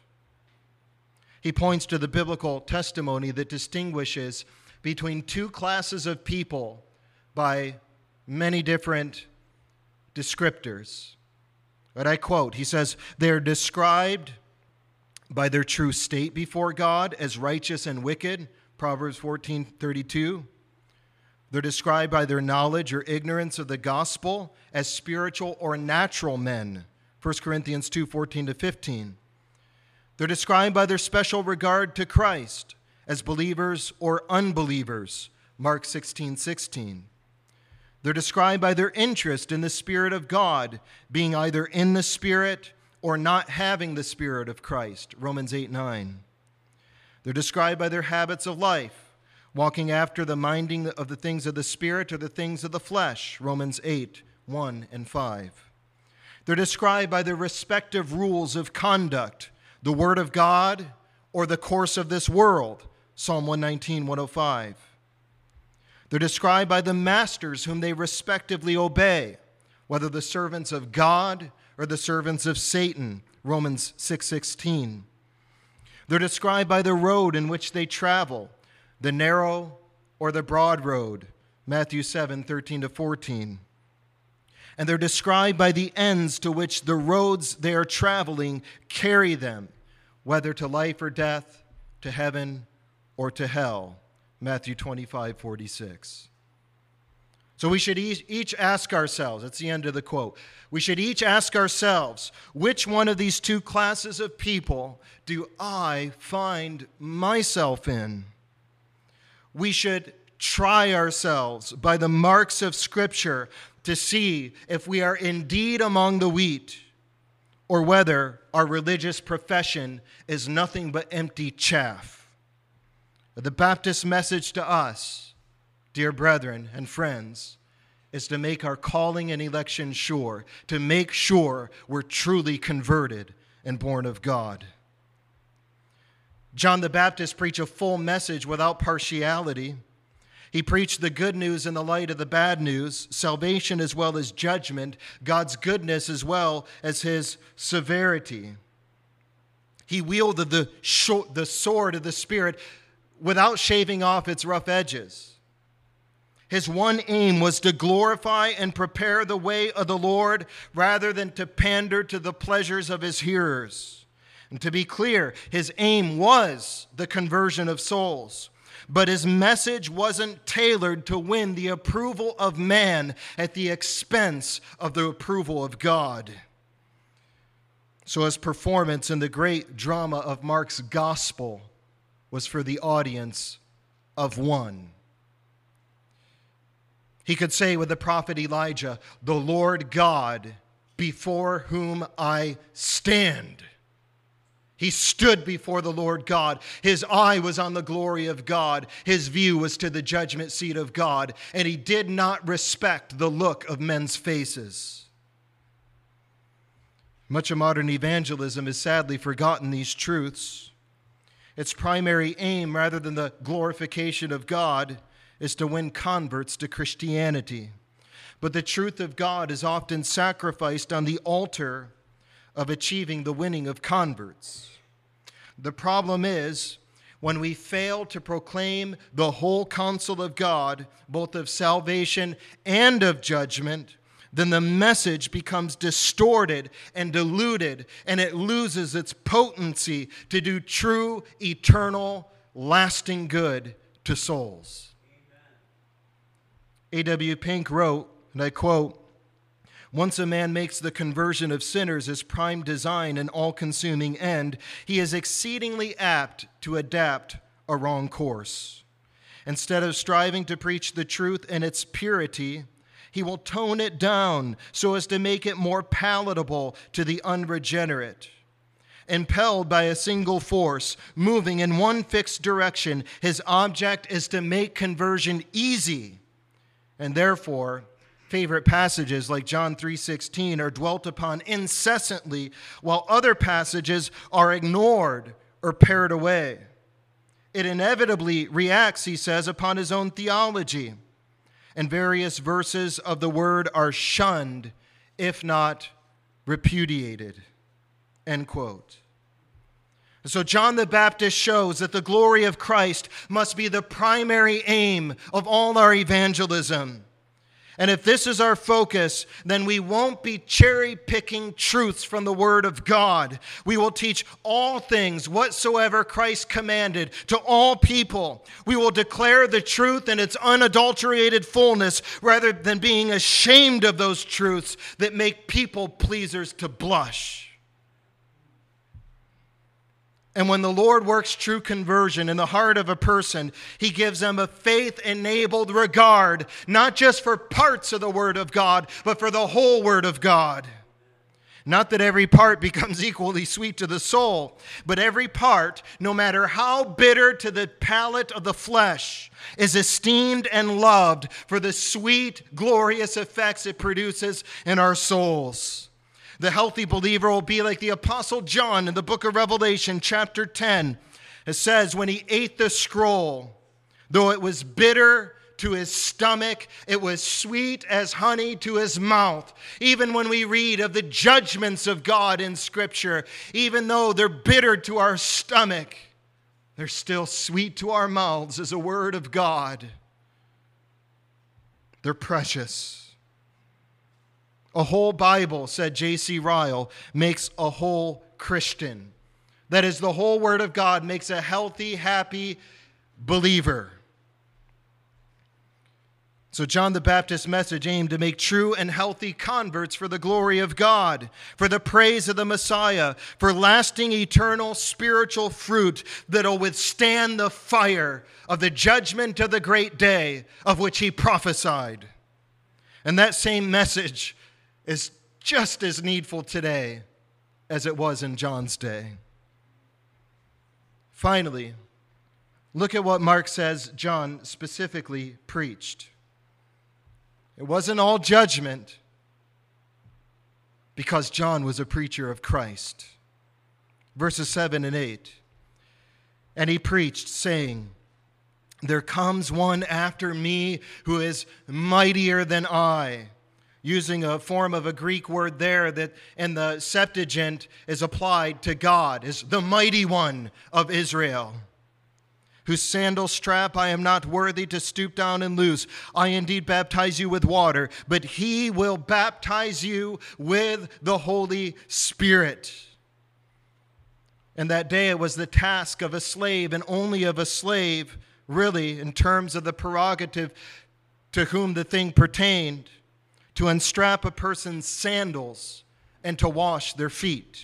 He 1.45 1.51
points 1.51 1.85
to 1.85 1.99
the 1.99 2.07
biblical 2.07 2.59
testimony 2.59 3.29
that 3.29 3.49
distinguishes 3.49 4.45
between 4.81 5.21
two 5.21 5.47
classes 5.47 6.07
of 6.07 6.23
people 6.23 6.83
by 7.35 7.75
many 8.25 8.63
different 8.63 9.27
descriptors. 10.15 11.17
But 11.93 12.07
I 12.07 12.17
quote, 12.17 12.55
he 12.55 12.63
says, 12.63 12.97
they're 13.19 13.39
described 13.39 14.31
by 15.29 15.47
their 15.49 15.63
true 15.63 15.91
state 15.91 16.33
before 16.33 16.73
God 16.73 17.13
as 17.19 17.37
righteous 17.37 17.85
and 17.85 18.03
wicked, 18.03 18.47
Proverbs 18.79 19.19
14:32. 19.19 20.47
They're 21.51 21.61
described 21.61 22.11
by 22.11 22.25
their 22.25 22.41
knowledge 22.41 22.91
or 22.91 23.03
ignorance 23.05 23.59
of 23.59 23.67
the 23.67 23.77
gospel 23.77 24.55
as 24.73 24.87
spiritual 24.87 25.57
or 25.59 25.77
natural 25.77 26.37
men, 26.37 26.85
1 27.21 27.35
Corinthians 27.43 27.87
2:14 27.91 28.47
to 28.47 28.55
15. 28.55 29.17
They're 30.17 30.27
described 30.27 30.73
by 30.73 30.85
their 30.85 30.97
special 30.97 31.43
regard 31.43 31.95
to 31.95 32.05
Christ 32.05 32.75
as 33.07 33.21
believers 33.21 33.93
or 33.99 34.23
unbelievers, 34.29 35.29
Mark 35.57 35.83
16:16. 35.85 36.37
16. 36.37 37.05
They're 38.05 38.13
described 38.13 38.61
by 38.61 38.75
their 38.75 38.91
interest 38.91 39.51
in 39.51 39.61
the 39.61 39.69
Spirit 39.69 40.13
of 40.13 40.27
God, 40.27 40.79
being 41.11 41.33
either 41.33 41.65
in 41.65 41.93
the 41.93 42.03
Spirit 42.03 42.71
or 43.01 43.17
not 43.17 43.49
having 43.49 43.95
the 43.95 44.03
Spirit 44.03 44.47
of 44.47 44.61
Christ, 44.61 45.15
Romans 45.17 45.53
8 45.53 45.71
9. 45.71 46.23
They're 47.23 47.33
described 47.33 47.79
by 47.79 47.89
their 47.89 48.03
habits 48.03 48.45
of 48.45 48.59
life, 48.59 49.15
walking 49.55 49.89
after 49.89 50.23
the 50.23 50.35
minding 50.35 50.89
of 50.89 51.07
the 51.07 51.15
things 51.15 51.47
of 51.47 51.55
the 51.55 51.63
Spirit 51.63 52.13
or 52.13 52.17
the 52.17 52.29
things 52.29 52.63
of 52.63 52.71
the 52.71 52.79
flesh, 52.79 53.41
Romans 53.41 53.81
8 53.83 54.21
1 54.45 54.87
and 54.91 55.09
5. 55.09 55.71
They're 56.45 56.55
described 56.55 57.09
by 57.09 57.23
their 57.23 57.35
respective 57.35 58.13
rules 58.13 58.55
of 58.55 58.71
conduct, 58.71 59.49
the 59.85 59.93
Word 59.93 60.17
of 60.17 60.31
God 60.31 60.87
or 61.31 61.45
the 61.45 61.57
course 61.57 61.95
of 61.95 62.09
this 62.09 62.27
world, 62.27 62.87
Psalm 63.13 63.45
119 63.45 64.07
105. 64.07 64.75
They're 66.09 66.17
described 66.17 66.67
by 66.67 66.81
the 66.81 66.93
masters 66.95 67.65
whom 67.65 67.81
they 67.81 67.93
respectively 67.93 68.75
obey, 68.75 69.37
whether 69.85 70.09
the 70.09 70.23
servants 70.23 70.71
of 70.71 70.91
God 70.91 71.51
or 71.77 71.85
the 71.85 71.97
servants 71.97 72.47
of 72.47 72.57
Satan, 72.57 73.21
Romans 73.43 73.93
6:16. 73.95 75.03
They're 76.07 76.17
described 76.17 76.67
by 76.67 76.81
the 76.81 76.95
road 76.95 77.35
in 77.35 77.47
which 77.47 77.73
they 77.73 77.85
travel, 77.85 78.49
the 78.99 79.11
narrow 79.11 79.77
or 80.17 80.31
the 80.31 80.41
broad 80.41 80.83
road, 80.83 81.27
Matthew 81.67 82.01
7:13 82.01 82.81
to 82.81 82.89
14. 82.89 83.59
And 84.79 84.89
they're 84.89 84.97
described 84.97 85.59
by 85.59 85.71
the 85.71 85.93
ends 85.95 86.39
to 86.39 86.51
which 86.51 86.81
the 86.81 86.95
roads 86.95 87.57
they 87.57 87.75
are 87.75 87.85
traveling 87.85 88.63
carry 88.89 89.35
them, 89.35 89.69
whether 90.25 90.53
to 90.55 90.67
life 90.67 91.01
or 91.01 91.09
death, 91.09 91.63
to 92.01 92.11
heaven 92.11 92.65
or 93.15 93.31
to 93.31 93.47
hell, 93.47 93.97
Matthew 94.41 94.75
25:46. 94.75 96.27
So 97.57 97.69
we 97.69 97.79
should 97.79 97.97
each 97.97 98.53
ask 98.55 98.91
ourselves, 98.91 99.43
that's 99.43 99.59
the 99.59 99.69
end 99.69 99.85
of 99.85 99.93
the 99.93 100.01
quote. 100.01 100.37
We 100.71 100.81
should 100.81 100.99
each 100.99 101.23
ask 101.23 101.55
ourselves, 101.55 102.33
which 102.53 102.85
one 102.85 103.07
of 103.07 103.15
these 103.15 103.39
two 103.39 103.61
classes 103.61 104.19
of 104.19 104.37
people 104.37 105.01
do 105.25 105.49
I 105.57 106.11
find 106.17 106.87
myself 106.99 107.87
in? 107.87 108.25
We 109.53 109.71
should 109.71 110.13
try 110.37 110.91
ourselves 110.91 111.71
by 111.71 111.95
the 111.95 112.09
marks 112.09 112.61
of 112.61 112.75
Scripture 112.75 113.47
to 113.83 113.95
see 113.95 114.53
if 114.67 114.85
we 114.85 115.01
are 115.01 115.15
indeed 115.15 115.79
among 115.79 116.19
the 116.19 116.27
wheat 116.27 116.81
or 117.67 117.81
whether 117.81 118.41
our 118.53 118.65
religious 118.65 119.19
profession 119.19 120.01
is 120.27 120.47
nothing 120.47 120.91
but 120.91 121.07
empty 121.11 121.51
chaff. 121.51 122.29
The 123.35 123.51
Baptist 123.51 124.05
message 124.05 124.53
to 124.53 124.67
us 124.67 125.25
dear 125.95 126.11
brethren 126.11 126.69
and 126.73 126.87
friends, 126.87 127.57
is 128.11 128.27
to 128.27 128.37
make 128.37 128.63
our 128.63 128.75
calling 128.75 129.31
and 129.31 129.41
election 129.41 129.93
sure, 129.93 130.45
to 130.67 130.77
make 130.77 131.11
sure 131.11 131.71
we're 131.87 132.01
truly 132.01 132.57
converted 132.57 133.33
and 133.63 133.79
born 133.79 134.05
of 134.05 134.21
God. 134.21 134.65
John 136.53 136.81
the 136.81 136.89
Baptist 136.89 137.37
preached 137.37 137.59
a 137.59 137.65
full 137.65 137.97
message 137.97 138.45
without 138.45 138.77
partiality. 138.77 139.75
He 140.55 140.63
preached 140.63 141.01
the 141.01 141.09
good 141.09 141.35
news 141.35 141.65
in 141.65 141.73
the 141.73 141.83
light 141.83 142.09
of 142.09 142.17
the 142.17 142.25
bad 142.25 142.61
news, 142.61 143.09
salvation 143.11 143.81
as 143.81 143.93
well 143.93 144.15
as 144.15 144.31
judgment, 144.31 144.95
God's 145.21 145.57
goodness 145.57 146.09
as 146.09 146.23
well 146.23 146.65
as 146.81 147.01
his 147.01 147.35
severity. 147.57 148.55
He 149.85 150.01
wielded 150.01 150.51
the, 150.51 150.69
the 151.33 151.45
sword 151.45 151.95
of 151.95 152.03
the 152.03 152.13
Spirit 152.13 152.57
without 153.19 153.59
shaving 153.59 154.01
off 154.01 154.29
its 154.29 154.45
rough 154.45 154.69
edges. 154.69 155.33
His 156.47 156.69
one 156.69 157.01
aim 157.09 157.41
was 157.41 157.59
to 157.59 157.73
glorify 157.73 158.53
and 158.57 158.73
prepare 158.73 159.25
the 159.25 159.35
way 159.35 159.73
of 159.73 159.87
the 159.87 159.97
Lord 159.97 160.45
rather 160.73 161.11
than 161.11 161.33
to 161.33 161.45
pander 161.45 162.01
to 162.05 162.17
the 162.17 162.31
pleasures 162.31 162.89
of 162.89 163.01
his 163.01 163.19
hearers. 163.19 164.05
And 164.49 164.61
to 164.61 164.71
be 164.71 164.85
clear, 164.85 165.33
his 165.49 165.73
aim 165.77 166.17
was 166.17 166.87
the 166.95 167.07
conversion 167.07 167.67
of 167.67 167.81
souls. 167.81 168.51
But 168.87 169.07
his 169.07 169.25
message 169.25 169.89
wasn't 169.89 170.45
tailored 170.45 171.05
to 171.07 171.17
win 171.17 171.55
the 171.55 171.69
approval 171.69 172.35
of 172.37 172.59
man 172.59 173.15
at 173.37 173.53
the 173.53 173.69
expense 173.69 174.61
of 174.79 174.93
the 174.93 175.05
approval 175.05 175.63
of 175.63 175.79
God. 175.79 176.31
So 178.05 178.25
his 178.25 178.37
performance 178.37 179.09
in 179.09 179.19
the 179.19 179.29
great 179.29 179.75
drama 179.75 180.17
of 180.17 180.43
Mark's 180.43 180.81
gospel 180.81 181.61
was 182.29 182.45
for 182.45 182.61
the 182.61 182.79
audience 182.79 183.57
of 184.15 184.37
one. 184.37 184.91
He 187.23 187.35
could 187.35 187.51
say 187.51 187.75
with 187.75 187.89
the 187.89 187.95
prophet 187.95 188.37
Elijah, 188.37 188.99
The 189.23 189.33
Lord 189.33 189.89
God 189.89 190.53
before 190.97 191.59
whom 191.69 192.05
I 192.17 192.57
stand. 192.73 193.63
He 194.77 194.89
stood 194.89 195.45
before 195.45 195.81
the 195.81 195.91
Lord 195.91 196.25
God. 196.25 196.59
His 196.81 197.05
eye 197.09 197.39
was 197.39 197.57
on 197.57 197.73
the 197.73 197.81
glory 197.81 198.27
of 198.27 198.45
God. 198.45 198.87
His 199.05 199.29
view 199.29 199.57
was 199.57 199.77
to 199.77 199.89
the 199.89 200.01
judgment 200.01 200.51
seat 200.51 200.75
of 200.75 200.91
God. 200.91 201.33
And 201.53 201.67
he 201.67 201.77
did 201.77 202.09
not 202.09 202.45
respect 202.47 203.17
the 203.17 203.29
look 203.29 203.67
of 203.69 203.79
men's 203.79 204.17
faces. 204.17 205.05
Much 207.29 207.51
of 207.51 207.57
modern 207.57 207.89
evangelism 207.89 208.65
has 208.65 208.77
sadly 208.77 209.17
forgotten 209.17 209.71
these 209.71 209.93
truths. 209.93 210.71
Its 211.55 211.73
primary 211.73 212.35
aim, 212.37 212.75
rather 212.75 212.99
than 212.99 213.15
the 213.15 213.33
glorification 213.43 214.31
of 214.33 214.45
God, 214.45 214.97
is 215.39 215.55
to 215.55 215.67
win 215.67 215.89
converts 215.89 216.57
to 216.57 216.67
Christianity. 216.67 217.71
But 218.41 218.51
the 218.51 218.61
truth 218.61 218.99
of 218.99 219.15
God 219.15 219.49
is 219.51 219.63
often 219.63 220.03
sacrificed 220.03 220.91
on 220.91 221.05
the 221.05 221.17
altar 221.19 221.93
of 222.55 222.69
achieving 222.69 223.23
the 223.23 223.33
winning 223.33 223.67
of 223.67 223.81
converts. 223.81 224.69
The 225.57 225.71
problem 225.71 226.25
is 226.25 226.77
when 227.19 227.39
we 227.39 227.53
fail 227.53 228.05
to 228.05 228.21
proclaim 228.21 228.95
the 229.13 229.31
whole 229.31 229.65
counsel 229.65 230.21
of 230.21 230.35
God, 230.35 230.87
both 231.09 231.35
of 231.35 231.49
salvation 231.49 232.35
and 232.65 233.01
of 233.03 233.21
judgment, 233.21 233.97
then 234.31 234.49
the 234.49 234.61
message 234.61 235.31
becomes 235.31 235.77
distorted 235.77 236.69
and 236.93 237.13
diluted, 237.13 237.85
and 238.05 238.19
it 238.19 238.35
loses 238.35 238.93
its 238.93 239.13
potency 239.13 240.09
to 240.29 240.41
do 240.41 240.59
true, 240.59 241.23
eternal, 241.41 242.29
lasting 242.53 243.29
good 243.29 243.75
to 244.03 244.15
souls. 244.15 244.93
A.W. 246.91 247.35
Pink 247.37 247.71
wrote, 247.71 248.09
and 248.33 248.43
I 248.43 248.49
quote, 248.49 249.04
once 249.95 250.19
a 250.19 250.25
man 250.25 250.51
makes 250.51 250.79
the 250.79 250.91
conversion 250.91 251.51
of 251.51 251.63
sinners 251.63 252.07
his 252.07 252.21
prime 252.21 252.61
design 252.63 253.17
and 253.17 253.29
all 253.29 253.53
consuming 253.53 254.17
end, 254.19 254.57
he 254.85 254.99
is 254.99 255.13
exceedingly 255.13 255.97
apt 255.97 256.45
to 256.59 256.75
adapt 256.75 257.37
a 257.69 257.77
wrong 257.77 258.09
course. 258.09 258.83
Instead 259.45 259.83
of 259.83 259.95
striving 259.95 260.43
to 260.43 260.57
preach 260.57 260.93
the 260.93 261.05
truth 261.05 261.45
in 261.49 261.63
its 261.63 261.85
purity, 261.85 262.65
he 263.09 263.23
will 263.23 263.37
tone 263.37 263.79
it 263.79 263.97
down 263.97 264.57
so 264.73 264.95
as 264.95 265.07
to 265.07 265.17
make 265.17 265.45
it 265.45 265.55
more 265.55 265.81
palatable 265.81 266.75
to 266.91 267.05
the 267.05 267.21
unregenerate. 267.23 268.29
Impelled 269.07 269.69
by 269.69 269.83
a 269.83 269.95
single 269.95 270.41
force, 270.41 270.97
moving 271.15 271.59
in 271.59 271.77
one 271.77 272.03
fixed 272.03 272.41
direction, 272.41 273.05
his 273.21 273.41
object 273.45 274.11
is 274.11 274.27
to 274.27 274.41
make 274.41 274.75
conversion 274.75 275.43
easy 275.53 276.19
and 276.99 277.15
therefore 277.15 277.85
favorite 278.35 278.65
passages 278.65 279.29
like 279.29 279.45
John 279.45 279.77
3:16 279.77 280.59
are 280.59 280.69
dwelt 280.69 281.07
upon 281.07 281.39
incessantly 281.45 282.51
while 282.81 283.05
other 283.07 283.33
passages 283.33 284.11
are 284.29 284.51
ignored 284.51 285.35
or 285.61 285.71
pared 285.71 286.11
away. 286.11 286.59
It 287.53 287.65
inevitably 287.65 288.49
reacts, 288.49 289.05
he 289.05 289.15
says, 289.15 289.47
upon 289.47 289.77
his 289.77 289.89
own 289.89 290.11
theology. 290.11 290.95
And 291.77 291.89
various 291.89 292.39
verses 292.39 292.99
of 292.99 293.21
the 293.21 293.29
word 293.29 293.69
are 293.73 293.93
shunned, 293.93 294.73
if 295.17 295.41
not 295.41 295.87
repudiated. 296.45 297.41
End 298.27 298.49
quote. 298.49 298.97
So, 300.25 300.43
John 300.43 300.75
the 300.75 300.85
Baptist 300.85 301.37
shows 301.37 301.79
that 301.79 301.93
the 301.93 302.01
glory 302.01 302.43
of 302.43 302.59
Christ 302.59 303.07
must 303.29 303.55
be 303.55 303.69
the 303.69 303.81
primary 303.81 304.61
aim 304.67 305.15
of 305.31 305.47
all 305.47 305.77
our 305.77 305.93
evangelism. 305.93 307.05
And 307.77 307.91
if 307.91 308.03
this 308.03 308.25
is 308.25 308.39
our 308.39 308.55
focus, 308.55 309.25
then 309.45 309.65
we 309.65 309.79
won't 309.79 310.23
be 310.23 310.37
cherry 310.37 310.95
picking 310.95 311.53
truths 311.53 312.03
from 312.03 312.23
the 312.23 312.33
Word 312.33 312.65
of 312.65 312.85
God. 312.85 313.39
We 313.65 313.77
will 313.77 313.91
teach 313.91 314.25
all 314.43 314.79
things 314.79 315.27
whatsoever 315.27 316.03
Christ 316.03 316.49
commanded 316.49 317.11
to 317.27 317.37
all 317.37 317.75
people. 317.75 318.45
We 318.65 318.75
will 318.75 318.91
declare 318.91 319.47
the 319.47 319.61
truth 319.61 320.07
in 320.07 320.19
its 320.19 320.35
unadulterated 320.37 321.45
fullness 321.45 322.01
rather 322.21 322.53
than 322.53 322.79
being 322.79 323.11
ashamed 323.11 323.83
of 323.83 323.97
those 323.97 324.23
truths 324.23 324.77
that 324.97 325.13
make 325.13 325.47
people 325.47 325.89
pleasers 325.89 326.53
to 326.53 326.69
blush. 326.69 327.44
And 330.35 330.49
when 330.49 330.61
the 330.61 330.71
Lord 330.71 331.05
works 331.05 331.33
true 331.33 331.61
conversion 331.61 332.27
in 332.27 332.35
the 332.35 332.47
heart 332.47 332.77
of 332.77 332.89
a 332.89 332.95
person, 332.95 333.53
he 333.77 333.89
gives 333.89 334.19
them 334.19 334.37
a 334.37 334.47
faith 334.47 334.99
enabled 334.99 335.71
regard, 335.71 336.45
not 336.67 336.95
just 336.95 337.23
for 337.23 337.37
parts 337.37 337.93
of 337.93 338.01
the 338.01 338.09
Word 338.09 338.35
of 338.35 338.51
God, 338.51 338.89
but 339.05 339.17
for 339.17 339.31
the 339.31 339.47
whole 339.47 339.81
Word 339.81 340.03
of 340.03 340.19
God. 340.19 340.67
Not 341.65 341.89
that 341.89 342.01
every 342.01 342.27
part 342.27 342.59
becomes 342.61 343.03
equally 343.03 343.45
sweet 343.45 343.77
to 343.77 343.87
the 343.87 343.99
soul, 343.99 344.57
but 344.85 344.99
every 344.99 345.29
part, 345.29 345.81
no 346.01 346.13
matter 346.13 346.47
how 346.47 346.83
bitter 346.83 347.33
to 347.33 347.49
the 347.49 347.67
palate 347.67 348.33
of 348.33 348.43
the 348.43 348.53
flesh, 348.53 349.31
is 349.57 349.73
esteemed 349.73 350.47
and 350.47 350.81
loved 350.81 351.31
for 351.47 351.61
the 351.61 351.73
sweet, 351.73 352.43
glorious 352.53 353.15
effects 353.15 353.65
it 353.65 353.79
produces 353.79 354.43
in 354.65 354.79
our 354.79 354.95
souls. 354.95 355.89
The 356.39 356.51
healthy 356.51 356.85
believer 356.85 357.29
will 357.29 357.41
be 357.41 357.61
like 357.61 357.79
the 357.79 357.89
Apostle 357.89 358.41
John 358.41 358.87
in 358.87 358.93
the 358.93 359.03
book 359.03 359.23
of 359.23 359.35
Revelation, 359.35 359.99
chapter 359.99 360.45
10. 360.45 360.97
It 361.45 361.53
says, 361.53 361.95
When 361.95 362.09
he 362.09 362.25
ate 362.27 362.57
the 362.57 362.69
scroll, 362.69 363.51
though 364.09 364.31
it 364.31 364.41
was 364.41 364.63
bitter 364.63 365.35
to 365.57 365.71
his 365.71 365.93
stomach, 365.93 366.67
it 366.87 367.01
was 367.01 367.23
sweet 367.23 367.85
as 367.85 368.13
honey 368.13 368.55
to 368.57 368.75
his 368.75 368.99
mouth. 368.99 369.53
Even 369.79 370.13
when 370.13 370.27
we 370.27 370.43
read 370.43 370.79
of 370.79 370.93
the 370.93 371.01
judgments 371.01 371.87
of 371.87 372.03
God 372.03 372.41
in 372.41 372.55
Scripture, 372.55 373.25
even 373.53 373.87
though 373.87 374.11
they're 374.11 374.27
bitter 374.27 374.75
to 374.77 374.97
our 374.97 375.17
stomach, 375.17 375.95
they're 376.75 376.87
still 376.87 377.25
sweet 377.25 377.77
to 377.77 377.91
our 377.91 378.07
mouths 378.07 378.59
as 378.59 378.73
a 378.73 378.79
word 378.79 379.15
of 379.15 379.31
God. 379.31 379.87
They're 382.01 382.13
precious. 382.13 383.04
A 384.75 384.83
whole 384.83 385.13
Bible, 385.13 385.67
said 385.67 385.95
J.C. 385.95 386.37
Ryle, 386.37 386.91
makes 387.13 387.49
a 387.57 387.69
whole 387.69 388.23
Christian. 388.37 389.13
That 389.69 389.85
is, 389.85 389.99
the 389.99 390.13
whole 390.13 390.39
Word 390.39 390.61
of 390.61 390.73
God 390.73 391.03
makes 391.03 391.29
a 391.29 391.41
healthy, 391.41 391.95
happy 391.95 392.59
believer. 393.17 393.91
So, 396.51 396.65
John 396.65 396.93
the 396.93 397.01
Baptist's 397.01 397.49
message 397.49 397.85
aimed 397.85 398.11
to 398.11 398.17
make 398.17 398.37
true 398.37 398.73
and 398.73 398.89
healthy 398.89 399.33
converts 399.33 399.93
for 399.93 400.07
the 400.07 400.19
glory 400.19 400.59
of 400.59 400.77
God, 400.77 401.29
for 401.57 401.67
the 401.67 401.81
praise 401.81 402.29
of 402.29 402.37
the 402.37 402.45
Messiah, 402.45 403.15
for 403.37 403.51
lasting 403.51 404.13
eternal 404.13 404.73
spiritual 404.73 405.49
fruit 405.49 406.03
that'll 406.29 406.57
withstand 406.57 407.39
the 407.39 407.49
fire 407.49 408.23
of 408.47 408.61
the 408.61 408.69
judgment 408.69 409.41
of 409.41 409.51
the 409.51 409.59
great 409.59 409.97
day 409.97 410.45
of 410.65 410.79
which 410.79 410.99
he 410.99 411.11
prophesied. 411.11 412.07
And 413.03 413.19
that 413.19 413.35
same 413.35 413.69
message 413.69 414.34
is 414.85 415.11
just 415.39 415.83
as 415.83 416.03
needful 416.03 416.43
today 416.43 417.01
as 417.69 417.85
it 417.85 417.97
was 417.97 418.23
in 418.23 418.35
John's 418.35 418.77
day. 418.77 419.13
Finally, 421.11 421.73
look 422.73 422.93
at 422.93 423.03
what 423.03 423.21
Mark 423.21 423.47
says 423.47 423.91
John 423.95 424.43
specifically 424.43 425.37
preached. 425.47 426.09
It 427.57 427.63
wasn't 427.63 427.99
all 427.99 428.19
judgment 428.19 428.99
because 430.95 431.29
John 431.29 431.63
was 431.63 431.79
a 431.79 431.85
preacher 431.85 432.29
of 432.29 432.41
Christ. 432.41 433.05
Verses 434.15 434.49
7 434.49 434.85
and 434.85 434.95
8. 434.95 435.31
And 436.55 436.69
he 436.69 436.79
preached, 436.79 437.27
saying, 437.27 437.89
There 438.81 439.01
comes 439.01 439.51
one 439.51 439.83
after 439.83 440.33
me 440.33 440.79
who 441.03 441.19
is 441.19 441.45
mightier 441.67 442.45
than 442.45 442.65
I 442.65 443.29
using 443.85 444.23
a 444.23 444.39
form 444.39 444.73
of 444.73 444.87
a 444.87 444.93
Greek 444.93 445.29
word 445.29 445.59
there 445.59 445.91
that 445.91 446.11
in 446.37 446.55
the 446.55 446.79
Septuagint 446.79 447.67
is 447.85 448.01
applied 448.01 448.63
to 448.63 448.73
God, 448.73 449.23
is 449.23 449.43
the 449.43 449.61
mighty 449.61 450.05
one 450.05 450.49
of 450.73 450.89
Israel, 450.89 451.53
whose 452.63 452.81
sandal 452.81 453.27
strap 453.27 453.77
I 453.77 453.89
am 453.89 454.01
not 454.01 454.25
worthy 454.25 454.65
to 454.65 454.79
stoop 454.79 455.13
down 455.13 455.43
and 455.43 455.55
loose. 455.55 455.85
I 456.15 456.29
indeed 456.29 456.65
baptize 456.65 457.19
you 457.19 457.29
with 457.29 457.45
water, 457.45 457.91
but 458.07 458.23
he 458.23 458.71
will 458.71 458.97
baptize 458.97 459.85
you 459.85 460.19
with 460.39 460.89
the 461.03 461.19
Holy 461.19 461.75
Spirit. 461.87 462.73
And 464.55 464.67
that 464.71 464.89
day 464.89 465.09
it 465.09 465.19
was 465.19 465.35
the 465.35 465.45
task 465.45 466.01
of 466.01 466.15
a 466.15 466.19
slave 466.19 466.73
and 466.73 466.83
only 466.87 467.23
of 467.23 467.37
a 467.37 467.45
slave, 467.45 468.17
really, 468.47 468.99
in 468.99 469.11
terms 469.11 469.53
of 469.53 469.63
the 469.63 469.73
prerogative 469.73 470.55
to 471.33 471.45
whom 471.45 471.75
the 471.75 471.83
thing 471.83 472.11
pertained 472.11 472.89
to 473.55 473.69
unstrap 473.69 474.25
a 474.25 474.31
person's 474.31 474.85
sandals 474.85 475.83
and 476.23 476.37
to 476.39 476.49
wash 476.49 476.93
their 476.93 477.09
feet. 477.09 477.63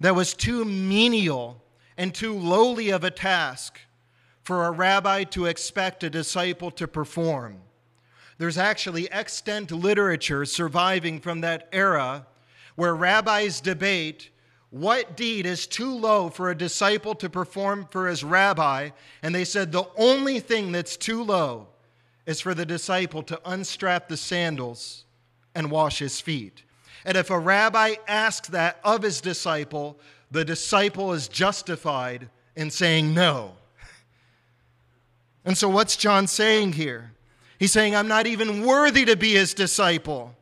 That 0.00 0.14
was 0.14 0.34
too 0.34 0.64
menial 0.64 1.62
and 1.96 2.14
too 2.14 2.34
lowly 2.34 2.90
of 2.90 3.04
a 3.04 3.10
task 3.10 3.78
for 4.42 4.66
a 4.66 4.70
rabbi 4.70 5.24
to 5.24 5.46
expect 5.46 6.04
a 6.04 6.10
disciple 6.10 6.70
to 6.72 6.86
perform. 6.86 7.56
There's 8.36 8.58
actually 8.58 9.10
extant 9.10 9.70
literature 9.70 10.44
surviving 10.44 11.20
from 11.20 11.40
that 11.40 11.68
era 11.72 12.26
where 12.74 12.94
rabbis 12.94 13.60
debate 13.60 14.30
What 14.70 15.16
deed 15.16 15.46
is 15.46 15.68
too 15.68 15.96
low 15.96 16.28
for 16.28 16.50
a 16.50 16.56
disciple 16.56 17.14
to 17.14 17.30
perform 17.30 17.86
for 17.92 18.08
his 18.08 18.24
rabbi? 18.24 18.90
And 19.22 19.32
they 19.32 19.44
said, 19.44 19.70
The 19.70 19.86
only 19.96 20.40
thing 20.40 20.72
that's 20.72 20.96
too 20.96 21.22
low 21.22 21.68
is 22.26 22.40
for 22.40 22.54
the 22.54 22.66
disciple 22.66 23.22
to 23.24 23.40
unstrap 23.44 24.08
the 24.08 24.16
sandals 24.16 25.04
and 25.54 25.70
wash 25.70 25.98
his 25.98 26.20
feet. 26.20 26.62
And 27.04 27.16
if 27.16 27.30
a 27.30 27.38
rabbi 27.38 27.94
asks 28.08 28.48
that 28.48 28.78
of 28.82 29.02
his 29.02 29.20
disciple, 29.20 29.98
the 30.30 30.44
disciple 30.44 31.12
is 31.12 31.28
justified 31.28 32.28
in 32.56 32.70
saying 32.70 33.14
no. 33.14 33.52
And 35.46 35.58
so, 35.58 35.68
what's 35.68 35.96
John 35.96 36.26
saying 36.26 36.72
here? 36.72 37.12
He's 37.58 37.70
saying, 37.70 37.94
I'm 37.94 38.08
not 38.08 38.26
even 38.26 38.64
worthy 38.64 39.04
to 39.04 39.14
be 39.14 39.34
his 39.34 39.52
disciple. 39.52 40.34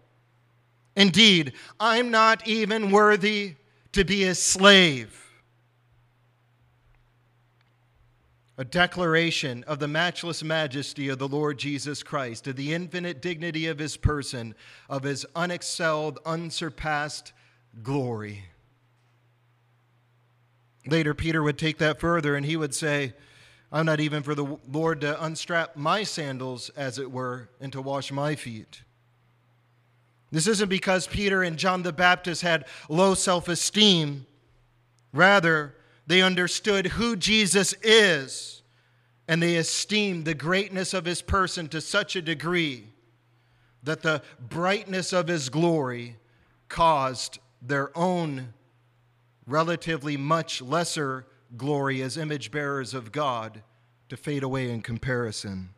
Indeed, 0.95 1.55
I'm 1.80 2.11
not 2.11 2.47
even 2.47 2.93
worthy 2.93 3.57
to 3.93 4.05
be 4.05 4.20
his 4.20 4.41
slave. 4.41 5.22
A 8.59 8.64
declaration 8.64 9.64
of 9.64 9.78
the 9.78 9.88
matchless 9.88 10.42
majesty 10.42 11.09
of 11.09 11.18
the 11.18 11.28
Lord 11.28 11.59
Jesus 11.59 12.03
Christ, 12.03 12.46
of 12.46 12.57
the 12.57 12.74
infinite 12.74 13.22
dignity 13.22 13.66
of 13.66 13.78
his 13.78 13.96
person, 13.96 14.55
of 14.90 15.05
his 15.05 15.24
unexcelled, 15.34 16.18
unsurpassed 16.26 17.32
glory. 17.82 18.44
Later, 20.86 21.14
Peter 21.14 21.42
would 21.42 21.59
take 21.59 21.78
that 21.78 22.00
further 22.00 22.36
and 22.36 22.44
he 22.44 22.57
would 22.57 22.74
say, 22.74 23.14
I'm 23.70 23.86
not 23.86 24.00
even 24.00 24.22
for 24.22 24.34
the 24.34 24.59
Lord 24.70 25.00
to 25.00 25.24
unstrap 25.24 25.76
my 25.76 26.03
sandals, 26.03 26.68
as 26.76 26.98
it 26.98 27.11
were, 27.11 27.48
and 27.59 27.72
to 27.72 27.80
wash 27.80 28.12
my 28.12 28.34
feet. 28.34 28.82
This 30.30 30.46
isn't 30.46 30.68
because 30.68 31.07
Peter 31.07 31.42
and 31.42 31.57
John 31.57 31.82
the 31.82 31.92
Baptist 31.92 32.42
had 32.42 32.66
low 32.90 33.14
self 33.14 33.48
esteem. 33.48 34.26
Rather, 35.12 35.74
they 36.07 36.22
understood 36.22 36.86
who 36.86 37.16
Jesus 37.16 37.74
is 37.82 38.62
and 39.28 39.42
they 39.42 39.57
esteemed 39.57 40.24
the 40.24 40.34
greatness 40.34 40.94
of 40.94 41.05
his 41.05 41.22
person 41.22 41.68
to 41.68 41.80
such 41.80 42.16
a 42.16 42.22
degree 42.22 42.86
that 43.82 44.03
the 44.03 44.22
brightness 44.40 45.12
of 45.12 45.28
his 45.28 45.48
glory 45.48 46.16
caused 46.68 47.38
their 47.61 47.96
own 47.96 48.53
relatively 49.46 50.16
much 50.16 50.62
lesser 50.62 51.26
glory 51.57 52.03
as 52.03 52.16
image 52.16 52.50
bearers 52.50 52.94
of 52.94 53.12
God 53.12 53.62
to 54.09 54.16
fade 54.16 54.42
away 54.42 54.70
in 54.70 54.82
comparison. 54.82 55.70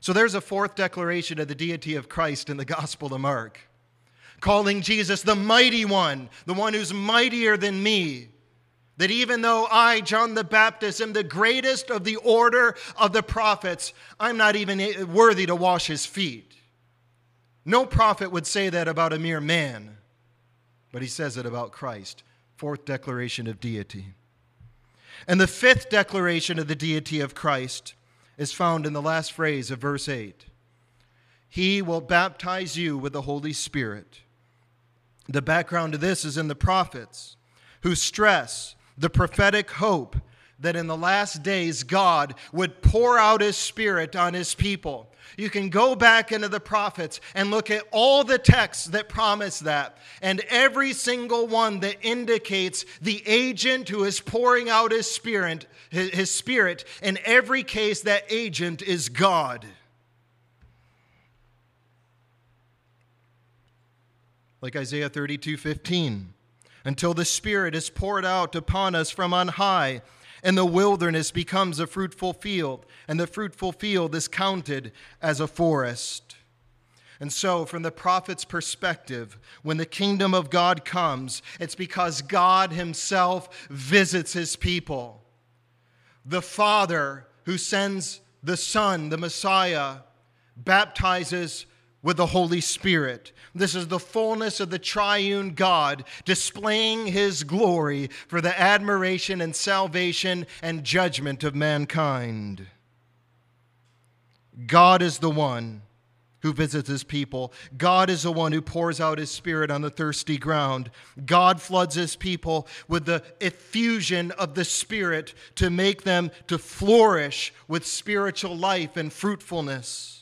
So 0.00 0.12
there's 0.12 0.34
a 0.34 0.40
fourth 0.40 0.74
declaration 0.74 1.40
of 1.40 1.48
the 1.48 1.54
deity 1.54 1.96
of 1.96 2.08
Christ 2.08 2.48
in 2.48 2.56
the 2.56 2.64
Gospel 2.64 3.12
of 3.12 3.20
Mark, 3.20 3.58
calling 4.40 4.80
Jesus 4.80 5.22
the 5.22 5.34
mighty 5.34 5.84
one, 5.84 6.28
the 6.44 6.54
one 6.54 6.74
who's 6.74 6.92
mightier 6.92 7.56
than 7.56 7.82
me. 7.82 8.28
That 8.98 9.10
even 9.10 9.42
though 9.42 9.66
I, 9.70 10.00
John 10.00 10.34
the 10.34 10.44
Baptist, 10.44 11.00
am 11.00 11.12
the 11.12 11.22
greatest 11.22 11.90
of 11.90 12.04
the 12.04 12.16
order 12.16 12.74
of 12.96 13.12
the 13.12 13.22
prophets, 13.22 13.92
I'm 14.18 14.36
not 14.36 14.56
even 14.56 15.12
worthy 15.12 15.46
to 15.46 15.54
wash 15.54 15.86
his 15.86 16.06
feet. 16.06 16.54
No 17.64 17.84
prophet 17.84 18.30
would 18.30 18.46
say 18.46 18.70
that 18.70 18.88
about 18.88 19.12
a 19.12 19.18
mere 19.18 19.40
man, 19.40 19.98
but 20.92 21.02
he 21.02 21.08
says 21.08 21.36
it 21.36 21.44
about 21.44 21.72
Christ. 21.72 22.22
Fourth 22.56 22.84
declaration 22.84 23.46
of 23.48 23.60
deity. 23.60 24.14
And 25.26 25.40
the 25.40 25.46
fifth 25.46 25.90
declaration 25.90 26.58
of 26.58 26.68
the 26.68 26.76
deity 26.76 27.20
of 27.20 27.34
Christ 27.34 27.94
is 28.38 28.52
found 28.52 28.86
in 28.86 28.92
the 28.92 29.02
last 29.02 29.32
phrase 29.32 29.70
of 29.70 29.80
verse 29.80 30.08
8 30.08 30.46
He 31.48 31.82
will 31.82 32.00
baptize 32.00 32.78
you 32.78 32.96
with 32.96 33.12
the 33.12 33.22
Holy 33.22 33.52
Spirit. 33.52 34.20
The 35.28 35.42
background 35.42 35.92
to 35.92 35.98
this 35.98 36.24
is 36.24 36.38
in 36.38 36.46
the 36.46 36.54
prophets, 36.54 37.36
who 37.82 37.96
stress 37.96 38.75
the 38.98 39.10
prophetic 39.10 39.70
hope 39.70 40.16
that 40.58 40.76
in 40.76 40.86
the 40.86 40.96
last 40.96 41.42
days 41.42 41.82
God 41.82 42.34
would 42.52 42.80
pour 42.82 43.18
out 43.18 43.40
his 43.40 43.56
spirit 43.56 44.16
on 44.16 44.34
his 44.34 44.54
people. 44.54 45.10
You 45.36 45.50
can 45.50 45.68
go 45.68 45.94
back 45.94 46.32
into 46.32 46.48
the 46.48 46.60
prophets 46.60 47.20
and 47.34 47.50
look 47.50 47.70
at 47.70 47.84
all 47.90 48.24
the 48.24 48.38
texts 48.38 48.86
that 48.86 49.08
promise 49.08 49.58
that, 49.60 49.98
and 50.22 50.40
every 50.48 50.92
single 50.92 51.46
one 51.46 51.80
that 51.80 51.96
indicates 52.02 52.84
the 53.02 53.22
agent 53.26 53.88
who 53.88 54.04
is 54.04 54.20
pouring 54.20 54.70
out 54.70 54.92
his 54.92 55.10
spirit, 55.10 55.66
his 55.90 56.30
spirit, 56.30 56.84
in 57.02 57.18
every 57.24 57.62
case 57.62 58.02
that 58.02 58.24
agent 58.30 58.82
is 58.82 59.08
God. 59.08 59.66
Like 64.62 64.74
Isaiah 64.74 65.10
32 65.10 65.56
15 65.58 66.32
until 66.86 67.12
the 67.12 67.24
Spirit 67.24 67.74
is 67.74 67.90
poured 67.90 68.24
out 68.24 68.54
upon 68.54 68.94
us 68.94 69.10
from 69.10 69.34
on 69.34 69.48
high, 69.48 70.00
and 70.44 70.56
the 70.56 70.64
wilderness 70.64 71.32
becomes 71.32 71.80
a 71.80 71.86
fruitful 71.86 72.32
field, 72.32 72.86
and 73.08 73.18
the 73.18 73.26
fruitful 73.26 73.72
field 73.72 74.14
is 74.14 74.28
counted 74.28 74.92
as 75.20 75.40
a 75.40 75.48
forest. 75.48 76.36
And 77.18 77.32
so, 77.32 77.64
from 77.64 77.82
the 77.82 77.90
prophet's 77.90 78.44
perspective, 78.44 79.36
when 79.62 79.78
the 79.78 79.84
kingdom 79.84 80.32
of 80.32 80.48
God 80.48 80.84
comes, 80.84 81.42
it's 81.58 81.74
because 81.74 82.22
God 82.22 82.70
Himself 82.72 83.66
visits 83.68 84.32
His 84.32 84.54
people. 84.54 85.24
The 86.24 86.42
Father 86.42 87.26
who 87.46 87.58
sends 87.58 88.20
the 88.44 88.56
Son, 88.56 89.08
the 89.08 89.18
Messiah, 89.18 89.96
baptizes 90.56 91.66
with 92.02 92.16
the 92.16 92.26
Holy 92.26 92.60
Spirit. 92.60 93.32
This 93.54 93.74
is 93.74 93.88
the 93.88 93.98
fullness 93.98 94.60
of 94.60 94.70
the 94.70 94.78
triune 94.78 95.54
God 95.54 96.04
displaying 96.24 97.06
his 97.06 97.42
glory 97.42 98.10
for 98.28 98.40
the 98.40 98.58
admiration 98.60 99.40
and 99.40 99.54
salvation 99.54 100.46
and 100.62 100.84
judgment 100.84 101.42
of 101.42 101.54
mankind. 101.54 102.66
God 104.66 105.02
is 105.02 105.18
the 105.18 105.30
one 105.30 105.82
who 106.40 106.52
visits 106.52 106.88
his 106.88 107.02
people. 107.02 107.52
God 107.76 108.08
is 108.08 108.22
the 108.22 108.30
one 108.30 108.52
who 108.52 108.62
pours 108.62 109.00
out 109.00 109.18
his 109.18 109.30
spirit 109.30 109.70
on 109.70 109.82
the 109.82 109.90
thirsty 109.90 110.38
ground. 110.38 110.90
God 111.24 111.60
floods 111.60 111.96
his 111.96 112.14
people 112.14 112.68
with 112.86 113.04
the 113.04 113.22
effusion 113.40 114.30
of 114.32 114.54
the 114.54 114.64
spirit 114.64 115.34
to 115.56 115.70
make 115.70 116.04
them 116.04 116.30
to 116.46 116.56
flourish 116.56 117.52
with 117.66 117.84
spiritual 117.84 118.56
life 118.56 118.96
and 118.96 119.12
fruitfulness 119.12 120.15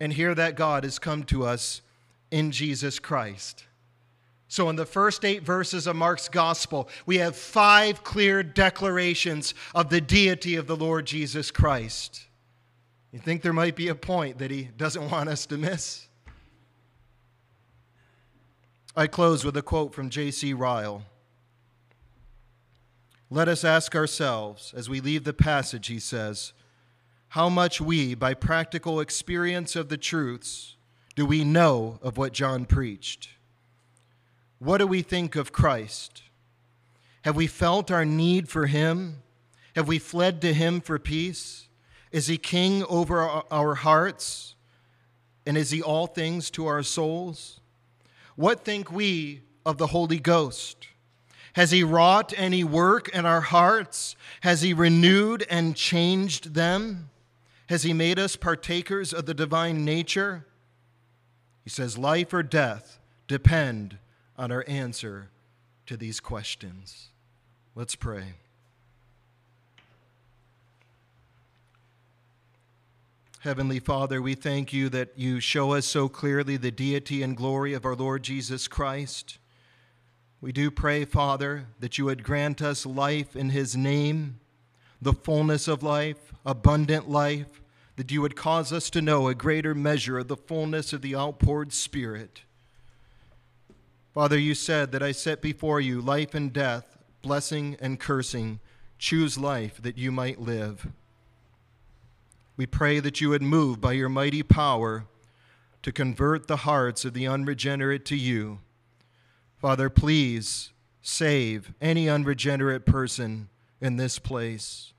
and 0.00 0.12
hear 0.12 0.34
that 0.34 0.56
God 0.56 0.84
has 0.84 0.98
come 0.98 1.24
to 1.24 1.44
us 1.44 1.80
in 2.30 2.50
Jesus 2.50 2.98
Christ. 2.98 3.64
So, 4.48 4.68
in 4.68 4.76
the 4.76 4.86
first 4.86 5.24
eight 5.24 5.42
verses 5.42 5.86
of 5.86 5.96
Mark's 5.96 6.28
gospel, 6.28 6.88
we 7.06 7.18
have 7.18 7.34
five 7.34 8.04
clear 8.04 8.42
declarations 8.42 9.54
of 9.74 9.88
the 9.90 10.00
deity 10.00 10.56
of 10.56 10.66
the 10.66 10.76
Lord 10.76 11.06
Jesus 11.06 11.50
Christ. 11.50 12.26
You 13.10 13.18
think 13.18 13.42
there 13.42 13.52
might 13.52 13.76
be 13.76 13.88
a 13.88 13.94
point 13.94 14.38
that 14.38 14.50
he 14.50 14.68
doesn't 14.76 15.10
want 15.10 15.28
us 15.28 15.46
to 15.46 15.56
miss? 15.56 16.08
I 18.96 19.06
close 19.06 19.44
with 19.44 19.56
a 19.56 19.62
quote 19.62 19.92
from 19.92 20.10
J.C. 20.10 20.52
Ryle. 20.52 21.02
Let 23.30 23.48
us 23.48 23.64
ask 23.64 23.96
ourselves, 23.96 24.72
as 24.76 24.88
we 24.88 25.00
leave 25.00 25.24
the 25.24 25.32
passage, 25.32 25.88
he 25.88 25.98
says, 25.98 26.52
how 27.34 27.48
much 27.48 27.80
we, 27.80 28.14
by 28.14 28.32
practical 28.32 29.00
experience 29.00 29.74
of 29.74 29.88
the 29.88 29.96
truths, 29.96 30.76
do 31.16 31.26
we 31.26 31.42
know 31.42 31.98
of 32.00 32.16
what 32.16 32.32
John 32.32 32.64
preached? 32.64 33.30
What 34.60 34.78
do 34.78 34.86
we 34.86 35.02
think 35.02 35.34
of 35.34 35.50
Christ? 35.50 36.22
Have 37.22 37.34
we 37.34 37.48
felt 37.48 37.90
our 37.90 38.04
need 38.04 38.48
for 38.48 38.66
him? 38.66 39.24
Have 39.74 39.88
we 39.88 39.98
fled 39.98 40.40
to 40.42 40.54
him 40.54 40.80
for 40.80 40.96
peace? 40.96 41.66
Is 42.12 42.28
he 42.28 42.38
king 42.38 42.84
over 42.84 43.20
our 43.50 43.74
hearts? 43.74 44.54
And 45.44 45.56
is 45.56 45.72
he 45.72 45.82
all 45.82 46.06
things 46.06 46.50
to 46.50 46.68
our 46.68 46.84
souls? 46.84 47.58
What 48.36 48.64
think 48.64 48.92
we 48.92 49.40
of 49.66 49.78
the 49.78 49.88
Holy 49.88 50.20
Ghost? 50.20 50.86
Has 51.54 51.72
he 51.72 51.82
wrought 51.82 52.32
any 52.36 52.62
work 52.62 53.08
in 53.08 53.26
our 53.26 53.40
hearts? 53.40 54.14
Has 54.42 54.62
he 54.62 54.72
renewed 54.72 55.44
and 55.50 55.74
changed 55.74 56.54
them? 56.54 57.10
Has 57.68 57.82
he 57.82 57.92
made 57.92 58.18
us 58.18 58.36
partakers 58.36 59.12
of 59.12 59.26
the 59.26 59.34
divine 59.34 59.84
nature? 59.84 60.46
He 61.64 61.70
says, 61.70 61.96
life 61.96 62.34
or 62.34 62.42
death 62.42 62.98
depend 63.26 63.98
on 64.36 64.52
our 64.52 64.64
answer 64.68 65.30
to 65.86 65.96
these 65.96 66.20
questions. 66.20 67.08
Let's 67.74 67.94
pray. 67.94 68.34
Heavenly 73.40 73.78
Father, 73.78 74.22
we 74.22 74.34
thank 74.34 74.72
you 74.72 74.88
that 74.88 75.10
you 75.16 75.38
show 75.38 75.72
us 75.72 75.84
so 75.84 76.08
clearly 76.08 76.56
the 76.56 76.70
deity 76.70 77.22
and 77.22 77.36
glory 77.36 77.74
of 77.74 77.84
our 77.84 77.94
Lord 77.94 78.22
Jesus 78.22 78.68
Christ. 78.68 79.38
We 80.40 80.50
do 80.52 80.70
pray, 80.70 81.04
Father, 81.04 81.66
that 81.80 81.98
you 81.98 82.06
would 82.06 82.22
grant 82.22 82.62
us 82.62 82.86
life 82.86 83.36
in 83.36 83.50
his 83.50 83.76
name, 83.76 84.40
the 85.04 85.12
fullness 85.12 85.68
of 85.68 85.82
life, 85.82 86.32
abundant 86.44 87.08
life, 87.08 87.60
that 87.96 88.10
you 88.10 88.20
would 88.22 88.34
cause 88.34 88.72
us 88.72 88.90
to 88.90 89.02
know 89.02 89.28
a 89.28 89.34
greater 89.34 89.74
measure 89.74 90.18
of 90.18 90.28
the 90.28 90.36
fullness 90.36 90.92
of 90.92 91.02
the 91.02 91.14
outpoured 91.14 91.72
Spirit. 91.72 92.42
Father, 94.14 94.38
you 94.38 94.54
said 94.54 94.92
that 94.92 95.02
I 95.02 95.12
set 95.12 95.42
before 95.42 95.80
you 95.80 96.00
life 96.00 96.34
and 96.34 96.52
death, 96.52 96.96
blessing 97.20 97.76
and 97.80 98.00
cursing. 98.00 98.60
Choose 98.98 99.36
life 99.36 99.82
that 99.82 99.98
you 99.98 100.10
might 100.10 100.40
live. 100.40 100.86
We 102.56 102.64
pray 102.64 102.98
that 103.00 103.20
you 103.20 103.28
would 103.28 103.42
move 103.42 103.80
by 103.80 103.92
your 103.92 104.08
mighty 104.08 104.42
power 104.42 105.04
to 105.82 105.92
convert 105.92 106.46
the 106.46 106.58
hearts 106.58 107.04
of 107.04 107.12
the 107.12 107.26
unregenerate 107.26 108.06
to 108.06 108.16
you. 108.16 108.60
Father, 109.58 109.90
please 109.90 110.72
save 111.02 111.74
any 111.80 112.08
unregenerate 112.08 112.86
person 112.86 113.50
in 113.82 113.96
this 113.96 114.18
place. 114.18 114.93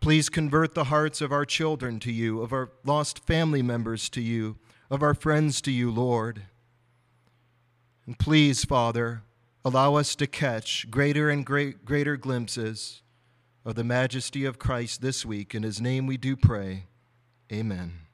Please 0.00 0.28
convert 0.28 0.74
the 0.74 0.84
hearts 0.84 1.20
of 1.20 1.32
our 1.32 1.44
children 1.44 1.98
to 2.00 2.12
you, 2.12 2.40
of 2.40 2.52
our 2.52 2.70
lost 2.84 3.18
family 3.26 3.62
members 3.62 4.08
to 4.10 4.20
you, 4.20 4.56
of 4.90 5.02
our 5.02 5.14
friends 5.14 5.60
to 5.62 5.70
you, 5.70 5.90
Lord. 5.90 6.42
And 8.06 8.18
please, 8.18 8.64
Father, 8.64 9.22
allow 9.64 9.96
us 9.96 10.14
to 10.16 10.26
catch 10.26 10.88
greater 10.90 11.28
and 11.28 11.44
great, 11.44 11.84
greater 11.84 12.16
glimpses 12.16 13.02
of 13.64 13.74
the 13.74 13.82
majesty 13.82 14.44
of 14.44 14.60
Christ 14.60 15.02
this 15.02 15.26
week. 15.26 15.54
In 15.54 15.64
his 15.64 15.80
name 15.80 16.06
we 16.06 16.16
do 16.16 16.36
pray. 16.36 16.84
Amen. 17.52 18.05